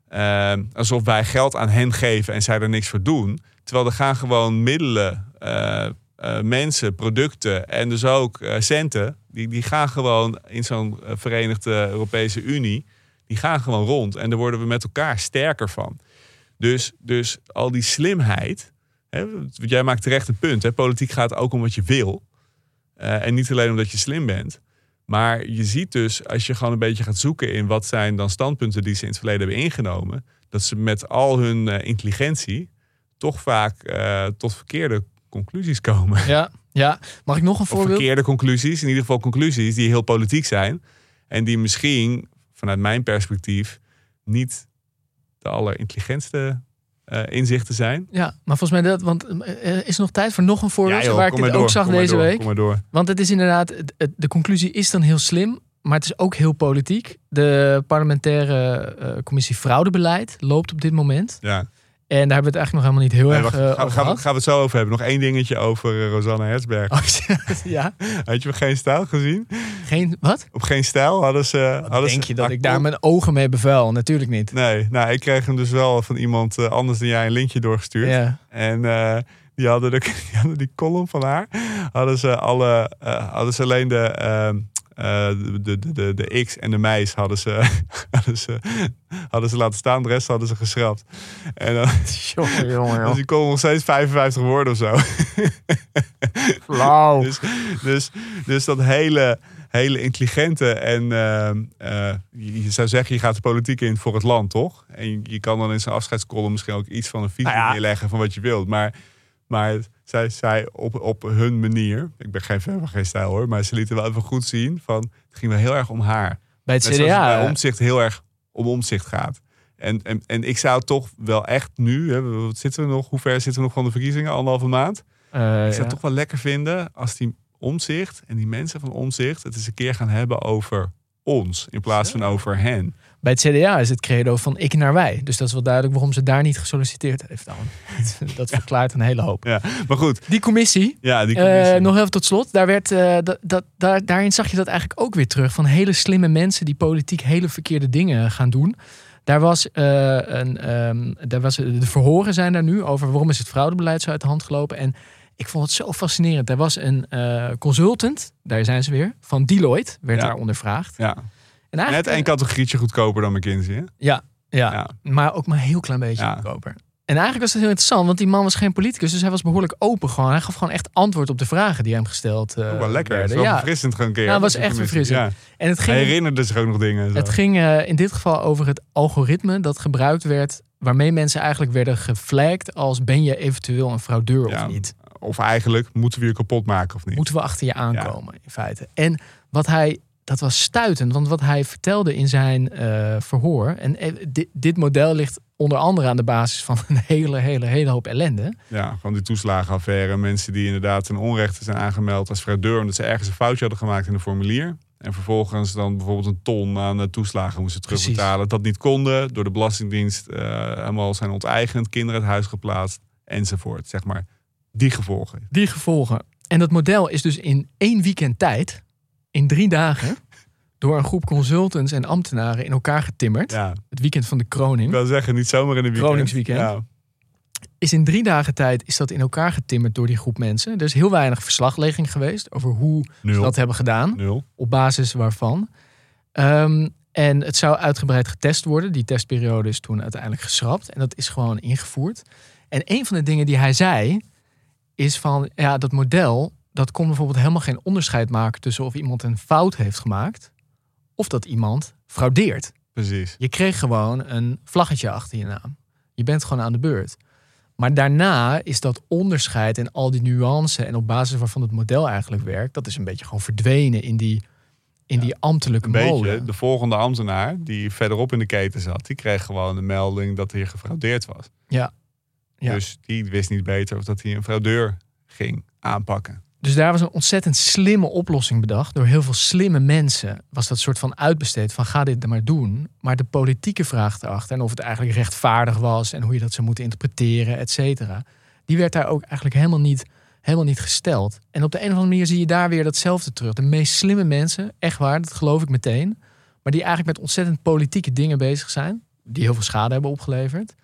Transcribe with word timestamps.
eh, 0.09 0.53
alsof 0.73 1.05
wij 1.05 1.25
geld 1.25 1.57
aan 1.57 1.69
hen 1.69 1.93
geven 1.93 2.35
en 2.35 2.43
zij 2.43 2.61
er 2.61 2.69
niks 2.69 2.89
voor 2.89 3.03
doen. 3.03 3.39
Terwijl 3.65 3.87
er 3.87 3.93
gaan 3.93 4.17
gewoon 4.17 4.63
middelen, 4.63 5.33
eh, 5.39 5.87
eh, 6.17 6.41
mensen, 6.41 6.95
producten 6.95 7.69
en 7.69 7.89
dus 7.89 8.05
ook 8.05 8.39
centen, 8.59 9.17
die, 9.29 9.49
die 9.49 9.63
gaan 9.63 9.89
gewoon 9.89 10.39
in 10.47 10.65
zo'n 10.65 10.99
Verenigde 11.05 11.89
Europese 11.91 12.43
Unie, 12.43 12.85
die 13.27 13.37
gaan 13.37 13.61
gewoon 13.61 13.87
rond. 13.87 14.17
En 14.17 14.31
daar 14.31 14.39
worden 14.39 14.61
we 14.61 14.67
met 14.67 14.85
elkaar 14.85 15.19
sterker 15.19 15.69
van. 15.69 15.99
Dus, 16.59 16.93
dus 16.99 17.39
al 17.47 17.71
die 17.71 17.83
slimheid, 17.83 18.73
hè, 19.11 19.25
jij 19.51 19.83
maakt 19.83 20.03
terecht 20.03 20.29
een 20.29 20.39
punt. 20.39 20.63
Hè, 20.63 20.73
politiek 20.73 21.11
gaat 21.11 21.35
ook 21.35 21.53
om 21.53 21.61
wat 21.61 21.75
je 21.75 21.83
wil. 21.83 22.23
Eh, 22.95 23.27
en 23.27 23.35
niet 23.35 23.51
alleen 23.51 23.71
omdat 23.71 23.91
je 23.91 23.99
slim 23.99 24.27
bent. 24.27 24.61
Maar 25.05 25.47
je 25.49 25.65
ziet 25.65 25.93
dus, 25.93 26.27
als 26.27 26.47
je 26.47 26.55
gewoon 26.55 26.73
een 26.73 26.79
beetje 26.79 27.03
gaat 27.03 27.17
zoeken 27.17 27.53
in 27.53 27.67
wat 27.67 27.87
zijn 27.87 28.17
dan 28.17 28.31
standpunten 28.31 28.83
die 28.83 28.95
ze 28.95 29.03
in 29.03 29.09
het 29.09 29.19
verleden 29.19 29.41
hebben 29.47 29.65
ingenomen, 29.65 30.25
dat 30.49 30.63
ze 30.63 30.77
met 30.77 31.09
al 31.09 31.39
hun 31.39 31.69
eh, 31.69 31.87
intelligentie 31.89 32.71
toch 33.19 33.41
vaak 33.41 33.83
eh, 33.83 34.27
tot 34.27 34.55
verkeerde 34.55 35.05
conclusies 35.29 35.81
komen. 35.81 36.27
Ja, 36.27 36.51
ja. 36.73 36.99
Mag 37.25 37.37
ik 37.37 37.43
nog 37.43 37.57
een 37.57 37.63
Of 37.63 37.69
voorbeeld? 37.69 37.97
verkeerde 37.97 38.23
conclusies, 38.23 38.83
in 38.83 38.89
ieder 38.89 39.03
geval 39.03 39.21
conclusies 39.21 39.75
die 39.75 39.89
heel 39.89 40.03
politiek 40.03 40.45
zijn. 40.45 40.83
En 41.29 41.45
die 41.45 41.59
misschien, 41.59 42.29
vanuit 42.57 42.79
mijn 42.79 43.03
perspectief, 43.03 43.81
niet 44.25 44.67
de 45.39 45.49
allerintelligentste 45.49 46.61
eh, 47.05 47.23
inzichten 47.29 47.75
zijn. 47.75 48.07
Ja, 48.11 48.25
maar 48.45 48.57
volgens 48.57 48.71
mij 48.81 48.91
dat, 48.91 49.03
want 49.03 49.25
eh, 49.27 49.77
er 49.77 49.87
is 49.87 49.97
nog 49.99 50.11
tijd 50.11 50.33
voor 50.33 50.45
nog 50.45 50.63
een 50.63 50.71
voorbeeld 50.71 51.07
waar 51.07 51.27
ik 51.33 51.39
maar 51.39 51.55
ook 51.55 51.71
zag 51.71 51.83
kom 51.83 51.93
maar 51.93 52.01
deze 52.01 52.15
door, 52.15 52.23
week. 52.23 52.37
Kom 52.37 52.47
maar 52.47 52.55
door. 52.55 52.81
Want 52.91 53.09
het 53.09 53.21
is 53.21 53.31
inderdaad, 53.31 53.69
het- 53.69 53.95
het- 53.97 54.13
de 54.17 54.29
conclusie 54.29 54.71
is 54.71 54.91
dan 54.91 55.01
heel 55.03 55.19
slim, 55.19 55.59
maar 55.83 55.95
het 55.99 56.05
is 56.05 56.19
ook 56.19 56.35
heel 56.35 56.53
politiek. 56.53 57.17
De 57.29 57.85
parlementaire 57.87 58.79
eh, 58.99 59.23
commissie 59.23 59.55
fraudebeleid 59.57 60.37
loopt 60.39 60.73
op 60.73 60.81
dit 60.81 60.93
moment. 60.93 61.39
Ja. 61.41 61.59
En 62.07 62.29
daar 62.29 62.43
hebben 62.43 62.53
we 62.53 62.59
het 62.59 62.69
eigenlijk 62.69 62.73
nog 62.73 62.83
helemaal 62.83 63.03
niet 63.03 63.13
heel 63.13 63.29
Nee, 63.29 63.37
erg 63.37 63.45
wacht, 63.45 63.57
eh, 63.79 63.85
over 63.85 63.91
gaan, 64.05 64.15
we, 64.15 64.21
gaan 64.21 64.31
we 64.31 64.37
het 64.37 64.45
zo 64.49 64.61
over 64.63 64.77
hebben. 64.77 64.99
Nog 64.99 65.07
één 65.07 65.21
dingetje 65.21 65.57
over 65.57 65.91
eh, 66.05 66.11
Rosanne 66.11 66.45
Herzberg. 66.45 66.91
Oh, 66.91 67.03
ja, 67.77 67.95
Had 68.25 68.43
je 68.43 68.53
Geen 68.53 68.77
Stijl 68.77 69.07
gezien? 69.07 69.49
Geen, 69.87 70.17
wat? 70.21 70.47
Op 70.53 70.63
Geen 70.63 70.85
Stijl 70.85 71.23
hadden 71.23 71.45
ze... 71.45 71.81
hadden 71.89 72.11
Denk 72.11 72.23
ze 72.23 72.29
je 72.29 72.35
dat 72.35 72.51
ik 72.51 72.63
daar 72.63 72.81
mijn 72.81 73.03
ogen 73.03 73.33
mee 73.33 73.49
bevuil? 73.49 73.93
Natuurlijk 73.93 74.31
niet. 74.31 74.53
Nee, 74.53 74.87
nou, 74.91 75.11
ik 75.11 75.21
kreeg 75.21 75.47
hem 75.47 75.57
dus 75.57 75.71
wel 75.71 76.03
van 76.03 76.17
iemand 76.17 76.59
eh, 76.59 76.69
anders 76.69 76.99
dan 76.99 77.09
jij 77.09 77.27
een 77.27 77.33
linkje 77.33 77.61
doorgestuurd. 77.61 78.09
Ja. 78.09 78.39
En 78.49 78.85
eh, 78.85 79.17
die, 79.55 79.69
hadden 79.69 79.91
de, 79.91 79.99
die 80.31 80.39
hadden 80.39 80.59
die 80.59 80.71
column 80.75 81.09
van 81.09 81.23
haar. 81.23 81.49
Hadden 81.93 82.19
ze, 82.19 82.37
alle, 82.37 82.91
eh, 82.99 83.33
hadden 83.33 83.55
ze 83.55 83.63
alleen 83.63 83.89
de, 83.89 83.99
ehm, 83.99 84.57
eh, 84.97 85.29
de, 85.29 85.79
de, 85.79 85.93
de, 85.93 86.15
de 86.15 86.45
X 86.45 86.59
en 86.59 86.71
de 86.71 86.79
meis 86.79 87.15
hadden 87.15 87.39
ze, 87.39 87.63
hadden, 88.11 88.39
ze, 88.39 88.59
hadden 89.29 89.51
ze 89.51 89.57
laten 89.57 89.79
staan. 89.79 90.03
De 90.03 90.09
rest 90.09 90.27
hadden 90.27 90.49
ze 90.49 90.57
geschrapt. 90.57 91.05
En 91.55 91.75
dan 91.75 91.89
Jongen, 92.35 92.69
jongen, 92.69 93.03
was 93.03 93.15
die 93.15 93.25
column 93.25 93.49
nog 93.49 93.59
steeds 93.59 93.85
55 93.85 94.43
woorden 94.43 94.73
of 94.73 94.79
zo. 94.79 94.97
Flauw. 96.63 97.23
Dus, 97.23 97.41
dus, 97.83 98.11
dus 98.47 98.65
dat 98.65 98.83
hele, 98.83 99.39
hele 99.77 100.03
intelligente 100.03 100.73
en 100.73 101.13
eh, 101.13 101.49
eh, 102.11 102.17
je 102.31 102.71
zou 102.71 102.89
zeggen, 102.89 103.15
je 103.15 103.21
gaat 103.21 103.35
de 103.35 103.41
politiek 103.41 103.81
in 103.81 103.97
voor 103.97 104.15
het 104.15 104.23
land, 104.23 104.51
toch? 104.51 104.85
En 104.89 105.11
je, 105.11 105.21
je 105.23 105.41
kan 105.41 105.59
dan 105.59 105.73
in 105.73 105.81
zijn 105.81 105.95
afscheidscolumn 105.95 106.53
misschien 106.53 106.75
ook 106.75 106.87
iets 106.87 107.09
van 107.09 107.23
een 107.23 107.29
visie 107.31 107.45
Nou 107.45 107.57
ja. 107.57 107.71
neerleggen 107.73 108.09
van 108.09 108.19
wat 108.19 108.35
je 108.35 108.41
wilt. 108.41 108.69
Maar, 108.69 108.95
maar 109.47 109.79
zij, 110.05 110.29
zij 110.29 110.69
op, 110.73 111.01
op 111.01 111.23
hun 111.23 111.61
manier, 111.61 112.11
ik 112.19 112.31
ben 112.31 112.43
geen 112.43 112.61
fan 112.61 112.79
van 112.79 112.89
geen 112.89 113.07
stijl 113.07 113.29
hoor, 113.29 113.49
maar 113.49 113.65
ze 113.65 113.75
lieten 113.75 113.97
wel 113.97 114.07
even 114.07 114.23
goed 114.23 114.45
zien 114.45 114.81
van, 114.85 115.01
het 115.31 115.39
ging 115.39 115.53
wel 115.53 115.61
heel 115.61 115.75
erg 115.77 115.89
om 115.91 116.01
haar. 116.01 116.39
Bij 116.65 116.75
het 116.75 116.89
Net 116.89 116.97
CDA. 116.99 117.27
bij 117.37 117.49
omzicht 117.49 117.79
heel 117.79 118.03
erg 118.03 118.23
om 118.53 118.67
omzicht 118.67 119.07
gaat. 119.07 119.41
En, 119.77 120.03
en, 120.03 120.23
en 120.27 120.43
ik 120.45 120.59
zou 120.59 120.81
toch 120.83 121.11
wel 121.17 121.45
echt 121.45 121.71
nu, 121.75 122.13
hè, 122.13 122.23
wat 122.23 122.57
zitten 122.59 122.83
we 122.87 122.91
nog, 122.95 123.09
hoe 123.09 123.19
ver 123.19 123.41
zitten 123.41 123.55
we 123.55 123.61
nog 123.61 123.73
van 123.73 123.85
de 123.85 123.91
verkiezingen? 123.91 124.33
Anderhalve 124.33 124.67
maand. 124.67 125.05
eh, 125.31 125.41
Ik 125.41 125.45
zou 125.57 125.73
ja. 125.73 125.79
het 125.81 125.89
toch 125.89 126.01
wel 126.01 126.11
lekker 126.11 126.39
vinden 126.39 126.93
als 126.93 127.17
die 127.17 127.37
omzicht 127.59 128.23
en 128.27 128.37
die 128.37 128.47
mensen 128.47 128.81
van 128.81 128.91
omzicht 128.91 129.43
het 129.43 129.55
eens 129.55 129.67
een 129.67 129.75
keer 129.75 129.95
gaan 129.95 130.09
hebben 130.09 130.43
over 130.43 130.93
ons 131.27 131.67
in 131.71 131.81
plaats 131.81 132.11
van 132.11 132.25
over 132.25 132.59
hen. 132.59 132.95
Bij 133.21 133.33
het 133.33 133.41
CDA 133.41 133.79
is 133.79 133.89
het 133.89 134.01
credo 134.01 134.37
van 134.37 134.59
ik 134.59 134.75
naar 134.75 134.93
wij. 134.93 135.21
Dus 135.25 135.37
dat 135.37 135.47
is 135.47 135.53
wel 135.53 135.63
duidelijk 135.63 135.95
waarom 135.95 136.13
ze 136.13 136.23
daar 136.23 136.43
niet 136.43 136.59
gesolliciteerd 136.59 137.25
heeft 137.29 137.45
dan. 137.45 137.57
Dat 138.37 138.51
verklaart 138.51 138.95
een 138.95 139.01
hele 139.01 139.23
hoop. 139.23 139.45
Ja, 139.45 139.61
maar 139.89 139.97
goed, 139.97 140.21
Die 140.29 140.41
commissie, 140.41 140.99
ja, 141.01 141.27
die 141.27 141.37
eh, 141.37 141.43
commissie. 141.43 141.81
nog 141.81 141.97
even 141.97 142.11
tot 142.11 142.25
slot. 142.25 142.53
Daar 142.53 142.67
werd, 142.67 142.91
eh, 142.91 143.17
dat, 143.23 143.39
dat, 143.41 143.65
daar, 143.77 144.05
daarin 144.05 144.33
zag 144.33 144.51
je 144.51 144.57
dat 144.57 144.67
eigenlijk 144.67 145.01
ook 145.01 145.15
weer 145.15 145.27
terug. 145.27 145.53
Van 145.53 145.65
hele 145.65 145.93
slimme 145.93 146.29
mensen 146.29 146.65
die 146.65 146.75
politiek 146.75 147.21
hele 147.21 147.49
verkeerde 147.49 147.89
dingen 147.89 148.31
gaan 148.31 148.51
doen. 148.51 148.75
Daar 149.25 149.41
was, 149.41 149.71
eh, 149.71 150.19
een, 150.23 150.59
ehm, 150.59 151.13
daar 151.29 151.41
was 151.41 151.57
de 151.57 151.87
verhoren 151.87 152.35
zijn 152.35 152.53
daar 152.53 152.63
nu 152.63 152.83
over 152.83 153.11
waarom 153.11 153.31
is 153.31 153.39
het 153.39 153.49
fraudebeleid 153.49 154.03
zo 154.03 154.11
uit 154.11 154.21
de 154.21 154.27
hand 154.27 154.43
gelopen. 154.43 154.77
En 154.77 154.95
ik 155.37 155.49
vond 155.49 155.65
het 155.65 155.73
zo 155.73 155.93
fascinerend. 155.93 156.51
Er 156.51 156.57
was 156.57 156.77
een 156.77 157.07
eh, 157.09 157.49
consultant, 157.59 158.33
daar 158.43 158.65
zijn 158.65 158.85
ze 158.85 158.91
weer, 158.91 159.15
van 159.21 159.45
Deloitte, 159.45 159.97
werd 160.01 160.21
Ja. 160.21 160.27
daar 160.27 160.37
ondervraagd. 160.37 160.95
ja. 160.97 161.17
En 161.71 161.91
Net 161.91 162.07
één 162.07 162.23
categorietje 162.23 162.79
goedkoper 162.79 163.23
dan 163.23 163.33
McKinsey. 163.33 163.75
Hè? 163.75 163.83
Ja, 163.99 164.23
ja, 164.49 164.73
Ja. 164.73 164.89
maar 165.03 165.35
ook 165.35 165.47
maar 165.47 165.57
een 165.59 165.63
heel 165.65 165.81
klein 165.81 166.01
beetje 166.01 166.25
goedkoper. 166.35 166.75
En 167.05 167.15
eigenlijk 167.15 167.41
was 167.45 167.53
het 167.53 167.61
heel 167.61 167.71
interessant, 167.71 168.07
want 168.07 168.19
die 168.19 168.27
man 168.27 168.43
was 168.43 168.55
geen 168.55 168.73
politicus, 168.73 169.13
dus 169.13 169.21
hij 169.21 169.31
was 169.31 169.43
behoorlijk 169.43 169.75
open 169.79 170.09
gewoon. 170.11 170.31
Hij 170.31 170.41
gaf 170.41 170.55
gewoon 170.55 170.73
echt 170.73 170.89
antwoord 170.93 171.31
op 171.31 171.39
de 171.39 171.47
vragen 171.47 171.85
die 171.85 171.95
hem 171.95 172.05
gesteld 172.07 172.57
eh 172.57 172.73
Ook 172.73 172.79
wel 172.79 172.89
lekker. 172.89 173.15
Het 173.17 173.25
is 173.25 173.29
werden. 173.31 173.37
wel 173.37 173.45
Ja. 173.45 173.53
verfrissend 173.55 173.95
gewoon 173.95 174.13
keer. 174.13 174.25
Ja, 174.25 174.33
het 174.33 174.41
was 174.41 174.55
echt 174.55 174.77
verfrissend. 174.77 175.19
Ja. 175.19 175.31
En 175.57 175.69
het 175.69 175.77
Hij 175.79 175.95
ging, 175.95 176.07
herinnerde 176.07 176.45
zich 176.45 176.57
ook 176.57 176.67
nog 176.67 176.79
dingen. 176.79 177.05
en 177.05 177.11
zo. 177.11 177.17
het 177.17 177.29
ging 177.29 177.57
eh, 177.57 177.89
in 177.89 177.97
dit 177.97 178.13
geval 178.13 178.43
over 178.43 178.67
het 178.67 178.83
algoritme 178.93 179.61
dat 179.61 179.79
gebruikt 179.79 180.25
werd, 180.25 180.61
waarmee 180.79 181.13
mensen 181.13 181.41
eigenlijk 181.41 181.73
werden 181.73 181.97
geflagged 181.97 182.75
als 182.75 183.05
ben 183.05 183.23
je 183.23 183.37
eventueel 183.37 183.91
een 183.91 184.01
fraudeur 184.01 184.49
Ja. 184.49 184.65
of 184.67 184.71
niet. 184.73 184.95
Of 185.19 185.39
eigenlijk, 185.39 185.89
moeten 185.93 186.21
we 186.21 186.27
je 186.27 186.33
kapot 186.33 186.67
maken 186.67 186.97
of 186.97 187.07
niet? 187.07 187.17
Moeten 187.17 187.35
we 187.35 187.41
achter 187.41 187.67
je 187.67 187.75
aankomen, 187.75 188.35
in 188.43 188.51
feite. 188.51 188.89
En 188.95 189.21
wat 189.51 189.67
hij, 189.67 189.99
dat 190.25 190.41
was 190.41 190.63
stuitend, 190.63 191.13
want 191.13 191.29
wat 191.29 191.41
hij 191.41 191.65
vertelde 191.65 192.15
in 192.15 192.29
zijn 192.29 192.69
eh, 192.69 193.17
verhoor, 193.19 193.69
en 193.69 193.97
eh, 193.97 194.13
dit, 194.29 194.49
dit 194.53 194.77
model 194.77 195.15
ligt 195.15 195.41
onder 195.57 195.79
andere 195.79 196.09
aan 196.09 196.17
de 196.17 196.25
basis 196.25 196.65
van 196.65 196.79
een 196.89 197.01
hele, 197.07 197.39
hele, 197.39 197.67
hele 197.67 197.91
hoop 197.91 198.07
ellende. 198.07 198.55
Ja, 198.69 198.97
van 199.01 199.13
die 199.13 199.23
toeslagenaffaire. 199.23 200.17
Mensen 200.17 200.53
die 200.53 200.67
inderdaad 200.67 201.05
ten 201.05 201.17
onrechte 201.17 201.65
zijn 201.65 201.77
aangemeld 201.77 202.29
als 202.29 202.41
fraudeur... 202.41 202.81
omdat 202.81 202.95
ze 202.95 203.03
ergens 203.03 203.29
een 203.29 203.35
foutje 203.35 203.61
hadden 203.61 203.79
gemaakt 203.79 204.07
in 204.07 204.15
een 204.15 204.21
formulier. 204.21 204.77
En 204.99 205.13
vervolgens 205.13 205.73
dan 205.73 205.97
bijvoorbeeld 205.97 206.27
een 206.27 206.43
ton 206.43 206.79
aan 206.79 206.99
de 206.99 207.11
toeslagen 207.11 207.63
moesten 207.63 207.81
terugbetalen. 207.81 208.49
Dat 208.49 208.63
niet 208.63 208.79
konden, 208.79 209.35
door 209.35 209.45
de 209.45 209.51
Belastingdienst 209.51 210.27
eh, 210.27 210.75
helemaal 210.75 211.15
zijn 211.15 211.31
onteigend. 211.31 211.89
Kinderen 211.89 212.21
uit 212.21 212.31
huis 212.31 212.47
geplaatst, 212.47 213.01
enzovoort. 213.25 213.89
Zeg 213.89 214.05
maar, 214.05 214.27
die 214.77 214.91
gevolgen. 214.91 215.47
Die 215.51 215.67
gevolgen. 215.67 216.25
En 216.49 216.59
dat 216.59 216.71
model 216.71 217.09
is 217.09 217.23
dus 217.23 217.37
in 217.37 217.69
één 217.77 218.03
weekend 218.03 218.39
tijd, 218.39 218.83
in 219.31 219.47
drie 219.47 219.69
dagen, 219.69 220.17
door 220.79 220.99
een 220.99 221.05
groep 221.05 221.25
consultants 221.25 221.93
en 221.93 222.05
ambtenaren 222.05 222.65
in 222.65 222.73
elkaar 222.73 223.03
getimmerd. 223.03 223.51
Ja, 223.53 223.75
Het 223.89 224.01
weekend 224.01 224.27
van 224.27 224.39
de 224.39 224.45
ik 224.45 224.51
kroning. 224.51 224.91
wil 224.91 225.07
zeggen, 225.07 225.35
niet 225.35 225.49
zomaar 225.49 225.71
in 225.77 225.85
een 225.85 225.91
weekend. 225.91 226.05
Kroningsweekend. 226.05 226.59
Ja, 226.59 226.85
Is 227.79 227.93
in 227.93 228.05
drie 228.05 228.23
dagen 228.23 228.55
tijd 228.55 228.83
is 228.87 228.97
dat 228.97 229.11
in 229.11 229.21
elkaar 229.21 229.53
getimmerd 229.53 229.95
door 229.95 230.07
die 230.07 230.17
groep 230.17 230.39
mensen. 230.39 230.73
Er 230.79 230.85
is 230.85 230.95
heel 230.95 231.11
weinig 231.11 231.43
verslaglegging 231.43 232.13
geweest 232.13 232.53
over 232.53 232.71
hoe 232.71 233.05
ze 233.23 233.33
dat 233.33 233.57
hebben 233.57 233.77
gedaan. 233.77 234.17
Nul. 234.17 234.45
op 234.55 234.71
basis 234.71 235.13
waarvan. 235.13 235.69
Ehm, 236.33 236.89
en 237.13 237.43
het 237.43 237.57
zou 237.57 237.77
uitgebreid 237.77 238.29
getest 238.29 238.65
worden. 238.65 238.93
Die 238.93 239.05
testperiode 239.05 239.69
is 239.69 239.81
toen 239.81 240.03
uiteindelijk 240.03 240.43
geschrapt. 240.43 240.91
En 240.93 241.01
dat 241.01 241.17
is 241.17 241.29
gewoon 241.29 241.59
ingevoerd. 241.59 242.23
En 242.69 242.81
een 242.85 243.07
van 243.07 243.17
de 243.17 243.23
dingen 243.23 243.47
die 243.47 243.57
hij 243.57 243.73
zei, 243.73 244.21
is 244.97 245.19
van 245.19 245.51
ja, 245.55 245.79
dat 245.79 245.93
model, 245.93 246.53
dat 246.73 246.91
kon 246.91 247.07
bijvoorbeeld 247.07 247.39
helemaal 247.39 247.61
geen 247.61 247.81
onderscheid 247.83 248.31
maken 248.31 248.61
tussen 248.61 248.85
of 248.85 248.95
iemand 248.95 249.23
een 249.23 249.39
fout 249.39 249.77
heeft 249.77 249.99
gemaakt 249.99 250.53
of 251.15 251.29
dat 251.29 251.45
iemand 251.45 251.95
fraudeert. 252.07 252.73
Precies. 252.93 253.35
Je 253.39 253.49
kreeg 253.49 253.79
gewoon 253.79 254.27
een 254.27 254.61
vlaggetje 254.65 255.11
achter 255.11 255.39
je 255.39 255.45
naam. 255.45 255.77
Je 256.15 256.23
bent 256.23 256.45
gewoon 256.45 256.65
aan 256.65 256.73
de 256.73 256.79
beurt. 256.79 257.17
Maar 257.77 257.95
daarna 257.95 258.61
is 258.63 258.81
dat 258.81 259.03
onderscheid 259.09 259.79
en 259.79 259.93
al 259.93 260.11
die 260.11 260.23
nuance 260.23 260.85
en 260.85 260.95
op 260.95 261.07
basis 261.07 261.39
waarvan 261.39 261.63
het 261.63 261.71
model 261.71 262.09
eigenlijk 262.09 262.43
werkt, 262.43 262.75
dat 262.75 262.87
is 262.87 262.97
een 262.97 263.05
beetje 263.05 263.25
gewoon 263.25 263.41
verdwenen 263.41 264.03
in 264.03 264.17
die, 264.17 264.45
in 265.07 265.21
die 265.21 265.37
ambtelijke 265.41 265.87
Een 265.87 265.93
beetje. 265.93 266.11
molen. 266.11 266.47
De 266.47 266.53
volgende 266.53 266.97
ambtenaar, 266.97 267.57
die 267.59 267.91
verderop 267.91 268.33
in 268.33 268.39
de 268.39 268.47
keten 268.47 268.81
zat... 268.81 269.07
die 269.07 269.17
kreeg 269.17 269.45
gewoon 269.45 269.77
een 269.77 269.87
melding 269.87 270.37
dat 270.37 270.53
hier 270.53 270.67
gefraudeerd 270.67 271.25
was. 271.25 271.51
Ja. 271.69 271.93
Ja. 272.59 272.73
Dus 272.73 272.99
die 273.01 273.25
wist 273.25 273.51
niet 273.51 273.65
beter 273.65 273.97
of 273.97 274.05
dat 274.05 274.23
hij 274.23 274.35
een 274.35 274.43
fraudeur 274.43 274.97
ging 275.27 275.65
aanpakken. 275.81 276.45
Dus 276.61 276.75
daar 276.75 276.93
was 276.93 277.01
een 277.01 277.11
ontzettend 277.11 277.57
slimme 277.57 278.07
oplossing 278.07 278.61
bedacht. 278.61 278.95
Door 278.95 279.07
heel 279.07 279.23
veel 279.23 279.35
slimme 279.35 279.81
mensen 279.81 280.45
was 280.51 280.69
dat 280.69 280.79
soort 280.79 280.99
van 280.99 281.19
uitbesteed 281.19 281.73
van 281.73 281.87
ga 281.87 282.05
dit 282.05 282.27
maar 282.27 282.45
doen. 282.45 282.89
Maar 283.01 283.17
de 283.17 283.25
politieke 283.25 283.85
vraag 283.85 284.23
erachter 284.23 284.57
en 284.57 284.63
of 284.63 284.71
het 284.71 284.81
eigenlijk 284.81 285.17
rechtvaardig 285.17 285.77
was 285.79 286.13
en 286.13 286.23
hoe 286.23 286.35
je 286.35 286.41
dat 286.41 286.53
zou 286.53 286.67
moeten 286.67 286.85
interpreteren, 286.85 287.59
et 287.59 287.71
cetera. 287.71 288.23
Die 288.65 288.77
werd 288.77 288.93
daar 288.93 289.07
ook 289.07 289.23
eigenlijk 289.23 289.55
helemaal 289.55 289.81
niet, 289.81 290.05
helemaal 290.41 290.67
niet 290.67 290.81
gesteld. 290.81 291.39
En 291.51 291.63
op 291.63 291.71
de 291.71 291.79
een 291.79 291.85
of 291.85 291.91
andere 291.91 292.09
manier 292.09 292.27
zie 292.27 292.39
je 292.39 292.47
daar 292.47 292.69
weer 292.69 292.85
datzelfde 292.85 293.33
terug. 293.33 293.53
De 293.53 293.63
meest 293.63 293.95
slimme 293.95 294.25
mensen, 294.25 294.73
echt 294.79 294.99
waar, 294.99 295.21
dat 295.21 295.33
geloof 295.35 295.63
ik 295.63 295.69
meteen. 295.69 296.19
Maar 296.63 296.73
die 296.73 296.83
eigenlijk 296.83 297.07
met 297.07 297.19
ontzettend 297.19 297.63
politieke 297.63 298.13
dingen 298.13 298.39
bezig 298.39 298.71
zijn. 298.71 299.03
Die 299.25 299.43
heel 299.43 299.55
veel 299.55 299.63
schade 299.63 299.93
hebben 299.93 300.11
opgeleverd. 300.11 300.75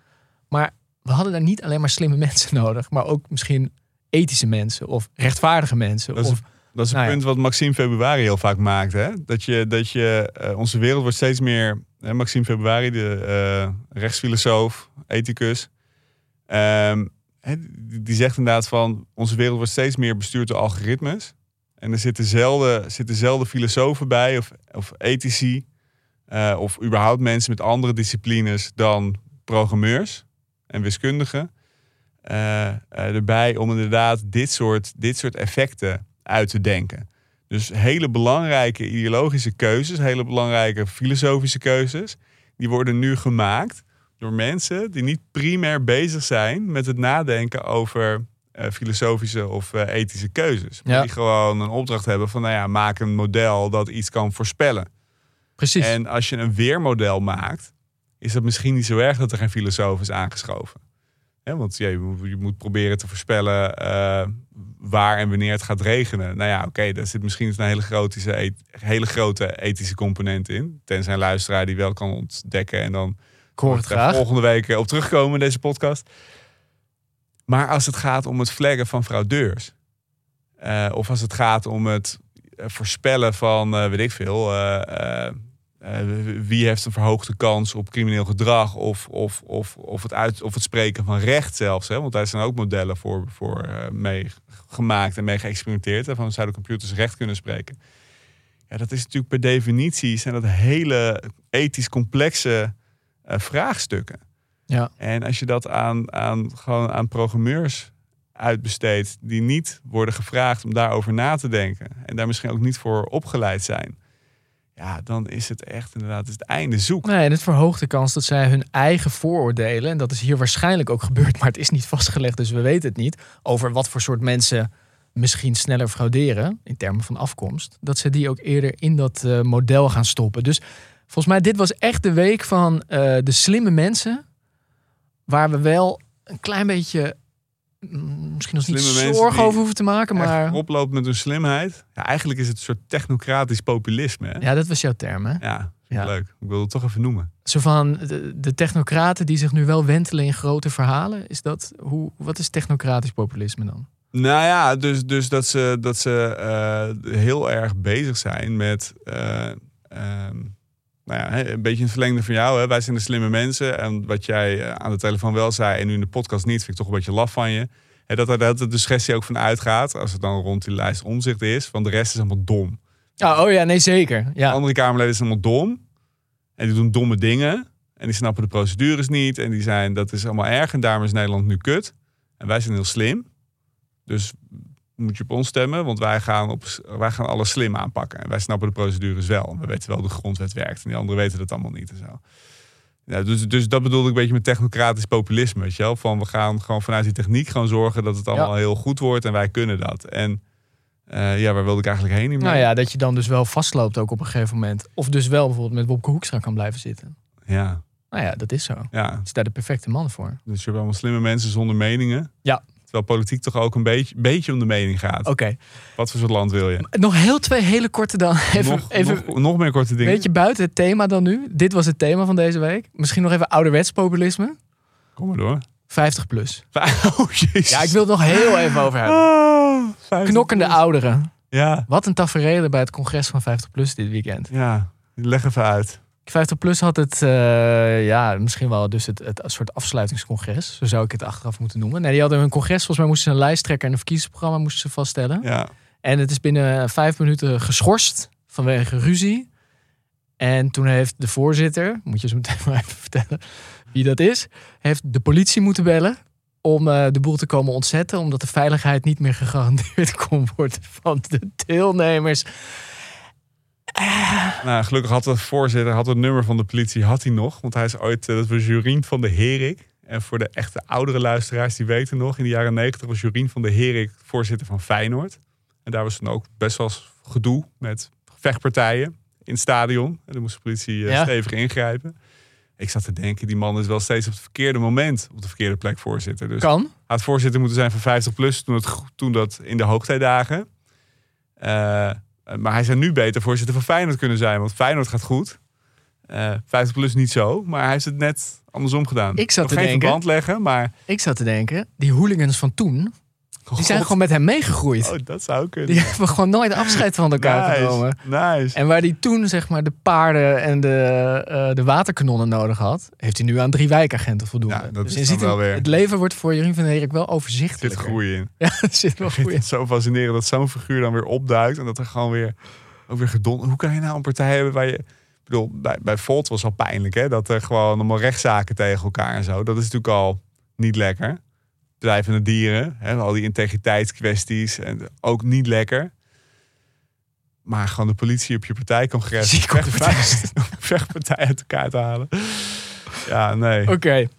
Maar 0.47 0.71
we 1.03 1.11
hadden 1.11 1.31
daar 1.31 1.41
niet 1.41 1.63
alleen 1.63 1.79
maar 1.79 1.89
slimme 1.89 2.17
mensen 2.27 2.55
nodig. 2.55 2.89
Maar 2.89 3.05
ook 3.05 3.29
misschien 3.29 3.71
ethische 4.09 4.47
mensen 4.47 4.87
of 4.87 5.09
rechtvaardige 5.13 5.75
mensen. 5.75 6.15
Dat 6.15 6.25
is, 6.25 6.31
Of, 6.31 6.41
dat 6.73 6.85
is 6.85 6.91
een 6.91 6.97
nou 6.97 7.09
ja. 7.09 7.13
punt 7.13 7.25
wat 7.25 7.37
Maxime 7.37 7.73
Februari 7.73 8.21
heel 8.21 8.37
vaak 8.37 8.57
maakt. 8.57 8.93
Hè? 8.93 9.09
Dat 9.25 9.43
je, 9.43 9.65
dat 9.67 9.89
je 9.89 10.29
eh, 10.33 10.57
onze 10.57 10.77
wereld 10.77 11.01
wordt 11.01 11.15
steeds 11.17 11.39
meer. 11.39 11.81
Hè, 11.99 12.13
Maxime 12.13 12.45
Februari, 12.45 12.89
de 12.91 13.15
eh, 13.25 13.99
rechtsfilosoof, 14.01 14.89
ethicus. 15.07 15.69
ehm, 16.45 17.05
die 18.01 18.15
zegt 18.15 18.37
inderdaad 18.37 18.67
van 18.67 19.07
onze 19.13 19.35
wereld 19.35 19.55
wordt 19.57 19.71
steeds 19.71 19.95
meer 19.95 20.17
bestuurd 20.17 20.47
door 20.47 20.57
algoritmes. 20.57 21.33
En 21.75 21.91
er 21.91 21.97
zitten 21.99 22.23
zelden, 22.23 22.91
zitten 22.91 23.15
zelden 23.15 23.47
filosofen 23.47 24.07
bij 24.07 24.37
of, 24.37 24.51
of 24.71 24.91
ethici. 24.97 25.65
eh, 26.25 26.55
of 26.59 26.81
überhaupt 26.83 27.21
mensen 27.21 27.49
met 27.51 27.61
andere 27.61 27.93
disciplines 27.93 28.71
dan 28.75 29.15
programmeurs 29.43 30.25
en 30.73 30.81
wiskundigen. 30.81 31.51
eh, 32.21 32.67
eh, 32.67 32.75
erbij 32.89 33.55
om 33.57 33.69
inderdaad 33.69 34.21
dit 34.25 34.49
soort, 34.51 34.93
dit 34.95 35.17
soort 35.17 35.35
effecten 35.35 36.07
uit 36.23 36.49
te 36.49 36.61
denken. 36.61 37.09
Dus 37.47 37.69
hele 37.73 38.09
belangrijke 38.09 38.89
ideologische 38.89 39.51
keuzes, 39.55 39.97
hele 39.97 40.23
belangrijke 40.25 40.87
filosofische 40.87 41.57
keuzes, 41.59 42.15
die 42.57 42.69
worden 42.69 42.99
nu 42.99 43.15
gemaakt 43.15 43.83
door 44.17 44.33
mensen 44.33 44.91
die 44.91 45.03
niet 45.03 45.19
primair 45.31 45.83
bezig 45.83 46.23
zijn 46.23 46.71
met 46.71 46.85
het 46.85 46.97
nadenken 46.97 47.63
over 47.63 48.25
eh, 48.51 48.71
filosofische 48.71 49.47
of 49.47 49.73
ethische 49.73 50.29
keuzes. 50.29 50.81
Maar 50.83 50.93
Ja. 50.93 51.01
die 51.01 51.11
gewoon 51.11 51.61
een 51.61 51.69
opdracht 51.69 52.05
hebben 52.05 52.29
van, 52.29 52.41
nou 52.41 52.53
ja, 52.53 52.67
maak 52.67 52.99
een 52.99 53.15
model 53.15 53.69
dat 53.69 53.89
iets 53.89 54.09
kan 54.09 54.33
voorspellen. 54.33 54.87
precies. 55.55 55.85
En 55.85 56.07
als 56.07 56.29
je 56.29 56.37
een 56.37 56.53
weermodel 56.53 57.19
maakt, 57.19 57.72
is 58.23 58.33
het 58.33 58.43
misschien 58.43 58.73
niet 58.73 58.85
zo 58.85 58.97
erg 58.97 59.17
dat 59.17 59.31
er 59.31 59.37
geen 59.37 59.49
filosoof 59.49 60.01
is 60.01 60.11
aangeschoven. 60.11 60.81
Want 61.43 61.77
ja, 61.77 61.87
je, 61.87 61.97
moet, 61.99 62.29
je 62.29 62.35
moet 62.37 62.57
proberen 62.57 62.97
te 62.97 63.07
voorspellen 63.07 63.73
eh, 63.75 64.27
waar 64.77 65.17
en 65.17 65.29
wanneer 65.29 65.51
het 65.51 65.63
gaat 65.63 65.81
regenen. 65.81 66.37
Nou 66.37 66.49
ja, 66.49 66.63
oké, 66.67 66.91
daar 66.91 67.07
zit 67.07 67.23
misschien 67.23 67.53
een 67.57 67.65
hele 67.65 67.81
grote, 67.81 68.33
et- 68.33 68.61
hele 68.69 69.05
grote 69.05 69.61
ethische 69.61 69.95
component 69.95 70.49
in. 70.49 70.81
Tenzij 70.85 71.13
een 71.13 71.19
luisteraar 71.19 71.65
die 71.65 71.75
wel 71.75 71.93
kan 71.93 72.11
ontdekken. 72.11 72.81
En 72.81 72.91
dan 72.91 73.17
volgende 74.13 74.41
week 74.41 74.67
op 74.77 74.87
terugkomen 74.87 75.33
in 75.33 75.39
deze 75.39 75.59
podcast. 75.59 76.09
Maar 77.45 77.67
als 77.67 77.85
het 77.85 77.95
gaat 77.95 78.25
om 78.25 78.39
het 78.39 78.51
flaggen 78.51 78.87
van 78.87 79.03
fraudeurs. 79.03 79.73
eh, 80.57 80.91
of 80.93 81.09
als 81.09 81.21
het 81.21 81.33
gaat 81.33 81.65
om 81.65 81.85
het 81.85 82.19
eh, 82.55 82.65
voorspellen 82.69 83.33
van, 83.33 83.75
eh, 83.75 83.89
weet 83.89 83.99
ik 83.99 84.11
veel... 84.11 84.51
eh, 85.83 85.99
wie 86.41 86.67
heeft 86.67 86.85
een 86.85 86.91
verhoogde 86.91 87.35
kans 87.35 87.75
op 87.75 87.89
crimineel 87.89 88.25
gedrag... 88.25 88.75
of, 88.75 89.07
of, 89.07 89.41
of, 89.45 89.75
of, 89.77 90.03
het, 90.03 90.13
uit, 90.13 90.41
of 90.41 90.53
het 90.53 90.63
spreken 90.63 91.05
van 91.05 91.19
recht 91.19 91.55
zelfs. 91.55 91.87
Hè? 91.87 92.01
Want 92.01 92.13
daar 92.13 92.27
zijn 92.27 92.43
ook 92.43 92.55
modellen 92.55 92.97
voor, 92.97 93.25
voor 93.27 93.61
eh, 93.61 93.89
mee 93.89 94.27
gemaakt 94.67 95.17
en 95.17 95.23
mee 95.23 95.39
geëxperimenteerd. 95.39 96.05
Van 96.15 96.31
zouden 96.31 96.55
computers 96.55 96.93
recht 96.93 97.17
kunnen 97.17 97.35
spreken? 97.35 97.79
Ja, 98.69 98.77
dat 98.77 98.91
is 98.91 99.03
natuurlijk 99.03 99.27
per 99.27 99.39
definitie 99.39 100.17
zijn 100.17 100.33
dat 100.33 100.45
hele 100.45 101.23
ethisch 101.49 101.89
complexe 101.89 102.73
eh, 103.23 103.39
vraagstukken. 103.39 104.19
Ja. 104.65 104.91
En 104.97 105.23
als 105.23 105.39
je 105.39 105.45
dat 105.45 105.67
aan, 105.67 106.13
aan, 106.13 106.57
gewoon 106.57 106.91
aan 106.91 107.07
programmeurs 107.07 107.91
uitbesteedt 108.31 109.17
die 109.21 109.41
niet 109.41 109.81
worden 109.83 110.13
gevraagd 110.13 110.65
om 110.65 110.73
daarover 110.73 111.13
na 111.13 111.35
te 111.35 111.47
denken 111.47 111.87
en 112.05 112.15
daar 112.15 112.27
misschien 112.27 112.49
ook 112.49 112.59
niet 112.59 112.77
voor 112.77 113.03
opgeleid 113.03 113.63
zijn, 113.63 113.97
ja, 114.75 115.01
dan 115.03 115.27
is 115.27 115.49
het 115.49 115.63
echt 115.63 115.93
inderdaad 115.93 116.27
het 116.27 116.45
einde 116.45 116.79
zoek. 116.79 117.05
Nee, 117.05 117.25
en 117.25 117.31
het 117.31 117.43
verhoogt 117.43 117.79
de 117.79 117.87
kans 117.87 118.13
dat 118.13 118.23
zij 118.23 118.49
hun 118.49 118.63
eigen 118.71 119.11
vooroordelen, 119.11 119.91
en 119.91 119.97
dat 119.97 120.11
is 120.11 120.21
hier 120.21 120.37
waarschijnlijk 120.37 120.89
ook 120.89 121.03
gebeurd, 121.03 121.39
maar 121.39 121.47
het 121.47 121.57
is 121.57 121.69
niet 121.69 121.85
vastgelegd, 121.85 122.37
dus 122.37 122.51
we 122.51 122.61
weten 122.61 122.89
het 122.89 122.97
niet, 122.97 123.17
over 123.43 123.71
wat 123.71 123.89
voor 123.89 124.01
soort 124.01 124.21
mensen 124.21 124.71
misschien 125.13 125.55
sneller 125.55 125.87
frauderen 125.87 126.59
in 126.63 126.77
termen 126.77 127.03
van 127.03 127.17
afkomst, 127.17 127.77
dat 127.81 127.97
ze 127.97 128.09
die 128.09 128.29
ook 128.29 128.39
eerder 128.39 128.73
in 128.75 128.95
dat 128.95 129.23
eh, 129.23 129.41
model 129.41 129.89
gaan 129.89 130.05
stoppen. 130.05 130.43
Dus 130.43 130.61
volgens 131.01 131.25
mij, 131.25 131.39
dit 131.39 131.57
was 131.57 131.73
echt 131.73 132.03
de 132.03 132.13
week 132.13 132.43
van 132.43 132.81
eh, 132.87 133.17
de 133.23 133.31
slimme 133.31 133.71
mensen, 133.71 134.25
waar 135.23 135.49
we 135.49 135.59
wel 135.59 136.01
een 136.23 136.39
klein 136.39 136.67
beetje 136.67 137.15
misschien 137.89 138.57
nog 138.57 138.67
niet 138.67 139.15
zorgen 139.15 139.43
over 139.43 139.57
hoeven 139.57 139.75
te 139.75 139.83
maken, 139.83 140.15
maar 140.15 140.53
oploopt 140.53 140.93
met 140.93 141.05
hun 141.05 141.15
slimheid. 141.15 141.85
Ja, 141.93 142.05
eigenlijk 142.05 142.39
is 142.39 142.47
het 142.47 142.57
een 142.57 142.63
soort 142.63 142.79
technocratisch 142.87 143.61
populisme. 143.61 144.27
Hè? 144.27 144.39
ja, 144.39 144.53
dat 144.53 144.67
was 144.67 144.81
jouw 144.81 144.93
term, 144.93 145.25
hè? 145.25 145.33
Ja, 145.39 145.71
leuk. 145.87 146.23
Ik 146.39 146.47
wil 146.49 146.61
het 146.61 146.69
toch 146.69 146.83
even 146.83 147.01
noemen. 147.01 147.31
Zo 147.43 147.59
van 147.59 147.93
de, 147.93 148.33
de 148.35 148.53
technocraten 148.53 149.25
die 149.25 149.37
zich 149.37 149.51
nu 149.51 149.65
wel 149.65 149.85
wentelen 149.85 150.25
in 150.25 150.33
grote 150.33 150.69
verhalen. 150.69 151.27
Is 151.27 151.41
dat, 151.41 151.71
hoe, 151.79 152.11
wat 152.17 152.39
is 152.39 152.49
technocratisch 152.49 153.11
populisme 153.11 153.65
dan? 153.65 153.87
Nou 154.11 154.45
ja, 154.45 154.75
dus, 154.75 155.05
dus 155.05 155.29
dat 155.29 155.45
ze, 155.45 155.77
dat 155.79 155.97
ze 155.97 156.35
eh, 156.39 157.13
heel 157.13 157.51
erg 157.51 157.75
bezig 157.75 158.17
zijn 158.17 158.57
met. 158.57 158.93
eh, 159.03 159.49
ehm, 159.87 160.37
nou 161.05 161.19
ja, 161.19 161.45
een 161.45 161.61
beetje 161.61 161.77
in 161.77 161.83
het 161.83 161.91
verlengde 161.91 162.23
van 162.23 162.33
jou. 162.33 162.59
Hè. 162.59 162.67
Wij 162.67 162.81
zijn 162.81 162.95
de 162.95 163.01
slimme 163.01 163.29
mensen. 163.29 163.79
En 163.79 164.05
wat 164.05 164.25
jij 164.25 164.61
eh, 164.61 164.71
aan 164.71 164.91
de 164.91 164.97
telefoon 164.97 165.33
wel 165.33 165.51
zei 165.51 165.81
en 165.81 165.87
nu 165.87 165.93
in 165.93 165.99
de 165.99 166.07
podcast 166.07 166.45
niet, 166.45 166.63
vind 166.63 166.69
ik 166.69 166.75
toch 166.75 166.87
een 166.87 166.93
beetje 166.93 167.11
laf 167.11 167.31
van 167.31 167.51
je. 167.51 167.67
Hè, 168.05 168.15
dat 168.15 168.29
er 168.29 168.57
de 168.57 168.67
discussie 168.67 169.15
ook 169.15 169.23
van 169.23 169.37
uitgaat, 169.37 169.95
als 169.95 170.11
het 170.11 170.21
dan 170.21 170.41
rond 170.41 170.65
die 170.65 170.73
lijst 170.73 171.03
omzicht 171.03 171.41
is, 171.41 171.65
van 171.65 171.83
de 171.83 171.89
rest 171.89 172.13
is 172.13 172.19
allemaal 172.19 172.43
dom. 172.43 172.79
Ja, 173.15 173.43
oh 173.43 173.51
ja, 173.51 173.63
nee 173.63 173.79
zeker. 173.79 174.31
Ja. 174.33 174.51
Andere 174.51 174.73
Kamerleden 174.73 175.15
zijn 175.15 175.29
allemaal 175.29 175.51
dom. 175.51 175.87
En 176.55 176.65
die 176.65 176.75
doen 176.75 176.91
domme 176.91 177.17
dingen. 177.17 177.67
En 177.93 178.05
die 178.05 178.15
snappen 178.15 178.43
de 178.43 178.49
procedures 178.49 179.07
niet. 179.07 179.37
En 179.37 179.51
die 179.51 179.61
zijn, 179.61 179.93
dat 179.93 180.11
is 180.11 180.25
allemaal 180.25 180.45
erg. 180.45 180.73
En 180.73 180.79
daarom 180.79 181.03
is 181.03 181.11
Nederland 181.11 181.45
nu 181.45 181.57
kut. 181.57 181.93
En 182.37 182.47
wij 182.47 182.59
zijn 182.59 182.73
heel 182.73 182.83
slim. 182.83 183.25
Dus 184.05 184.33
moet 184.95 185.17
je 185.17 185.23
op 185.23 185.31
ons 185.31 185.47
stemmen. 185.47 185.85
Want 185.85 185.99
wij 185.99 186.21
gaan, 186.21 186.49
op, 186.49 186.63
wij 186.97 187.11
gaan 187.11 187.27
alles 187.27 187.49
slim 187.49 187.75
aanpakken. 187.75 188.19
En 188.23 188.29
wij 188.29 188.39
snappen 188.39 188.67
de 188.67 188.73
procedures 188.73 189.27
wel. 189.27 189.47
En 189.51 189.59
we 189.59 189.65
weten 189.65 189.89
wel 189.89 189.99
hoe 189.99 190.07
de 190.07 190.13
grondwet 190.13 190.53
werkt. 190.53 190.83
En 190.83 190.89
die 190.89 190.95
anderen 190.99 191.21
weten 191.21 191.37
dat 191.37 191.51
allemaal 191.51 191.71
niet 191.71 191.91
en 191.91 191.97
zo. 191.97 192.19
Ja, 193.05 193.23
dus, 193.23 193.47
dus 193.47 193.67
dat 193.67 193.83
bedoelde 193.83 194.09
ik 194.09 194.15
een 194.15 194.19
beetje 194.19 194.33
met 194.33 194.43
technocratisch 194.43 195.05
populisme. 195.05 195.61
Weet 195.61 195.75
je 195.75 195.83
wel? 195.83 195.95
Van 195.95 196.19
we 196.19 196.25
gaan 196.25 196.61
gewoon 196.61 196.81
vanuit 196.81 197.03
die 197.03 197.13
techniek 197.13 197.47
gewoon 197.47 197.67
zorgen 197.67 198.03
dat 198.03 198.15
het 198.15 198.27
allemaal 198.27 198.55
heel 198.55 198.75
goed 198.75 198.99
wordt. 198.99 199.25
En 199.25 199.31
wij 199.31 199.49
kunnen 199.49 199.79
dat. 199.79 200.03
En 200.03 200.41
eh, 201.05 201.41
ja, 201.41 201.53
waar 201.53 201.63
wilde 201.63 201.79
ik 201.79 201.85
eigenlijk 201.85 202.17
heen? 202.17 202.39
Nou 202.39 202.57
ja, 202.57 202.73
dat 202.73 202.91
je 202.91 202.97
dan 202.97 203.15
dus 203.15 203.27
wel 203.27 203.45
vastloopt 203.45 203.97
ook 203.97 204.11
op 204.11 204.19
een 204.19 204.25
gegeven 204.25 204.55
moment. 204.55 204.87
Of 204.93 205.09
dus 205.09 205.27
wel 205.27 205.45
bijvoorbeeld 205.45 205.79
met 205.79 205.85
Wopke 205.85 206.09
Hoekstra 206.09 206.39
kan 206.39 206.53
blijven 206.53 206.79
zitten. 206.79 207.15
ja, 207.45 207.81
Nou 208.09 208.23
ja, 208.23 208.31
dat 208.31 208.51
is 208.51 208.63
zo. 208.63 208.73
ja. 208.91 209.21
Is 209.23 209.33
daar 209.33 209.43
de 209.43 209.49
perfecte 209.49 209.89
man 209.89 210.09
voor. 210.09 210.39
Dus 210.43 210.57
je 210.57 210.63
hebt 210.63 210.75
allemaal 210.75 210.93
slimme 210.93 211.19
mensen 211.19 211.49
zonder 211.49 211.75
meningen. 211.75 212.31
Ja. 212.41 212.63
Terwijl 212.93 213.17
politiek 213.17 213.41
toch 213.41 213.55
ook 213.55 213.75
een 213.75 213.83
beetje, 213.83 214.15
beetje 214.17 214.53
om 214.53 214.59
de 214.59 214.65
mening 214.65 214.99
gaat. 214.99 215.27
Oké. 215.27 215.55
Wat 215.95 216.11
voor 216.11 216.19
soort 216.19 216.31
land 216.31 216.51
wil 216.51 216.69
je? 216.69 216.87
Nog 216.91 217.15
heel 217.15 217.39
twee 217.39 217.61
hele 217.61 217.89
korte 217.89 218.17
dan. 218.17 218.35
Even, 218.53 218.71
nog, 218.71 218.85
even 218.91 219.23
nog, 219.27 219.37
nog 219.39 219.57
meer 219.57 219.71
korte 219.71 219.95
dingen. 219.95 220.11
Weet 220.13 220.23
je, 220.23 220.29
buiten 220.29 220.63
het 220.63 220.75
thema 220.75 221.07
dan 221.07 221.23
nu. 221.23 221.47
Dit 221.51 221.73
was 221.73 221.85
het 221.85 221.99
thema 221.99 222.25
van 222.25 222.35
deze 222.35 222.59
week. 222.59 222.89
Misschien 222.91 223.21
nog 223.23 223.31
even 223.31 223.47
ouderwets 223.47 223.91
populisme. 223.91 224.55
Kom 225.13 225.27
maar 225.27 225.37
door. 225.37 225.57
50 225.87 226.27
plus. 226.27 226.63
Oh, 227.17 227.31
jezus. 227.31 227.69
Ja, 227.69 227.81
ik 227.81 227.89
wil 227.89 228.01
het 228.01 228.09
nog 228.09 228.23
heel 228.23 228.57
even 228.57 228.81
over 228.81 228.99
hebben. 228.99 229.17
Ah, 229.17 229.83
50 230.07 230.29
Knokkende 230.29 230.65
plus. 230.65 230.77
ouderen. 230.77 231.31
Ja, 231.49 231.85
Wat 231.87 232.05
een 232.05 232.13
tafereel 232.13 232.69
bij 232.69 232.79
het 232.79 232.89
congres 232.89 233.27
van 233.27 233.41
50 233.41 233.71
plus 233.71 233.95
dit 233.95 234.09
weekend. 234.09 234.47
ja. 234.51 234.91
Leg 235.15 235.45
even 235.45 235.63
uit. 235.63 235.99
50 236.25 236.57
plus 236.57 236.79
had 236.79 236.95
het, 236.95 237.21
eh, 237.21 238.05
ja, 238.05 238.37
misschien 238.39 238.69
wel 238.69 238.89
dus 238.89 239.05
het, 239.05 239.19
het 239.19 239.41
soort 239.45 239.73
afsluitingscongres. 239.73 240.77
Zo 240.77 240.85
zou 240.85 241.03
ik 241.03 241.11
het 241.11 241.23
achteraf 241.23 241.59
moeten 241.59 241.79
noemen. 241.79 242.01
Nee, 242.01 242.11
die 242.11 242.21
hadden 242.21 242.39
een 242.39 242.49
congres. 242.49 242.77
Volgens 242.77 242.97
mij 242.97 243.07
moesten 243.07 243.31
ze 243.31 243.37
een 243.37 243.45
lijsttrekker 243.45 243.85
en 243.85 243.91
een 243.91 243.99
verkiezingsprogramma 243.99 244.57
moesten 244.57 244.81
ze 244.81 244.89
vaststellen. 244.89 245.39
Ja. 245.43 245.67
En 246.01 246.19
het 246.19 246.31
is 246.31 246.39
binnen 246.39 246.89
vijf 246.89 247.19
minuten 247.19 247.61
geschorst 247.61 248.29
vanwege 248.47 248.97
ruzie. 248.97 249.51
En 250.37 250.69
toen 250.69 250.85
heeft 250.85 251.13
de 251.17 251.27
voorzitter, 251.27 252.01
moet 252.03 252.21
je 252.21 252.27
zo 252.27 252.35
meteen 252.35 252.55
maar 252.65 252.75
even 252.75 252.95
vertellen 252.95 253.39
wie 253.93 254.03
dat 254.03 254.19
is, 254.19 254.47
heeft 254.79 255.01
de 255.05 255.19
politie 255.19 255.61
moeten 255.61 255.83
bellen 255.83 256.17
om 256.61 256.87
eh, 256.87 257.05
de 257.11 257.19
boel 257.19 257.35
te 257.35 257.45
komen 257.45 257.73
ontzetten, 257.73 258.19
omdat 258.19 258.41
de 258.41 258.47
veiligheid 258.47 259.05
niet 259.05 259.19
meer 259.19 259.33
gegarandeerd 259.33 260.15
kon 260.27 260.47
worden 260.55 260.77
van 260.81 261.23
de 261.27 261.49
deelnemers. 261.65 262.43
Nou, 264.63 264.83
gelukkig 264.83 265.11
had 265.11 265.23
de 265.23 265.35
voorzitter 265.37 265.93
had 265.93 266.05
het 266.05 266.17
nummer 266.17 266.43
van 266.43 266.57
de 266.57 266.63
politie 266.63 267.03
had 267.03 267.23
hij 267.23 267.31
nog. 267.31 267.61
Want 267.61 267.73
hij 267.73 267.85
is 267.85 267.97
ooit, 267.97 268.29
eh, 268.29 268.35
dat 268.35 268.47
was 268.47 268.65
Jurien 268.65 269.03
van 269.03 269.21
de 269.21 269.29
Herik. 269.29 269.87
En 270.05 270.21
voor 270.21 270.39
de 270.39 270.49
echte 270.49 270.81
oudere 270.85 271.19
luisteraars, 271.19 271.75
die 271.75 271.85
weten 271.85 272.17
nog. 272.17 272.37
In 272.37 272.43
de 272.43 272.49
jaren 272.49 272.73
negentig 272.73 273.07
was 273.07 273.21
Jurien 273.21 273.49
van 273.49 273.61
de 273.61 273.71
Herik 273.71 274.11
voorzitter 274.23 274.67
van 274.67 274.81
Feyenoord. 274.81 275.39
En 275.83 275.91
daar 275.91 276.03
was 276.03 276.19
dan 276.19 276.33
ook 276.33 276.45
best 276.57 276.77
wel 276.77 276.89
gedoe 277.23 277.65
met 277.79 278.09
vechtpartijen 278.39 279.15
in 279.43 279.53
het 279.53 279.59
stadion. 279.61 280.19
En 280.25 280.33
dan 280.33 280.41
moest 280.41 280.55
de 280.55 280.61
politie 280.61 281.05
eh, 281.05 281.11
Ja. 281.11 281.23
stevig 281.23 281.51
ingrijpen. 281.51 282.15
Ik 282.77 282.89
zat 282.89 283.03
te 283.03 283.13
denken, 283.13 283.47
die 283.47 283.55
man 283.55 283.79
is 283.79 283.87
wel 283.87 283.99
steeds 283.99 284.25
op 284.27 284.31
het 284.33 284.41
verkeerde 284.41 284.79
moment 284.79 285.27
op 285.31 285.41
de 285.41 285.47
verkeerde 285.47 285.75
plek 285.77 285.97
voorzitter. 285.97 286.47
Dus 286.47 286.61
Kan. 286.61 286.91
had 287.07 287.21
voorzitter 287.21 287.59
moeten 287.59 287.77
zijn 287.77 287.91
van 287.91 287.99
50 287.99 288.33
plus 288.33 288.61
toen, 288.61 288.75
het, 288.75 288.87
toen 289.15 289.31
dat 289.31 289.59
in 289.63 289.77
de 289.77 289.83
hoogtijdagen. 289.83 290.67
Eh, 291.55 292.11
maar 292.57 292.73
hij 292.73 292.83
zou 292.83 292.97
nu 292.97 293.11
beter 293.11 293.41
voorzitter 293.41 293.73
van 293.73 293.83
Feyenoord 293.83 294.17
kunnen 294.17 294.37
zijn, 294.37 294.59
want 294.59 294.73
Feyenoord 294.73 295.07
gaat 295.07 295.21
goed. 295.23 295.59
Eh 296.25 296.53
50 296.65 296.93
plus 296.95 297.13
niet 297.15 297.31
zo, 297.31 297.63
maar 297.65 297.81
hij 297.83 297.91
heeft 297.91 298.05
het 298.05 298.17
net 298.17 298.61
andersom 298.71 299.07
gedaan. 299.07 299.35
Ik 299.37 299.51
zat 299.51 299.63
Nog 299.63 299.71
te 299.73 299.77
geen 299.79 299.85
denken- 299.87 300.01
verband 300.01 300.23
leggen, 300.25 300.61
maar 300.61 300.91
Ik 301.05 301.19
zat 301.19 301.35
te 301.35 301.43
denken, 301.43 301.87
die 301.97 302.11
hooligans 302.13 302.57
van 302.57 302.73
toen, 302.73 303.13
die 303.75 303.85
zijn 303.85 303.97
God. 303.97 304.07
gewoon 304.07 304.21
met 304.21 304.29
hem 304.29 304.43
meegegroeid. 304.43 305.11
Oh, 305.11 305.17
dat 305.23 305.43
zou 305.43 305.69
kunnen. 305.69 305.91
Die 305.95 305.99
hebben 306.05 306.27
gewoon 306.27 306.49
nooit 306.49 306.73
afscheid 306.73 307.15
van 307.15 307.31
elkaar 307.31 307.75
genomen. 307.75 308.17
nice, 308.23 308.59
nice. 308.61 308.75
En 308.77 308.87
waar 308.87 308.99
hij 308.99 309.15
toen 309.19 309.47
zeg 309.47 309.69
maar 309.69 309.83
de 309.83 309.93
paarden 310.03 310.61
en 310.63 310.79
de, 310.79 311.41
eh, 311.47 311.73
de 311.73 311.83
waterkanonnen 311.83 312.49
nodig 312.49 312.77
had, 312.77 313.09
heeft 313.17 313.37
hij 313.37 313.45
nu 313.45 313.59
aan 313.59 313.71
drie 313.71 313.87
wijkagenten 313.87 314.47
voldoende. 314.47 314.75
Ja, 314.75 314.89
dat 314.91 315.03
dus 315.07 315.15
is 315.15 315.27
ziet 315.27 315.39
wel 315.41 315.57
weer- 315.57 315.73
het 315.73 315.87
leven 315.87 316.17
wordt 316.17 316.33
voor 316.33 316.55
Jurien 316.55 316.73
van 316.73 316.83
der 316.83 316.91
Herik 316.93 317.11
wel 317.11 317.21
Er 317.21 317.27
zit 317.27 317.35
overzichtelijk. 317.35 317.99
groei 317.99 318.35
in. 318.35 318.49
Ja, 318.57 318.67
er 318.81 318.87
zit 318.91 319.19
wel 319.19 319.29
groei 319.29 319.49
in. 319.49 319.55
het 319.55 319.65
zo 319.65 319.85
fascinerend 319.87 320.33
dat 320.33 320.45
zo'n 320.45 320.69
figuur 320.69 321.01
dan 321.01 321.13
weer 321.13 321.23
opduikt 321.23 321.77
en 321.77 321.85
dat 321.85 321.97
er 321.97 322.05
gewoon 322.05 322.31
weer, 322.31 322.53
ook 323.07 323.17
weer 323.17 323.27
gedon. 323.29 323.63
Hoe 323.67 323.75
kan 323.75 323.93
je 323.93 323.99
nou 323.99 324.15
een 324.15 324.21
partij 324.21 324.55
hebben 324.55 324.73
waar 324.73 324.85
je. 324.85 324.97
Ik 325.43 325.49
bedoel, 325.49 325.69
bij, 325.73 325.97
bij 326.01 326.17
Volt 326.17 326.47
was 326.47 326.63
al 326.63 326.69
pijnlijk, 326.69 327.13
hè? 327.13 327.29
Dat 327.29 327.49
er 327.49 327.61
gewoon 327.61 327.93
allemaal 327.93 328.19
rechtszaken 328.19 328.75
tegen 328.75 329.03
elkaar 329.03 329.35
en 329.35 329.43
zo. 329.43 329.63
Dat 329.63 329.75
is 329.77 329.83
natuurlijk 329.83 330.13
al 330.13 330.41
niet 330.75 330.95
lekker. 330.95 331.37
Bedrijvende 332.03 332.41
dieren, 332.41 332.95
hè? 332.99 333.15
al 333.15 333.33
die 333.33 333.43
integriteitskwesties 333.43 334.79
en 334.79 335.09
ook 335.21 335.43
niet 335.43 335.67
lekker. 335.67 336.11
Maar 337.61 337.87
gewoon 337.87 338.07
de 338.07 338.15
politie 338.15 338.55
op 338.55 338.65
je 338.65 338.73
partijcongres. 338.73 339.49
Zie 339.49 339.59
vechtpartij, 340.79 341.45
uit 341.47 341.59
elkaar 341.59 341.89
te 341.89 341.97
halen. 341.97 342.27
Ja, 343.27 343.55
nee. 343.55 343.87
Oké. 343.87 344.15
Ik 344.15 344.29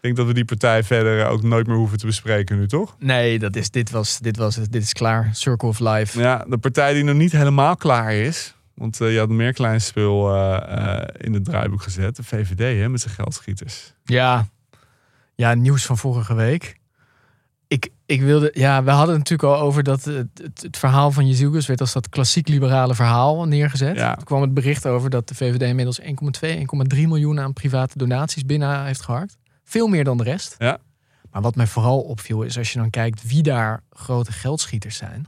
denk 0.00 0.16
dat 0.16 0.26
we 0.26 0.34
die 0.34 0.44
partij 0.44 0.82
verder 0.84 1.26
ook 1.26 1.42
nooit 1.42 1.66
meer 1.66 1.76
hoeven 1.76 1.98
te 1.98 2.06
bespreken 2.06 2.58
nu, 2.58 2.68
toch? 2.68 2.96
Nee, 2.98 3.38
dat 3.38 3.56
is, 3.56 3.70
dit, 3.70 3.90
was, 3.90 4.18
dit 4.18 4.36
was. 4.36 4.54
Dit 4.54 4.82
is 4.82 4.92
klaar. 4.92 5.30
Circle 5.32 5.68
of 5.68 5.78
Life. 5.78 6.20
Ja, 6.20 6.44
de 6.48 6.58
partij 6.58 6.92
die 6.92 7.04
nog 7.04 7.16
niet 7.16 7.32
helemaal 7.32 7.76
klaar 7.76 8.12
is. 8.12 8.54
Want 8.74 9.00
eh, 9.00 9.12
je 9.12 9.18
had 9.18 9.28
meer 9.28 9.52
klein 9.52 9.80
spul 9.80 10.34
eh, 10.34 10.98
eh, 10.98 11.08
in 11.16 11.34
het 11.34 11.44
draaiboek 11.44 11.82
gezet. 11.82 12.16
De 12.16 12.24
VVD 12.24 12.80
hè, 12.80 12.88
met 12.88 13.00
zijn 13.00 13.14
geldschieters. 13.14 13.92
Ja. 14.04 14.46
Ja, 15.34 15.54
nieuws 15.54 15.86
van 15.86 15.98
vorige 15.98 16.34
week. 16.34 16.80
Ik, 18.12 18.20
wilde, 18.20 18.50
ja, 18.54 18.82
we 18.84 18.90
hadden 18.90 19.14
het 19.14 19.28
natuurlijk 19.28 19.58
al 19.58 19.66
over 19.66 19.82
dat 19.82 20.04
het, 20.04 20.38
het, 20.42 20.62
het 20.62 20.78
verhaal 20.78 21.10
van 21.10 21.26
Jezus 21.26 21.66
werd 21.66 21.80
als 21.80 21.92
dat 21.92 22.08
klassiek 22.08 22.48
liberale 22.48 22.94
verhaal 22.94 23.44
neergezet. 23.44 23.96
Ja. 23.96 24.14
Toen 24.14 24.24
kwam 24.24 24.40
het 24.40 24.54
bericht 24.54 24.86
over 24.86 25.10
dat 25.10 25.28
de 25.28 25.34
VVD 25.34 25.62
inmiddels 25.62 26.00
1,2, 26.00 26.06
1,3 26.08 26.12
miljoen 26.88 27.40
aan 27.40 27.52
private 27.52 27.98
donaties 27.98 28.44
binnen 28.46 28.84
heeft 28.84 29.02
geharkt. 29.02 29.36
Veel 29.64 29.86
meer 29.86 30.04
dan 30.04 30.16
de 30.16 30.22
rest. 30.22 30.54
Ja. 30.58 30.78
Maar 31.30 31.42
wat 31.42 31.56
mij 31.56 31.66
vooral 31.66 32.00
opviel 32.00 32.42
is 32.42 32.58
als 32.58 32.72
je 32.72 32.78
dan 32.78 32.90
kijkt 32.90 33.28
wie 33.28 33.42
daar 33.42 33.82
grote 33.90 34.32
geldschieters 34.32 34.96
zijn. 34.96 35.26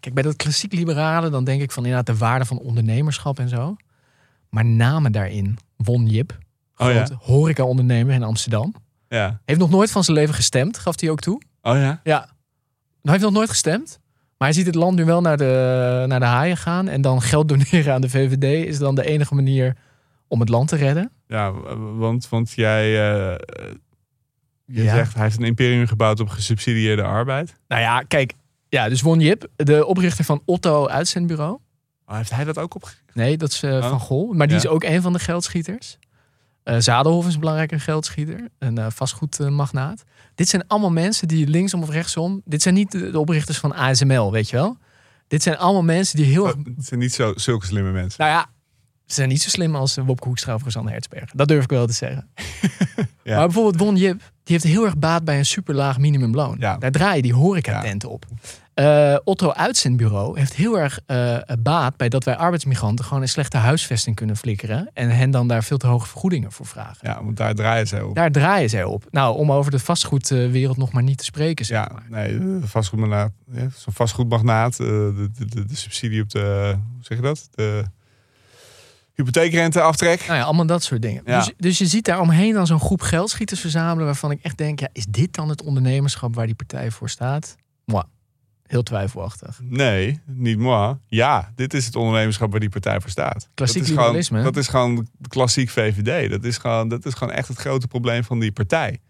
Kijk, 0.00 0.14
bij 0.14 0.22
dat 0.22 0.36
klassiek 0.36 0.72
liberale 0.72 1.30
dan 1.30 1.44
denk 1.44 1.62
ik 1.62 1.72
van 1.72 1.84
inderdaad 1.84 2.06
de 2.06 2.16
waarde 2.24 2.44
van 2.44 2.58
ondernemerschap 2.58 3.38
en 3.38 3.48
zo. 3.48 3.76
Maar 4.48 4.64
namen 4.64 5.12
daarin. 5.12 5.58
Won 5.76 6.06
Jip, 6.06 6.38
Oh 6.76 6.92
ja. 6.92 7.08
horeca-ondernemer 7.18 8.14
in 8.14 8.22
Amsterdam. 8.22 8.74
Ja. 9.08 9.40
Heeft 9.44 9.60
nog 9.60 9.70
nooit 9.70 9.90
van 9.90 10.04
zijn 10.04 10.16
leven 10.16 10.34
gestemd, 10.34 10.78
gaf 10.78 11.00
hij 11.00 11.10
ook 11.10 11.20
toe. 11.20 11.40
Oh 11.62 11.74
ja? 11.76 12.00
Ja. 12.04 12.18
Hij 13.02 13.12
heeft 13.12 13.24
nog 13.24 13.32
nooit 13.32 13.48
gestemd. 13.48 14.00
Maar 14.38 14.48
hij 14.50 14.52
ziet 14.60 14.66
het 14.66 14.74
land 14.74 14.96
nu 14.96 15.04
wel 15.04 15.20
naar 15.20 15.36
de, 15.36 16.04
naar 16.08 16.20
de 16.20 16.26
haaien 16.26 16.56
gaan. 16.56 16.88
En 16.88 17.00
dan 17.00 17.22
geld 17.22 17.48
doneren 17.48 17.94
aan 17.94 18.00
de 18.00 18.08
VVD 18.10 18.66
is 18.66 18.78
dan 18.78 18.94
de 18.94 19.04
enige 19.06 19.34
manier 19.34 19.76
om 20.28 20.40
het 20.40 20.48
land 20.48 20.68
te 20.68 20.76
redden. 20.76 21.10
Ja, 21.26 21.52
want, 21.96 22.28
want 22.28 22.52
jij 22.52 22.82
eh, 22.84 23.38
je 24.64 24.82
Ja. 24.82 24.94
zegt 24.94 25.14
hij 25.14 25.22
heeft 25.22 25.38
een 25.38 25.44
imperium 25.44 25.86
gebouwd 25.86 26.20
op 26.20 26.28
gesubsidieerde 26.28 27.02
arbeid. 27.02 27.56
Nou 27.68 27.82
ja, 27.82 28.00
kijk. 28.02 28.32
Ja, 28.68 28.88
dus 28.88 29.00
Won 29.00 29.20
Jip, 29.20 29.48
de 29.56 29.86
oprichter 29.86 30.24
van 30.24 30.42
Otto 30.44 30.86
Uitzendbureau. 30.88 31.58
Oh, 32.06 32.16
heeft 32.16 32.30
hij 32.34 32.44
dat 32.44 32.58
ook 32.58 32.74
op? 32.74 32.90
Nee, 33.12 33.36
dat 33.36 33.50
is 33.50 33.62
eh, 33.62 33.70
Oh. 33.76 33.88
Van 33.88 34.00
Gol. 34.00 34.32
Maar 34.32 34.46
die 34.46 34.56
Ja. 34.56 34.62
is 34.62 34.68
ook 34.68 34.84
een 34.84 35.02
van 35.02 35.12
de 35.12 35.18
geldschieters. 35.18 35.98
Eh 36.62 36.76
Zadelhof 36.78 37.26
is 37.26 37.34
een 37.34 37.40
belangrijke 37.40 37.78
geldschieter. 37.78 38.48
Een 38.58 38.78
eh, 38.78 38.86
vastgoedmagnaat. 38.88 40.02
Dit 40.34 40.48
zijn 40.48 40.66
allemaal 40.66 40.90
mensen 40.90 41.28
die 41.28 41.46
linksom 41.46 41.82
of 41.82 41.90
rechtsom... 41.90 42.42
Dit 42.44 42.62
zijn 42.62 42.74
niet 42.74 42.92
de, 42.92 43.10
de 43.10 43.18
oprichters 43.18 43.58
van 43.58 43.74
ASML, 43.74 44.32
weet 44.32 44.50
je 44.50 44.56
wel? 44.56 44.76
Dit 45.26 45.42
zijn 45.42 45.58
allemaal 45.58 45.82
mensen 45.82 46.16
die 46.16 46.26
heel 46.26 46.46
erg... 46.46 46.56
Het 46.76 46.86
zijn 46.86 47.00
niet 47.00 47.14
zo, 47.14 47.32
zulke 47.36 47.66
slimme 47.66 47.90
mensen. 47.90 48.20
Nou 48.24 48.32
ja, 48.32 48.46
ze 49.06 49.14
zijn 49.14 49.28
niet 49.28 49.42
zo 49.42 49.48
slim 49.48 49.76
als 49.76 49.96
eh, 49.96 50.04
Wopke 50.06 50.26
Hoekstra 50.26 50.54
of 50.54 50.62
Rosanne 50.62 50.90
Hertzberger. 50.90 51.30
Dat 51.34 51.48
durf 51.48 51.64
ik 51.64 51.70
wel 51.70 51.86
te 51.86 51.92
zeggen. 51.92 52.28
Ja. 53.24 53.36
Maar 53.36 53.46
bijvoorbeeld 53.46 53.78
Won 53.78 53.96
Jip, 53.96 54.18
die 54.18 54.56
heeft 54.56 54.64
heel 54.64 54.84
erg 54.84 54.98
baat 54.98 55.24
bij 55.24 55.38
een 55.38 55.46
superlaag 55.46 55.98
minimumloon. 55.98 56.56
Ja. 56.58 56.76
Daar 56.76 56.90
draaien 56.90 57.22
die 57.22 57.34
horecatenten 57.34 58.10
op. 58.10 58.26
Eh, 58.74 59.16
Otto 59.24 59.50
Uitzendbureau 59.50 60.38
heeft 60.38 60.54
heel 60.54 60.78
erg 60.78 61.00
eh, 61.06 61.36
baat 61.58 61.96
bij 61.96 62.08
dat 62.08 62.24
wij 62.24 62.36
arbeidsmigranten 62.36 63.04
gewoon 63.04 63.22
een 63.22 63.28
slechte 63.28 63.56
huisvesting 63.56 64.16
kunnen 64.16 64.36
flikkeren. 64.36 64.90
En 64.94 65.10
hen 65.10 65.30
dan 65.30 65.48
daar 65.48 65.64
veel 65.64 65.76
te 65.76 65.86
hoge 65.86 66.06
vergoedingen 66.06 66.52
voor 66.52 66.66
vragen. 66.66 67.08
Ja, 67.08 67.24
want 67.24 67.36
daar 67.36 67.54
draaien 67.54 67.86
ze 67.86 68.06
op. 68.06 68.14
Daar 68.14 68.30
draaien 68.30 68.70
zij 68.70 68.84
op. 68.84 69.04
Nou, 69.10 69.36
om 69.36 69.52
over 69.52 69.70
de 69.70 69.78
vastgoedwereld 69.78 70.76
nog 70.76 70.92
maar 70.92 71.02
niet 71.02 71.18
te 71.18 71.24
spreken. 71.24 71.64
Zeg 71.64 71.78
Ja, 71.78 71.90
maar. 71.92 72.04
nee, 72.08 72.60
vastgoedmagnaat, 72.64 73.32
ja, 73.50 73.68
zo'n 73.76 73.92
vastgoedmagnaat, 73.92 74.72
eh, 74.72 74.86
de, 74.86 75.28
de, 75.38 75.64
de, 75.66 75.76
subsidie 75.76 76.22
op 76.22 76.30
de, 76.30 76.74
hoe 76.76 77.04
zeg 77.04 77.18
je 77.18 77.24
dat? 77.24 77.48
De 77.50 77.84
hypotheekrenteaftrek. 79.14 80.26
Nou 80.26 80.38
ja, 80.38 80.44
allemaal 80.44 80.66
dat 80.66 80.82
soort 80.82 81.02
dingen. 81.02 81.22
Ja. 81.24 81.38
Dus, 81.38 81.52
dus 81.56 81.78
je 81.78 81.86
ziet 81.86 82.04
daar 82.04 82.20
omheen 82.20 82.52
dan 82.52 82.66
zo'n 82.66 82.80
groep 82.80 83.00
geldschieters 83.00 83.60
verzamelen... 83.60 84.04
waarvan 84.04 84.30
ik 84.30 84.38
echt 84.42 84.58
denk, 84.58 84.80
ja, 84.80 84.88
is 84.92 85.06
dit 85.08 85.34
dan 85.34 85.48
het 85.48 85.62
ondernemerschap 85.62 86.34
waar 86.34 86.46
die 86.46 86.54
partij 86.54 86.90
voor 86.90 87.10
staat? 87.10 87.56
Moi, 87.84 88.04
heel 88.72 88.82
twijfelachtig. 88.82 89.60
Nee, 89.62 90.20
niet 90.26 90.58
moi. 90.58 90.96
Ja, 91.06 91.52
dit 91.54 91.74
is 91.74 91.86
het 91.86 91.96
ondernemerschap 91.96 92.50
waar 92.50 92.60
die 92.60 92.68
partij 92.68 93.00
voor 93.00 93.10
staat. 93.10 93.48
Klassiek 93.54 93.78
dat 93.78 93.88
is 93.88 93.88
gewoon, 93.88 94.04
liberalisme. 94.04 94.42
Dat 94.42 94.56
is 94.56 94.68
gewoon 94.68 95.06
klassiek 95.28 95.68
VVD. 95.70 96.30
Dat 96.30 96.44
is 96.44 96.58
gewoon, 96.58 96.88
dat 96.88 97.06
is 97.06 97.14
gewoon 97.14 97.32
echt 97.32 97.48
het 97.48 97.58
grote 97.58 97.88
probleem 97.88 98.24
van 98.24 98.38
die 98.38 98.52
partij. 98.52 99.00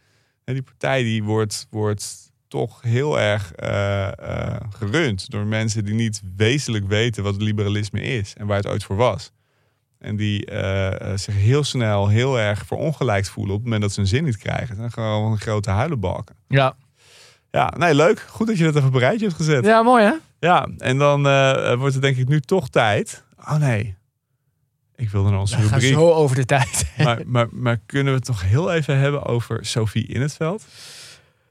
En 0.45 0.55
die 0.55 0.63
partij 0.63 1.03
die 1.03 1.23
wordt, 1.23 1.67
wordt 1.71 2.33
toch 2.49 2.83
heel 2.83 3.21
erg 3.21 3.53
eh, 3.53 4.09
eh, 4.09 4.61
gerund 4.71 5.31
door 5.31 5.47
mensen 5.47 5.85
die 5.85 5.95
niet 5.95 6.23
wezenlijk 6.37 6.89
weten 6.89 7.23
wat 7.23 7.43
liberalisme 7.43 8.01
is 8.01 8.35
en 8.35 8.47
waar 8.47 8.57
het 8.57 8.67
ooit 8.67 8.85
voor 8.85 8.97
was. 8.97 9.33
En 9.99 10.17
die 10.17 10.47
eh, 10.47 11.17
zich 11.17 11.35
heel 11.35 11.65
snel 11.65 12.09
heel 12.09 12.39
erg 12.39 12.67
verongelijkt 12.67 13.29
voelen 13.29 13.55
op 13.55 13.61
het 13.61 13.65
moment 13.65 13.83
dat 13.83 13.93
ze 13.93 14.01
hun 14.01 14.09
zin 14.09 14.25
niet 14.25 14.37
krijgen. 14.37 14.69
Het 14.69 14.77
zijn 14.77 14.93
gewoon 14.93 15.39
grote 15.39 15.71
huilenbalken. 15.71 16.37
Ja, 16.49 16.77
Ja, 17.53 17.73
nee, 17.77 17.95
leuk. 17.95 18.27
Goed 18.29 18.47
dat 18.47 18.59
je 18.59 18.65
dat 18.65 18.77
even 18.77 18.89
op 18.89 18.95
een 18.95 19.01
rijtje 19.01 19.25
hebt 19.27 19.37
gezet. 19.37 19.65
ja 19.65 19.83
mooi 19.83 20.05
hè? 20.05 20.13
Ja, 20.39 20.69
en 20.79 20.99
dan 20.99 21.27
eh, 21.27 21.75
wordt 21.75 21.95
het 21.95 22.03
denk 22.03 22.17
ik 22.17 22.29
nu 22.29 22.41
toch 22.41 22.69
tijd. 22.69 23.25
Oh 23.39 23.57
nee, 23.57 23.97
ik 24.97 25.11
wilde 25.11 25.31
naar 25.31 25.39
onze 25.39 25.61
We 25.61 25.69
gaan 25.69 25.81
zo 25.81 26.11
over 26.11 26.37
de 26.37 26.45
tijd. 26.45 26.87
Maar, 26.99 27.21
maar, 27.27 27.47
maar 27.51 27.79
kunnen 27.87 28.13
we 28.13 28.19
het 28.19 28.29
nog 28.29 28.43
heel 28.43 28.73
even 28.73 28.99
hebben 28.99 29.25
over 29.25 29.67
Sophie 29.67 30.07
in 30.07 30.21
het 30.21 30.35
veld? 30.35 30.65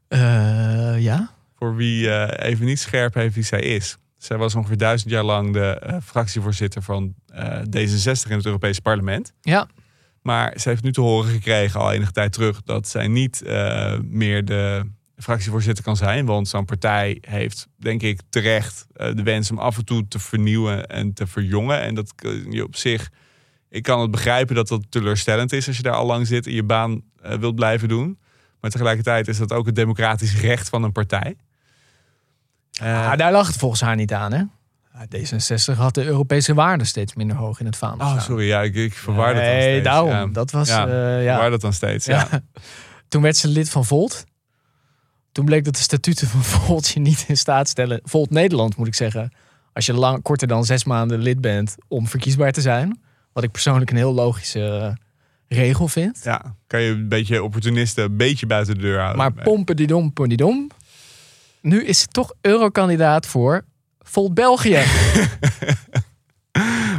Eh, 0.07 0.99
ja? 0.99 1.31
Voor 1.57 1.75
wie 1.75 2.11
eh, 2.11 2.49
even 2.49 2.65
niet 2.65 2.79
scherp 2.79 3.13
heeft 3.13 3.35
wie 3.35 3.43
zij 3.43 3.61
is. 3.61 3.97
Zij 4.17 4.37
was 4.37 4.55
ongeveer 4.55 4.77
duizend 4.77 5.11
jaar 5.11 5.23
lang 5.23 5.53
de 5.53 5.79
eh, 5.79 5.97
fractievoorzitter 6.03 6.81
van 6.81 7.13
eh, 7.27 7.57
D66 7.57 8.29
in 8.29 8.35
het 8.35 8.45
Europese 8.45 8.81
parlement. 8.81 9.33
Ja. 9.41 9.67
Maar 10.21 10.53
ze 10.59 10.69
heeft 10.69 10.83
nu 10.83 10.91
te 10.91 11.01
horen 11.01 11.31
gekregen 11.31 11.79
al 11.79 11.91
enige 11.91 12.11
tijd 12.11 12.33
terug 12.33 12.61
dat 12.63 12.87
zij 12.87 13.07
niet 13.07 13.41
eh, 13.41 13.99
meer 13.99 14.45
de 14.45 14.85
fractievoorzitter 15.21 15.83
kan 15.83 15.97
zijn. 15.97 16.25
Want 16.25 16.47
zo'n 16.47 16.65
partij 16.65 17.17
heeft, 17.21 17.67
denk 17.77 18.01
ik, 18.01 18.19
terecht 18.29 18.85
eh, 18.93 19.15
de 19.15 19.23
wens 19.23 19.51
om 19.51 19.57
af 19.59 19.77
en 19.77 19.85
toe 19.85 20.07
te 20.07 20.19
vernieuwen 20.19 20.87
en 20.87 21.13
te 21.13 21.27
verjongen. 21.27 21.81
En 21.81 21.95
dat 21.95 22.15
kun 22.15 22.51
je 22.51 22.63
op 22.63 22.75
zich. 22.75 23.09
Ik 23.69 23.83
kan 23.83 24.01
het 24.01 24.11
begrijpen 24.11 24.55
dat 24.55 24.67
dat 24.67 24.85
teleurstellend 24.89 25.53
is 25.53 25.67
als 25.67 25.77
je 25.77 25.83
daar 25.83 25.93
al 25.93 26.05
lang 26.05 26.27
zit 26.27 26.45
en 26.45 26.53
je 26.53 26.63
baan 26.63 27.01
eh, 27.21 27.37
wilt 27.37 27.55
blijven 27.55 27.87
doen. 27.87 28.19
Maar 28.59 28.71
tegelijkertijd 28.71 29.27
is 29.27 29.37
dat 29.37 29.53
ook 29.53 29.65
het 29.65 29.75
democratisch 29.75 30.39
recht 30.39 30.69
van 30.69 30.83
een 30.83 30.91
partij. 30.91 31.35
Eh, 32.81 33.11
Ah, 33.11 33.17
daar 33.17 33.31
lag 33.31 33.47
het 33.47 33.55
volgens 33.57 33.81
haar 33.81 33.95
niet 33.95 34.13
aan 34.13 34.31
hè? 34.33 34.43
Ja, 34.93 35.05
D66 35.17 35.77
had 35.77 35.93
de 35.93 36.05
Europese 36.05 36.53
waarden 36.53 36.87
steeds 36.87 37.15
minder 37.15 37.37
hoog 37.37 37.59
in 37.59 37.65
het 37.65 37.75
vaandel 37.75 38.07
oh, 38.07 38.21
sorry, 38.21 38.47
ja, 38.47 38.61
ik, 38.61 38.75
ik 38.75 38.93
verwaar 38.93 39.33
dat 39.33 39.43
dan 39.43 39.53
Nee, 39.53 39.81
daarom. 39.81 40.09
Ja. 40.09 40.25
Dat 40.25 40.51
was, 40.51 40.67
Ja, 40.67 40.85
ja. 41.19 41.31
verwaar 41.31 41.49
dat 41.49 41.61
dan 41.61 41.73
steeds. 41.73 42.05
Ja. 42.05 42.27
Toen 43.07 43.21
werd 43.21 43.37
ze 43.37 43.47
lid 43.47 43.69
van 43.69 43.85
Volt. 43.85 44.23
Toen 45.31 45.45
bleek 45.45 45.65
dat 45.65 45.75
de 45.75 45.81
statuten 45.81 46.27
van 46.27 46.41
Volt 46.65 46.87
je 46.87 46.99
niet 46.99 47.25
in 47.27 47.37
staat 47.37 47.69
stellen. 47.69 47.99
Volt 48.03 48.29
Nederland 48.29 48.75
moet 48.75 48.87
ik 48.87 48.95
zeggen. 48.95 49.31
Als 49.73 49.85
je 49.85 49.93
lang, 49.93 50.21
korter 50.21 50.47
dan 50.47 50.65
zes 50.65 50.83
maanden 50.83 51.19
lid 51.19 51.41
bent 51.41 51.75
om 51.87 52.07
verkiesbaar 52.07 52.51
te 52.51 52.61
zijn. 52.61 53.01
Wat 53.33 53.43
ik 53.43 53.51
persoonlijk 53.51 53.91
een 53.91 53.97
heel 53.97 54.13
logische 54.13 54.95
eh, 55.47 55.57
regel 55.57 55.87
vind. 55.87 56.19
Ja, 56.23 56.55
kan 56.67 56.81
je 56.81 56.91
een 56.91 57.07
beetje 57.07 57.43
opportunisten 57.43 58.03
een 58.03 58.17
beetje 58.17 58.45
buiten 58.45 58.75
de 58.75 58.81
deur 58.81 58.97
houden. 58.99 59.17
Maar 59.17 59.31
pompedidom, 59.43 60.11
dom. 60.13 60.69
Nu 61.61 61.85
is 61.85 61.99
ze 61.99 62.07
toch 62.07 62.33
eurokandidaat 62.41 63.25
voor 63.25 63.65
Volt 63.99 64.33
België. 64.33 64.79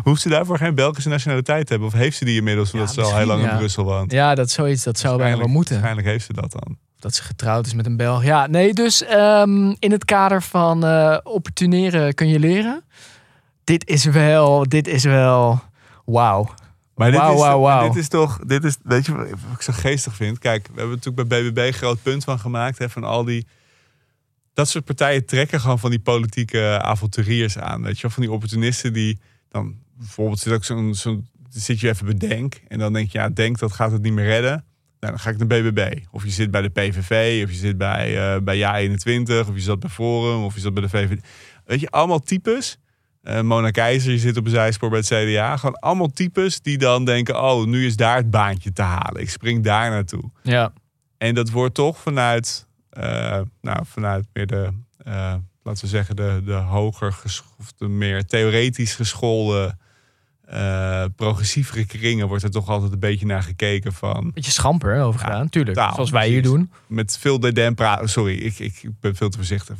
Hoeft 0.02 0.22
ze 0.22 0.28
daarvoor 0.28 0.58
geen 0.58 0.74
Belgische 0.74 1.08
nationaliteit 1.08 1.66
te 1.66 1.72
hebben? 1.72 1.88
Of 1.88 1.94
heeft 1.94 2.16
ze 2.16 2.24
die 2.24 2.36
inmiddels 2.36 2.72
omdat 2.72 2.94
Ja, 2.94 3.04
ze 3.04 3.10
al 3.10 3.16
heel 3.16 3.26
lang 3.26 3.50
in. 3.50 3.56
Brussel 3.56 3.84
woont? 3.84 4.12
ja, 4.12 4.34
dat 4.34 4.46
is 4.46 4.52
zoiets. 4.52 4.82
Dat 4.82 4.98
zou 4.98 5.18
bijna 5.18 5.36
wel 5.36 5.46
moeten. 5.46 5.72
Waarschijnlijk 5.74 6.08
heeft 6.08 6.24
ze 6.26 6.32
dat 6.32 6.52
dan. 6.52 6.78
Dat 7.02 7.14
ze 7.14 7.22
getrouwd 7.22 7.66
is 7.66 7.74
met 7.74 7.86
een 7.86 7.96
Belg. 7.96 8.24
Ja, 8.24 8.46
nee, 8.46 8.74
dus 8.74 9.04
ehm, 9.04 9.74
in 9.78 9.90
het 9.90 10.04
kader 10.04 10.42
van 10.42 10.84
eh 10.84 11.18
opportuneren 11.22 12.14
kun 12.14 12.28
je 12.28 12.38
leren. 12.38 12.84
Dit 13.64 13.88
is 13.88 14.04
wel, 14.04 14.68
dit 14.68 14.86
is 14.86 15.04
wel, 15.04 15.60
wauw. 16.04 16.54
Maar 16.94 17.10
dit, 17.10 17.20
is, 17.20 17.94
dit 17.94 18.02
is 18.02 18.08
toch, 18.08 18.38
dit 18.38 18.64
is, 18.64 18.76
weet 18.82 19.06
je 19.06 19.12
wat 19.12 19.54
ik 19.54 19.62
zo 19.62 19.72
geestig 19.72 20.14
vind? 20.16 20.38
Kijk, 20.38 20.66
we 20.66 20.78
hebben 20.78 20.96
natuurlijk 20.96 21.28
bij 21.28 21.42
BBB 21.42 21.58
een 21.58 21.72
groot 21.72 22.02
punt 22.02 22.24
van 22.24 22.38
gemaakt. 22.38 22.78
Hè, 22.78 22.90
van 22.90 23.04
al 23.04 23.24
die, 23.24 23.46
dat 24.54 24.68
soort 24.68 24.84
partijen 24.84 25.26
trekken 25.26 25.60
gewoon 25.60 25.78
van 25.78 25.90
die 25.90 26.00
politieke 26.00 26.80
avonturiers 26.82 27.58
aan. 27.58 27.82
Weet 27.82 27.96
je 27.96 28.02
wel? 28.02 28.10
Van 28.10 28.22
die 28.22 28.32
opportunisten 28.32 28.92
die 28.92 29.20
dan, 29.48 29.76
bijvoorbeeld 29.98 30.38
zit 30.38 30.52
ook 30.52 30.64
zo'n, 30.64 30.94
zo'n 30.94 31.28
zit 31.50 31.80
je 31.80 31.88
even 31.88 32.06
bedenk. 32.06 32.60
En 32.68 32.78
dan 32.78 32.92
denk 32.92 33.10
je, 33.10 33.18
ja, 33.18 33.28
denk 33.28 33.58
dat 33.58 33.72
gaat 33.72 33.92
het 33.92 34.02
niet 34.02 34.12
meer 34.12 34.24
redden. 34.24 34.64
Nou, 35.02 35.14
dan 35.14 35.22
ga 35.22 35.30
ik 35.30 35.38
naar 35.38 35.46
BBB. 35.46 35.98
Of 36.10 36.24
je 36.24 36.30
zit 36.30 36.50
bij 36.50 36.62
de 36.62 36.68
PVV, 36.68 37.44
of 37.44 37.50
je 37.50 37.56
zit 37.56 37.78
bij, 37.78 38.34
eh 38.34 38.40
bij 38.40 38.58
JA21, 38.58 39.48
of 39.48 39.54
je 39.54 39.60
zat 39.60 39.80
bij 39.80 39.90
Forum, 39.90 40.44
of 40.44 40.54
je 40.54 40.60
zat 40.60 40.74
bij 40.74 40.82
de 40.82 40.88
VVD. 40.88 41.20
Weet 41.64 41.80
je, 41.80 41.90
allemaal 41.90 42.18
types. 42.18 42.78
Eh, 43.22 43.40
Mona 43.40 43.70
Keizer, 43.70 44.12
je 44.12 44.18
zit 44.18 44.36
op 44.36 44.44
een 44.44 44.50
zijspoor 44.50 44.90
bij 44.90 44.98
het 44.98 45.06
CDA. 45.08 45.56
Gewoon 45.56 45.74
allemaal 45.78 46.10
types 46.10 46.60
die 46.60 46.78
dan 46.78 47.04
denken, 47.04 47.42
oh, 47.42 47.64
nu 47.66 47.86
is 47.86 47.96
daar 47.96 48.16
het 48.16 48.30
baantje 48.30 48.72
te 48.72 48.82
halen. 48.82 49.20
Ik 49.22 49.30
spring 49.30 49.64
daar 49.64 49.90
naartoe. 49.90 50.30
Ja, 50.42 50.72
En 51.18 51.34
dat 51.34 51.50
wordt 51.50 51.74
toch 51.74 51.98
vanuit, 51.98 52.66
eh, 52.90 53.40
nou, 53.60 53.78
vanuit 53.84 54.26
meer 54.32 54.46
de, 54.46 54.68
laten 55.62 55.84
we 55.84 55.86
zeggen, 55.90 56.16
de, 56.16 56.42
de 56.44 56.52
hoger 56.52 57.12
ges- 57.12 57.44
of 57.58 57.72
de 57.72 57.88
meer 57.88 58.24
theoretisch 58.26 58.94
geschoolde, 58.94 59.76
eh, 60.44 61.04
progressievere 61.16 61.86
kringen 61.86 62.28
wordt 62.28 62.42
er 62.42 62.50
toch 62.50 62.68
altijd 62.68 62.92
een 62.92 62.98
beetje 62.98 63.26
naar 63.26 63.42
gekeken 63.42 63.92
van 63.92 64.30
beetje 64.34 64.50
schamper 64.50 65.00
over 65.00 65.20
gedaan, 65.20 65.48
tuurlijk. 65.48 65.78
zoals 65.94 66.10
wij 66.10 66.28
hier 66.28 66.42
doen. 66.42 66.72
met 66.86 67.18
veel 67.18 67.40
dédain 67.40 67.74
praten. 67.74 68.08
Sorry, 68.08 68.38
ik, 68.38 68.58
ik, 68.58 68.88
ben 69.00 69.14
veel 69.14 69.28
te 69.28 69.36
voorzichtig. 69.36 69.76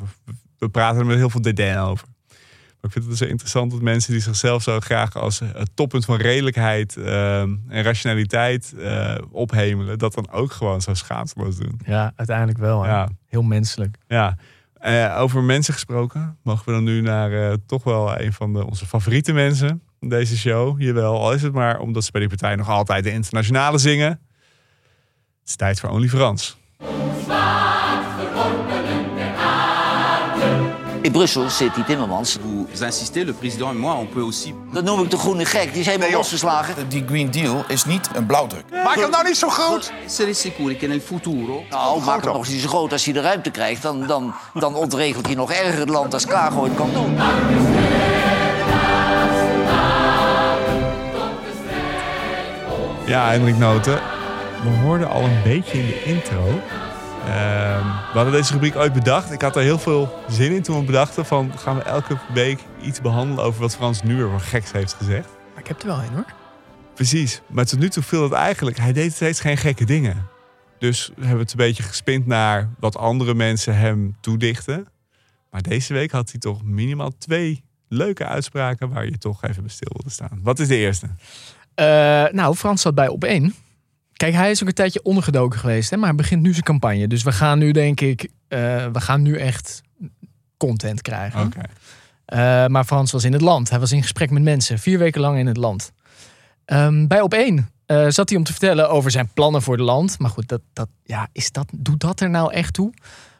We, 0.59 0.69
praten 0.69 1.01
er 1.01 1.07
met 1.07 1.17
heel 1.17 1.31
veel 1.31 1.43
dédain 1.43 1.79
over. 1.79 2.07
Maar 2.29 2.91
ik 2.91 2.93
vind 2.93 3.07
het 3.07 3.17
zo 3.17 3.25
interessant 3.25 3.71
dat 3.71 3.81
mensen 3.81 4.13
die 4.13 4.23
zichzelf 4.23 4.63
zo 4.63 4.81
graag 4.81 5.17
als 5.17 5.39
het 5.39 5.71
toppunt 5.75 6.05
van 6.05 6.17
redelijkheid 6.17 6.97
eh, 6.97 7.41
en 7.41 7.83
rationaliteit 7.83 8.75
eh, 8.79 9.15
ophemelen, 9.31 9.99
dat 9.99 10.15
dan 10.15 10.31
ook 10.31 10.53
gewoon 10.53 10.81
zo 10.81 10.95
schaamteloos 10.95 11.57
doen. 11.57 11.81
Ja, 11.87 12.13
uiteindelijk 12.17 12.59
wel. 12.59 12.85
Ja, 12.85 13.09
Heel 13.29 13.43
menselijk. 13.43 13.97
ja. 14.09 14.37
Eh, 14.83 15.17
over 15.19 15.43
mensen 15.43 15.75
gesproken, 15.75 16.39
mogen 16.43 16.65
we 16.65 16.73
dan 16.73 16.85
nu 16.85 17.01
naar 17.01 17.33
eh, 17.33 17.57
toch 17.67 17.85
wel 17.85 18.21
een 18.21 18.33
van 18.33 18.53
de, 18.53 18.67
onze 18.67 18.87
favoriete 18.87 19.33
mensen 19.33 19.83
deze 20.09 20.37
show. 20.37 20.81
Jawel, 20.81 21.21
al 21.21 21.33
is 21.33 21.43
het 21.43 21.53
maar 21.53 21.79
omdat 21.79 22.05
ze 22.05 22.11
bij 22.11 22.21
die 22.21 22.31
partij 22.31 22.57
nog 22.57 22.69
altijd 22.69 23.05
de 23.05 23.13
internationale 23.13 23.79
zingen. 23.79 24.09
Het 24.09 25.49
is 25.49 25.57
tijd 25.57 25.81
voor 25.81 25.91
Only 25.91 26.09
Frans. 26.09 26.57
In 31.03 31.13
Brussel 31.13 31.51
zit 31.51 31.75
die 31.75 31.85
Timmermans. 31.85 32.39
Vous 32.71 32.81
insistez, 32.81 33.25
le 33.25 33.33
président 33.33 33.71
et 33.71 33.79
moi, 33.79 33.97
on 33.97 34.09
peut 34.09 34.23
aussi... 34.23 34.55
Dat 34.73 34.85
noem 34.85 35.03
ik 35.03 35.11
de 35.11 35.17
groene 35.17 35.45
gek. 35.45 35.71
Die 35.73 35.81
is 35.81 35.87
helemaal 35.87 36.11
losgeslagen. 36.11 36.89
Die 36.89 37.05
Green 37.07 37.31
Deal 37.31 37.65
is 37.69 37.85
niet 37.85 38.09
een 38.15 38.27
blauwdruk. 38.27 38.65
Maak 38.71 38.95
hem 38.95 39.11
nou 39.11 39.25
niet 39.25 39.37
zo 39.37 39.49
groot! 39.49 39.93
Essere 40.05 40.33
sicuri 40.33 40.77
che 40.79 40.87
nel 40.87 41.01
futuro... 41.01 41.65
Nou, 41.71 42.03
maak 42.03 42.25
hem 42.25 42.33
nog 42.33 42.49
eens 42.49 42.63
zo 42.63 42.69
groot 42.69 42.93
als 42.93 43.05
hij 43.05 43.13
de 43.13 43.21
ruimte 43.21 43.51
krijgt. 43.51 43.83
Dan, 43.83 44.07
dan, 44.07 44.35
dan 44.55 44.75
ontregelt 44.75 45.27
hij 45.27 45.35
nog 45.35 45.53
erger 45.53 45.79
het 45.79 45.89
land 45.89 46.15
als 46.15 46.27
Klaar 46.27 46.59
ooit 46.59 46.75
kan 46.75 46.91
doen. 46.93 47.17
Ja, 53.07 53.31
Hendrik 53.31 53.57
Noten. 53.57 53.95
We 54.63 54.69
hoorden 54.69 55.09
al 55.09 55.25
een 55.25 55.43
beetje 55.43 55.79
in 55.79 55.87
de 55.87 56.03
intro. 56.05 56.47
Ehm, 57.27 57.87
we 57.87 58.13
hadden 58.13 58.33
deze 58.33 58.53
rubriek 58.53 58.77
ooit 58.77 58.93
bedacht. 58.93 59.33
Ik 59.33 59.41
had 59.41 59.57
er 59.57 59.63
heel 59.63 59.79
veel 59.79 60.19
zin 60.29 60.53
in 60.53 60.63
toen 60.63 60.79
we 60.79 60.85
bedachten 60.85 61.27
van... 61.27 61.59
gaan 61.59 61.77
we 61.77 61.83
elke 61.83 62.19
week 62.35 62.61
iets 62.83 63.01
behandelen 63.01 63.45
over 63.45 63.61
wat 63.61 63.77
Frans 63.77 64.03
nu 64.03 64.17
weer 64.17 64.29
voor 64.29 64.41
geks 64.41 64.73
heeft 64.73 64.93
gezegd. 64.93 65.29
Maar 65.53 65.63
ik 65.63 65.69
heb 65.69 65.81
er 65.81 65.87
wel 65.87 65.99
een 65.99 66.13
hoor. 66.13 66.33
Precies. 66.95 67.41
Maar 67.49 67.65
tot 67.65 67.79
nu 67.79 67.89
toe 67.89 68.03
viel 68.03 68.23
het 68.23 68.33
eigenlijk... 68.33 68.79
Hij 68.79 68.93
deed 68.93 69.13
steeds 69.13 69.41
geen 69.41 69.57
gekke 69.57 69.85
dingen. 69.85 70.29
Dus 70.79 71.11
we 71.17 71.23
hebben 71.23 71.43
het 71.43 71.51
een 71.51 71.57
beetje 71.57 71.83
gespind 71.83 72.27
naar 72.27 72.69
wat 72.79 72.97
andere 72.97 73.35
mensen 73.35 73.77
hem 73.77 74.17
toedichten. 74.21 74.87
Maar 75.51 75.63
deze 75.63 75.93
week 75.93 76.11
had 76.11 76.31
hij 76.31 76.41
toch 76.41 76.65
minimaal 76.65 77.13
twee 77.19 77.65
leuke 77.89 78.27
uitspraken... 78.27 78.89
waar 78.89 79.05
je 79.05 79.19
toch 79.19 79.45
even 79.45 79.63
bij 79.63 79.73
stil 79.73 79.91
wilde 79.93 80.11
staan. 80.11 80.41
Wat 80.43 80.59
is 80.59 80.69
de 80.69 80.77
eerste? 80.77 81.09
Eh, 81.75 82.25
nou, 82.33 82.55
Frans 82.55 82.83
zat 82.83 82.95
bij 82.95 83.09
op 83.09 83.25
één. 83.25 83.55
Kijk, 84.13 84.35
hij 84.35 84.51
is 84.51 84.63
ook 84.63 84.69
een 84.69 84.75
tijdje 84.75 85.03
ondergedoken 85.03 85.59
geweest, 85.59 85.91
hè, 85.91 85.97
maar 85.97 86.09
hij 86.09 86.17
begint 86.17 86.43
nu 86.43 86.51
zijn 86.53 86.65
campagne. 86.65 87.09
Dus 87.09 87.23
we 87.23 87.33
gaan 87.33 87.59
nu, 87.59 87.73
denk 87.73 88.01
ik, 88.01 88.29
eh, 88.49 88.59
we 88.93 89.01
gaan 89.01 89.23
nu 89.23 89.37
echt 89.37 89.83
content 90.57 91.03
krijgen. 91.03 91.53
Eh, 92.25 92.67
maar 92.67 92.85
Frans 92.85 93.13
was 93.13 93.25
in 93.25 93.33
het 93.33 93.41
land. 93.41 93.71
Hij 93.71 93.79
was 93.79 93.93
in 93.93 94.03
gesprek 94.03 94.31
met 94.31 94.43
mensen. 94.43 94.79
Vier 94.79 94.99
weken 94.99 95.21
lang 95.21 95.39
in 95.39 95.47
het 95.47 95.57
land. 95.57 95.93
Ehm, 96.65 97.07
bij 97.07 97.21
op 97.21 97.35
één 97.35 97.71
zat 98.09 98.29
hij 98.29 98.39
om 98.39 98.45
te 98.45 98.53
vertellen 98.53 98.91
over 98.91 99.11
zijn 99.11 99.29
plannen 99.35 99.63
voor 99.63 99.75
het 99.75 99.85
land. 99.85 100.19
Maar 100.19 100.31
goed, 100.31 100.49
dat, 100.49 100.61
dat, 100.73 100.89
ja, 101.05 101.29
is 101.33 101.53
dat, 101.53 101.67
doet 101.75 102.01
dat 102.01 102.21
er 102.21 102.31
nou 102.31 102.53
echt 102.53 102.75
toe? 102.75 102.93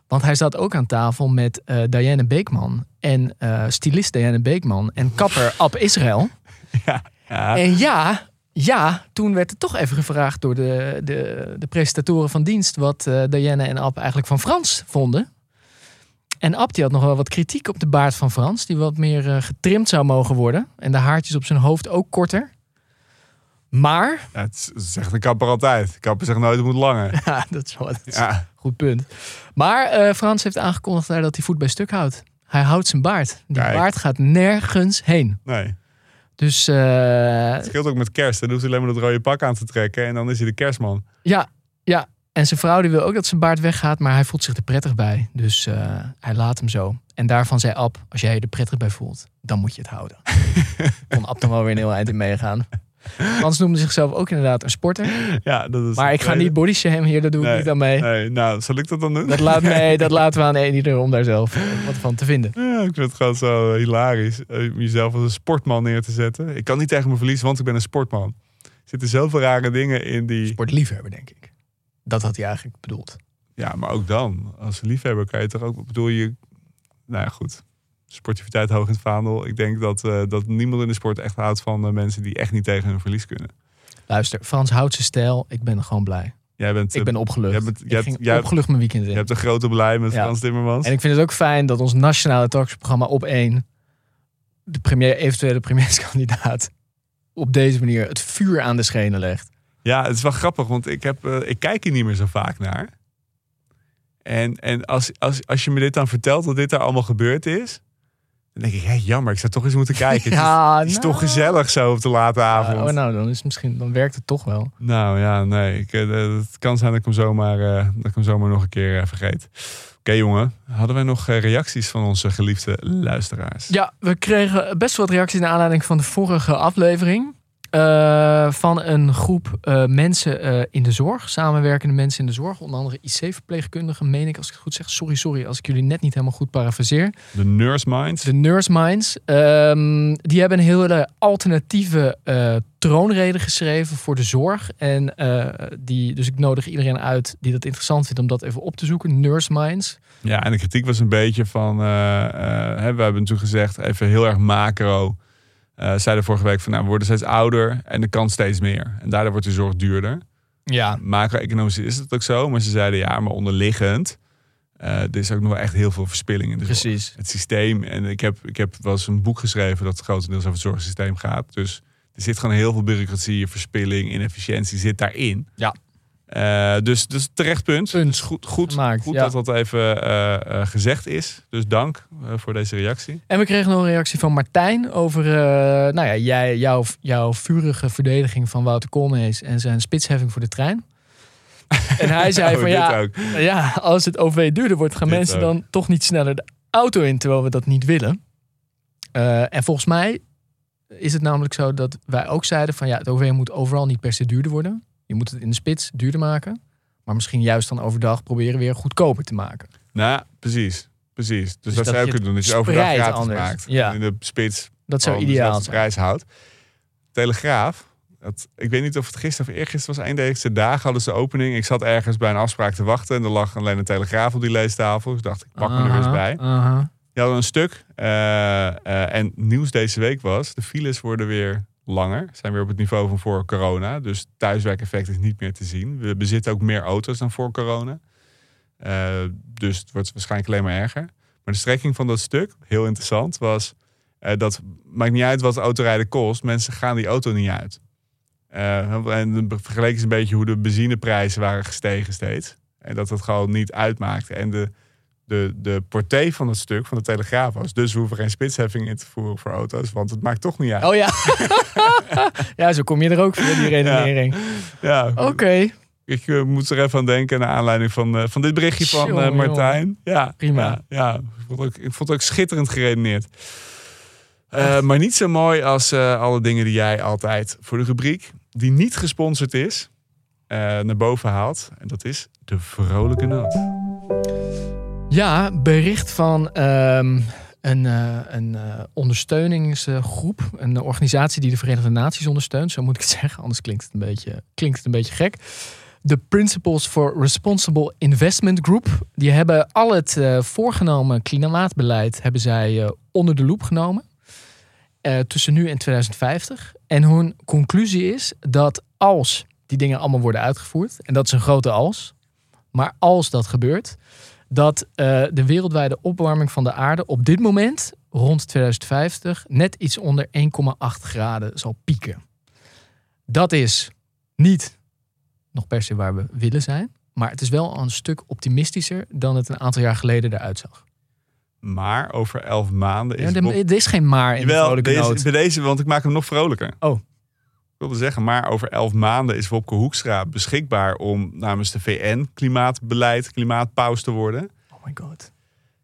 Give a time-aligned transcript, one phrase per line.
[0.07, 2.85] Want hij zat ook aan tafel met Diane Beekman.
[3.01, 3.37] En
[3.69, 4.91] stylist Diane Beekman.
[4.95, 6.31] En kapper Ab Israël.
[6.87, 7.03] Ja.
[7.29, 7.57] ja.
[7.57, 12.43] En ja, ja, toen werd er toch even gevraagd door de, de, de presentatoren van
[12.43, 12.77] dienst...
[12.77, 15.33] wat Diane en Ab eigenlijk van Frans vonden.
[16.39, 18.67] En Ab die had nog wel wat kritiek op de baard van Frans...
[18.67, 20.67] die wat meer eh, getrimd zou mogen worden.
[20.79, 22.51] En de haartjes op zijn hoofd ook korter.
[23.69, 25.93] Maar, Ja, het zegt de kapper altijd.
[25.93, 27.21] De kapper zegt nooit het moet langer.
[27.25, 28.31] ja, dat is wel dat is Ja.
[28.31, 29.03] een goed punt.
[29.55, 32.23] Maar eh, Frans heeft aangekondigd dat hij voet bij stuk houdt.
[32.47, 33.43] Hij houdt zijn baard.
[33.47, 33.75] Die Kijk.
[33.75, 35.39] baard gaat nergens heen.
[35.45, 35.75] Nee.
[36.43, 38.41] Dus eh, Het scheelt ook met kerst.
[38.41, 40.07] Dan hoeft hij alleen maar dat rode pak aan te trekken.
[40.07, 41.05] En dan is hij de kerstman.
[41.23, 41.49] Ja,
[41.85, 42.07] ja.
[42.33, 44.63] En zijn vrouw die wil ook dat zijn baard weggaat, maar hij voelt zich er
[44.63, 45.29] prettig bij.
[45.33, 46.97] Dus eh, hij laat hem zo.
[47.15, 49.91] En daarvan zei Ab, als jij je er prettig bij voelt, dan moet je het
[49.91, 50.17] houden.
[51.09, 52.67] Kon Ab dan wel weer een heel eind in meegaan.
[53.19, 55.07] Frans noemde zichzelf ook inderdaad een sporter.
[55.43, 57.69] Ja, dat is Maar ik ga niet body shamen hier, daar doe ik Nee, niet
[57.69, 58.01] aan mee.
[58.01, 59.27] Nee, nou, zal ik dat dan doen?
[59.27, 62.15] Dat, laat mee, dat laten we aan een ieder om daar zelf eh, wat van
[62.15, 62.51] te vinden.
[62.55, 64.45] Ja, ik vind het gewoon zo hilarisch.
[64.47, 66.57] eh, om jezelf als een sportman neer te zetten.
[66.57, 68.35] Ik kan niet tegen me verliezen, want ik ben een sportman.
[68.63, 70.47] Er zitten zoveel rare dingen in die...
[70.47, 71.53] Sportliefhebber, denk ik.
[72.05, 73.17] Dat had hij eigenlijk bedoeld.
[73.55, 74.55] Ja, maar ook dan.
[74.59, 75.87] Als liefhebber kan je toch ook...
[75.87, 76.35] Bedoel je...
[77.07, 77.63] Nou ja, goed.
[78.15, 79.47] Sportiviteit hoog in het vaandel.
[79.47, 82.35] Ik denk dat, eh, dat niemand in de sport echt houdt van eh, mensen die
[82.35, 83.49] echt niet tegen hun verlies kunnen.
[84.07, 85.45] Luister, Frans houdt zijn stijl.
[85.49, 86.35] Ik ben gewoon blij.
[86.57, 87.53] Jij bent, Ik eh, ben opgelucht.
[87.53, 89.11] jij bent- ik hebt- jij opgelucht mijn weekend in.
[89.11, 90.23] je hebt een grote blij met Ja.
[90.23, 90.87] Frans Timmermans.
[90.87, 93.67] En ik vind het ook fijn dat ons nationale talksprogramma op één
[94.65, 96.71] de premier, eventuele premierskandidaat
[97.33, 99.49] op deze manier het vuur aan de schenen legt.
[99.83, 102.59] Ja, het is wel grappig, want ik, heb, ik kijk hier niet meer zo vaak
[102.59, 102.89] naar.
[104.23, 107.47] En, en als, als, als je me dit dan vertelt, dat dit daar allemaal gebeurd
[107.47, 107.81] is...
[108.55, 110.25] dan denk ik, hé, jammer, ik zou toch eens moeten kijken.
[110.25, 111.07] Het is- Ja, het is, nou.
[111.07, 112.79] toch gezellig zo op de late avond.
[112.89, 114.71] oh, nou, dan, is het misschien, dan werkt het toch wel.
[114.79, 115.79] Nou ja, nee.
[115.79, 118.63] Ik, eh, het kan zijn dat ik hem zomaar, eh, dat ik hem zomaar nog
[118.63, 119.49] een keer eh, vergeet.
[119.99, 123.69] Oké jongen, hadden wij nog reacties van onze geliefde luisteraars?
[123.69, 127.35] Ja, we kregen best wel wat reacties naar aanleiding van de vorige aflevering.
[127.73, 132.61] Eh, van een groep eh, mensen eh, in de zorg, samenwerkende mensen in de zorg.
[132.61, 134.91] Onder andere IC-verpleegkundigen, meen ik als ik het goed zeg.
[134.91, 137.15] Sorry, sorry als ik jullie net niet helemaal goed parafraseer.
[137.31, 138.23] De Nurse Minds.
[138.23, 139.19] De Nurse Minds.
[139.25, 142.19] ehm, die hebben een hele alternatieve
[142.79, 144.71] troonrede geschreven voor de zorg.
[144.77, 145.15] En
[145.81, 148.87] die, dus ik nodig iedereen uit die dat interessant vindt om dat even op te
[148.87, 149.21] zoeken.
[149.21, 149.99] Nurse Minds.
[150.21, 151.77] Ja, en de kritiek was een beetje van...
[151.77, 155.17] we hebben natuurlijk gezegd, even heel erg macro...
[155.83, 158.97] eh zeiden vorige week van, nou, we worden steeds ouder en er kan steeds meer.
[159.01, 160.19] En daardoor wordt de zorg duurder.
[160.65, 160.99] Ja.
[161.01, 164.19] Macro-economisch is het ook zo, maar ze zeiden ja, maar onderliggend...
[164.77, 166.81] eh, er is ook nog wel echt heel veel verspilling in de zorg.
[166.81, 167.13] Precies.
[167.17, 170.53] Het systeem, en ik heb, ik heb wel eens een boek geschreven dat grotendeels over
[170.53, 171.55] het zorgsysteem gaat.
[171.55, 171.83] Dus
[172.15, 175.49] er zit gewoon heel veel bureaucratie, verspilling, inefficiëntie zit daarin.
[175.55, 175.75] Ja.
[176.33, 177.91] Eh, dus, dus terecht punt.
[177.91, 178.19] Punt.
[178.19, 179.29] Goed, goed, Gemaakt, goed ja.
[179.29, 181.47] dat dat even eh, eh, gezegd is.
[181.51, 182.07] Dus dank
[182.37, 183.23] voor deze reactie.
[183.27, 185.25] En we kregen nog een reactie van Martijn over
[185.95, 190.49] nou ja, jij, jouw, jouw vurige verdediging van Wouter Koolmees en zijn spitsheffing voor de
[190.49, 190.85] trein.
[191.99, 193.17] En hij zei Oh, van ja, ook.
[193.37, 195.43] ja, als het OV duurder wordt, gaan Dit mensen ook.
[195.43, 198.25] dan toch niet sneller de auto in, terwijl we dat niet willen.
[199.49, 200.19] En volgens mij
[200.89, 204.01] is het namelijk zo dat wij ook zeiden van ja, het OV moet overal niet
[204.01, 204.85] per se duurder worden.
[205.13, 206.61] Je moet het in de spits duurder maken.
[207.05, 209.69] Maar misschien juist dan overdag proberen weer goedkoper te maken.
[209.93, 210.89] Nou, precies.
[211.15, 211.45] Precies.
[211.45, 212.35] Dus, Dus dat dat zou je je kunnen doen.
[212.35, 213.39] Dat je overdag gratis anders.
[213.41, 213.65] maakt.
[213.67, 213.93] Ja.
[213.93, 214.71] In de spits.
[214.87, 215.71] Dat zou gewoon ideaal zijn.
[215.71, 216.25] prijs houdt.
[217.13, 217.91] Telegraaf.
[218.21, 220.09] Dat, ik weet niet of het gisteren of eergisteren was.
[220.09, 221.55] Een deze dagen hadden ze opening.
[221.57, 223.17] Ik zat ergens bij een afspraak te wachten.
[223.17, 225.13] En er lag alleen een telegraaf op die leestafel.
[225.13, 226.39] Dus dacht ik, pak me er eens bij.
[226.39, 226.91] aha.
[227.13, 227.85] Die hadden een stuk.
[227.95, 232.29] eh, eh, en nieuws deze week was, de files worden weer langer.
[232.33, 234.01] Zijn weer op het niveau van voor corona.
[234.01, 235.99] Dus thuiswerkeffect is niet meer te zien.
[235.99, 238.01] We bezitten ook meer auto's dan voor corona.
[238.77, 241.03] Eh, dus het wordt waarschijnlijk alleen maar erger.
[241.45, 243.75] Maar de strekking van dat stuk, heel interessant, was
[244.19, 246.43] eh, dat maakt niet uit wat autorijden kost.
[246.43, 247.81] Mensen gaan die auto niet uit.
[248.49, 252.57] Eh, en dan vergeleken ze een beetje hoe de benzineprijzen waren gestegen steeds.
[252.79, 254.35] En dat dat gewoon niet uitmaakte.
[254.35, 254.71] En de,
[255.25, 257.73] de, de portée van het stuk van de Telegraaf was.
[257.73, 259.93] Dus we hoeven geen spitsheffing in te voeren voor auto's.
[259.93, 260.85] Want het maakt toch niet uit.
[260.85, 261.09] Oh ja.
[262.65, 264.35] ja, zo kom je er ook via die redenering.
[264.81, 265.71] Ja, Oké,
[266.05, 269.21] ik eh, moet er even aan denken naar aanleiding van, eh, van dit berichtje van
[269.21, 269.99] eh, Martijn.
[270.05, 270.63] Ja, Prima.
[270.63, 271.15] Ja, ja.
[271.15, 273.27] Ik, vond ook, ik vond het ook schitterend geredeneerd.
[274.83, 278.97] Maar niet zo mooi als alle dingen die jij altijd voor de rubriek, die niet
[278.97, 279.91] gesponsord is,
[280.49, 281.71] naar boven haalt.
[281.79, 283.53] En dat is de vrolijke noot.
[285.13, 287.21] Ja, bericht van ehm,
[287.61, 290.51] een, eh, een eh, ondersteuningsgroep.
[290.57, 292.73] Een organisatie die de Verenigde Naties ondersteunt.
[292.73, 295.37] Zo moet ik het zeggen, anders klinkt het een beetje, klinkt het een beetje gek.
[296.03, 298.87] De Principles for Responsible Investment Group.
[299.15, 304.05] Die hebben al het eh, voorgenomen klimaatbeleid hebben zij onder de loep genomen.
[305.27, 306.75] Tussen nu en 2050.
[306.87, 310.97] En hun conclusie is dat als die dingen allemaal worden uitgevoerd.
[311.03, 312.15] En dat is een grote als.
[312.71, 313.97] Maar als dat gebeurt,
[314.53, 319.99] dat eh, de wereldwijde opwarming van de aarde op dit moment, rond 2050, net iets
[319.99, 320.33] onder 1,8
[320.79, 322.23] graden zal pieken.
[323.27, 323.91] Dat is
[324.37, 324.79] niet
[325.51, 329.37] nog per se waar we willen zijn, maar het is wel een stuk optimistischer dan
[329.37, 330.85] het een aantal jaar geleden eruit zag.
[331.59, 334.91] Maar over elf maanden is Ja, er er is geen maar in de Jawel, vrolijke
[334.91, 336.75] deze, bij deze, want ik maak hem nog vrolijker.
[336.79, 337.01] Oh.
[337.83, 343.33] Wilde zeggen, maar over elf maanden is Wopke Hoekstra beschikbaar om namens de VN klimaatbeleid,
[343.33, 344.51] klimaatpaus te worden.
[344.75, 345.33] Oh my god.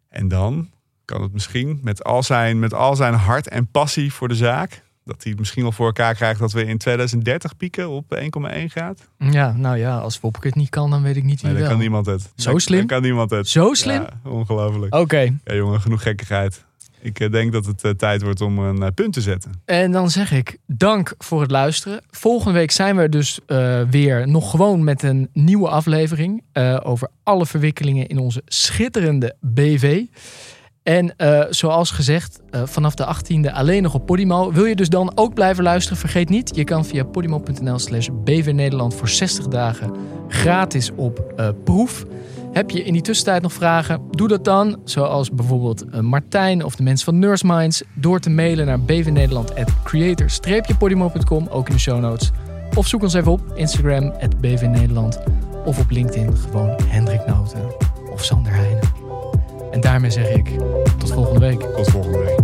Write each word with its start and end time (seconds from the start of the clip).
En 0.08 0.28
dan 0.28 0.70
kan 1.04 1.22
het 1.22 1.32
misschien 1.32 1.80
met 1.82 2.04
al 2.04 2.22
zijn, 2.22 2.58
met 2.58 2.74
al 2.74 2.96
zijn 2.96 3.14
hart 3.14 3.48
en 3.48 3.66
passie 3.70 4.12
voor 4.12 4.28
de 4.28 4.34
zaak, 4.34 4.82
dat 5.04 5.22
hij 5.22 5.30
het 5.30 5.38
misschien 5.40 5.62
wel 5.62 5.72
voor 5.72 5.86
elkaar 5.86 6.14
krijgt 6.14 6.40
dat 6.40 6.52
we 6.52 6.64
in 6.64 6.78
2030 6.78 7.56
pieken 7.56 7.88
op 7.88 8.14
1,1 8.20 8.20
graad. 8.68 9.08
Ja, 9.18 9.52
nou 9.52 9.76
ja, 9.76 9.98
als 9.98 10.20
Wopke 10.20 10.46
het 10.46 10.56
niet 10.56 10.68
kan, 10.70 10.90
dan 10.90 11.02
weet 11.02 11.16
ik 11.16 11.24
niet 11.24 11.40
wie 11.40 11.50
Nee, 11.50 11.52
dan 11.52 11.60
wel. 11.62 11.70
kan 11.70 11.80
niemand 11.80 12.06
het. 12.06 12.32
Zo 12.36 12.58
slim? 12.58 12.78
Dan 12.78 12.86
kan 12.86 13.02
niemand 13.02 13.30
het. 13.30 13.48
Zo 13.48 13.74
slim? 13.74 14.00
Ja, 14.02 14.20
ongelooflijk. 14.30 14.94
Oké, 14.94 15.34
Ja, 15.44 15.54
jongen, 15.54 15.80
genoeg 15.80 16.02
gekkigheid. 16.02 16.64
Ik 17.00 17.20
eh, 17.20 17.30
denk 17.30 17.52
dat 17.52 17.66
het 17.66 17.84
eh, 17.84 17.90
tijd 17.90 18.22
wordt 18.22 18.40
om 18.40 18.58
een 18.58 18.82
eh, 18.82 18.88
punt 18.94 19.12
te 19.12 19.20
zetten. 19.20 19.52
En 19.64 19.92
dan 19.92 20.10
zeg 20.10 20.32
ik 20.32 20.58
dank 20.66 21.14
voor 21.18 21.40
het 21.40 21.50
luisteren. 21.50 22.00
Volgende 22.10 22.58
week 22.58 22.70
zijn 22.70 22.96
we 22.96 23.08
dus 23.08 23.40
weer 23.90 24.28
nog 24.28 24.50
gewoon 24.50 24.84
met 24.84 25.02
een 25.02 25.28
nieuwe 25.32 25.68
aflevering 25.68 26.42
over 26.82 27.08
alle 27.22 27.46
verwikkelingen 27.46 28.06
in 28.06 28.18
onze 28.18 28.42
schitterende 28.44 29.36
BV. 29.40 30.04
En 30.82 31.14
zoals 31.50 31.90
gezegd, 31.90 32.40
vanaf 32.50 32.94
de 32.94 33.16
18e 33.16 33.52
alleen 33.52 33.82
nog 33.82 33.94
op 33.94 34.06
Podimo. 34.06 34.52
Wil 34.52 34.64
je 34.64 34.76
dus 34.76 34.88
dan 34.88 35.12
ook 35.14 35.34
blijven 35.34 35.64
luisteren? 35.64 35.98
Vergeet 35.98 36.28
niet, 36.28 36.56
je 36.56 36.64
kan 36.64 36.84
via 36.84 37.04
podimo.nl 37.04 37.78
slash 37.78 38.08
BV 38.24 38.50
Nederland 38.54 38.94
voor 38.94 39.08
60 39.08 39.46
dagen 39.46 39.92
gratis 40.28 40.90
op 40.96 41.34
proef. 41.64 42.06
Heb 42.58 42.70
je 42.70 42.82
in 42.82 42.92
die 42.92 43.02
tussentijd 43.02 43.42
nog 43.42 43.52
vragen? 43.52 44.00
Doe 44.10 44.28
dat 44.28 44.44
dan, 44.44 44.80
zoals 44.84 45.30
bijvoorbeeld 45.30 45.84
eh, 45.84 46.00
Martijn 46.00 46.64
of 46.64 46.76
de 46.76 46.82
mensen 46.82 47.04
van 47.04 47.18
Nurse 47.18 47.46
Minds, 47.46 47.82
door 47.94 48.20
te 48.20 48.30
mailen 48.30 48.66
naar 48.66 48.80
bvnederland.creator-podimo.com, 48.80 51.48
ook 51.50 51.68
in 51.68 51.74
de 51.74 51.80
show 51.80 52.00
notes. 52.00 52.30
Of 52.74 52.86
zoek 52.86 53.02
ons 53.02 53.14
even 53.14 53.32
op 53.32 53.52
Instagram, 53.54 54.14
bvnederland. 54.40 55.20
Of 55.64 55.78
op 55.78 55.90
LinkedIn 55.90 56.36
gewoon 56.36 56.76
Hendrik 56.86 57.26
Noten 57.26 57.74
of 58.12 58.24
Sander 58.24 58.52
Heijnen. 58.52 58.84
En 59.70 59.80
daarmee 59.80 60.10
zeg 60.10 60.28
ik 60.28 60.50
tot 60.98 61.12
volgende 61.12 61.40
week. 61.40 61.60
Tot 61.60 61.90
volgende 61.90 62.18
week. 62.18 62.40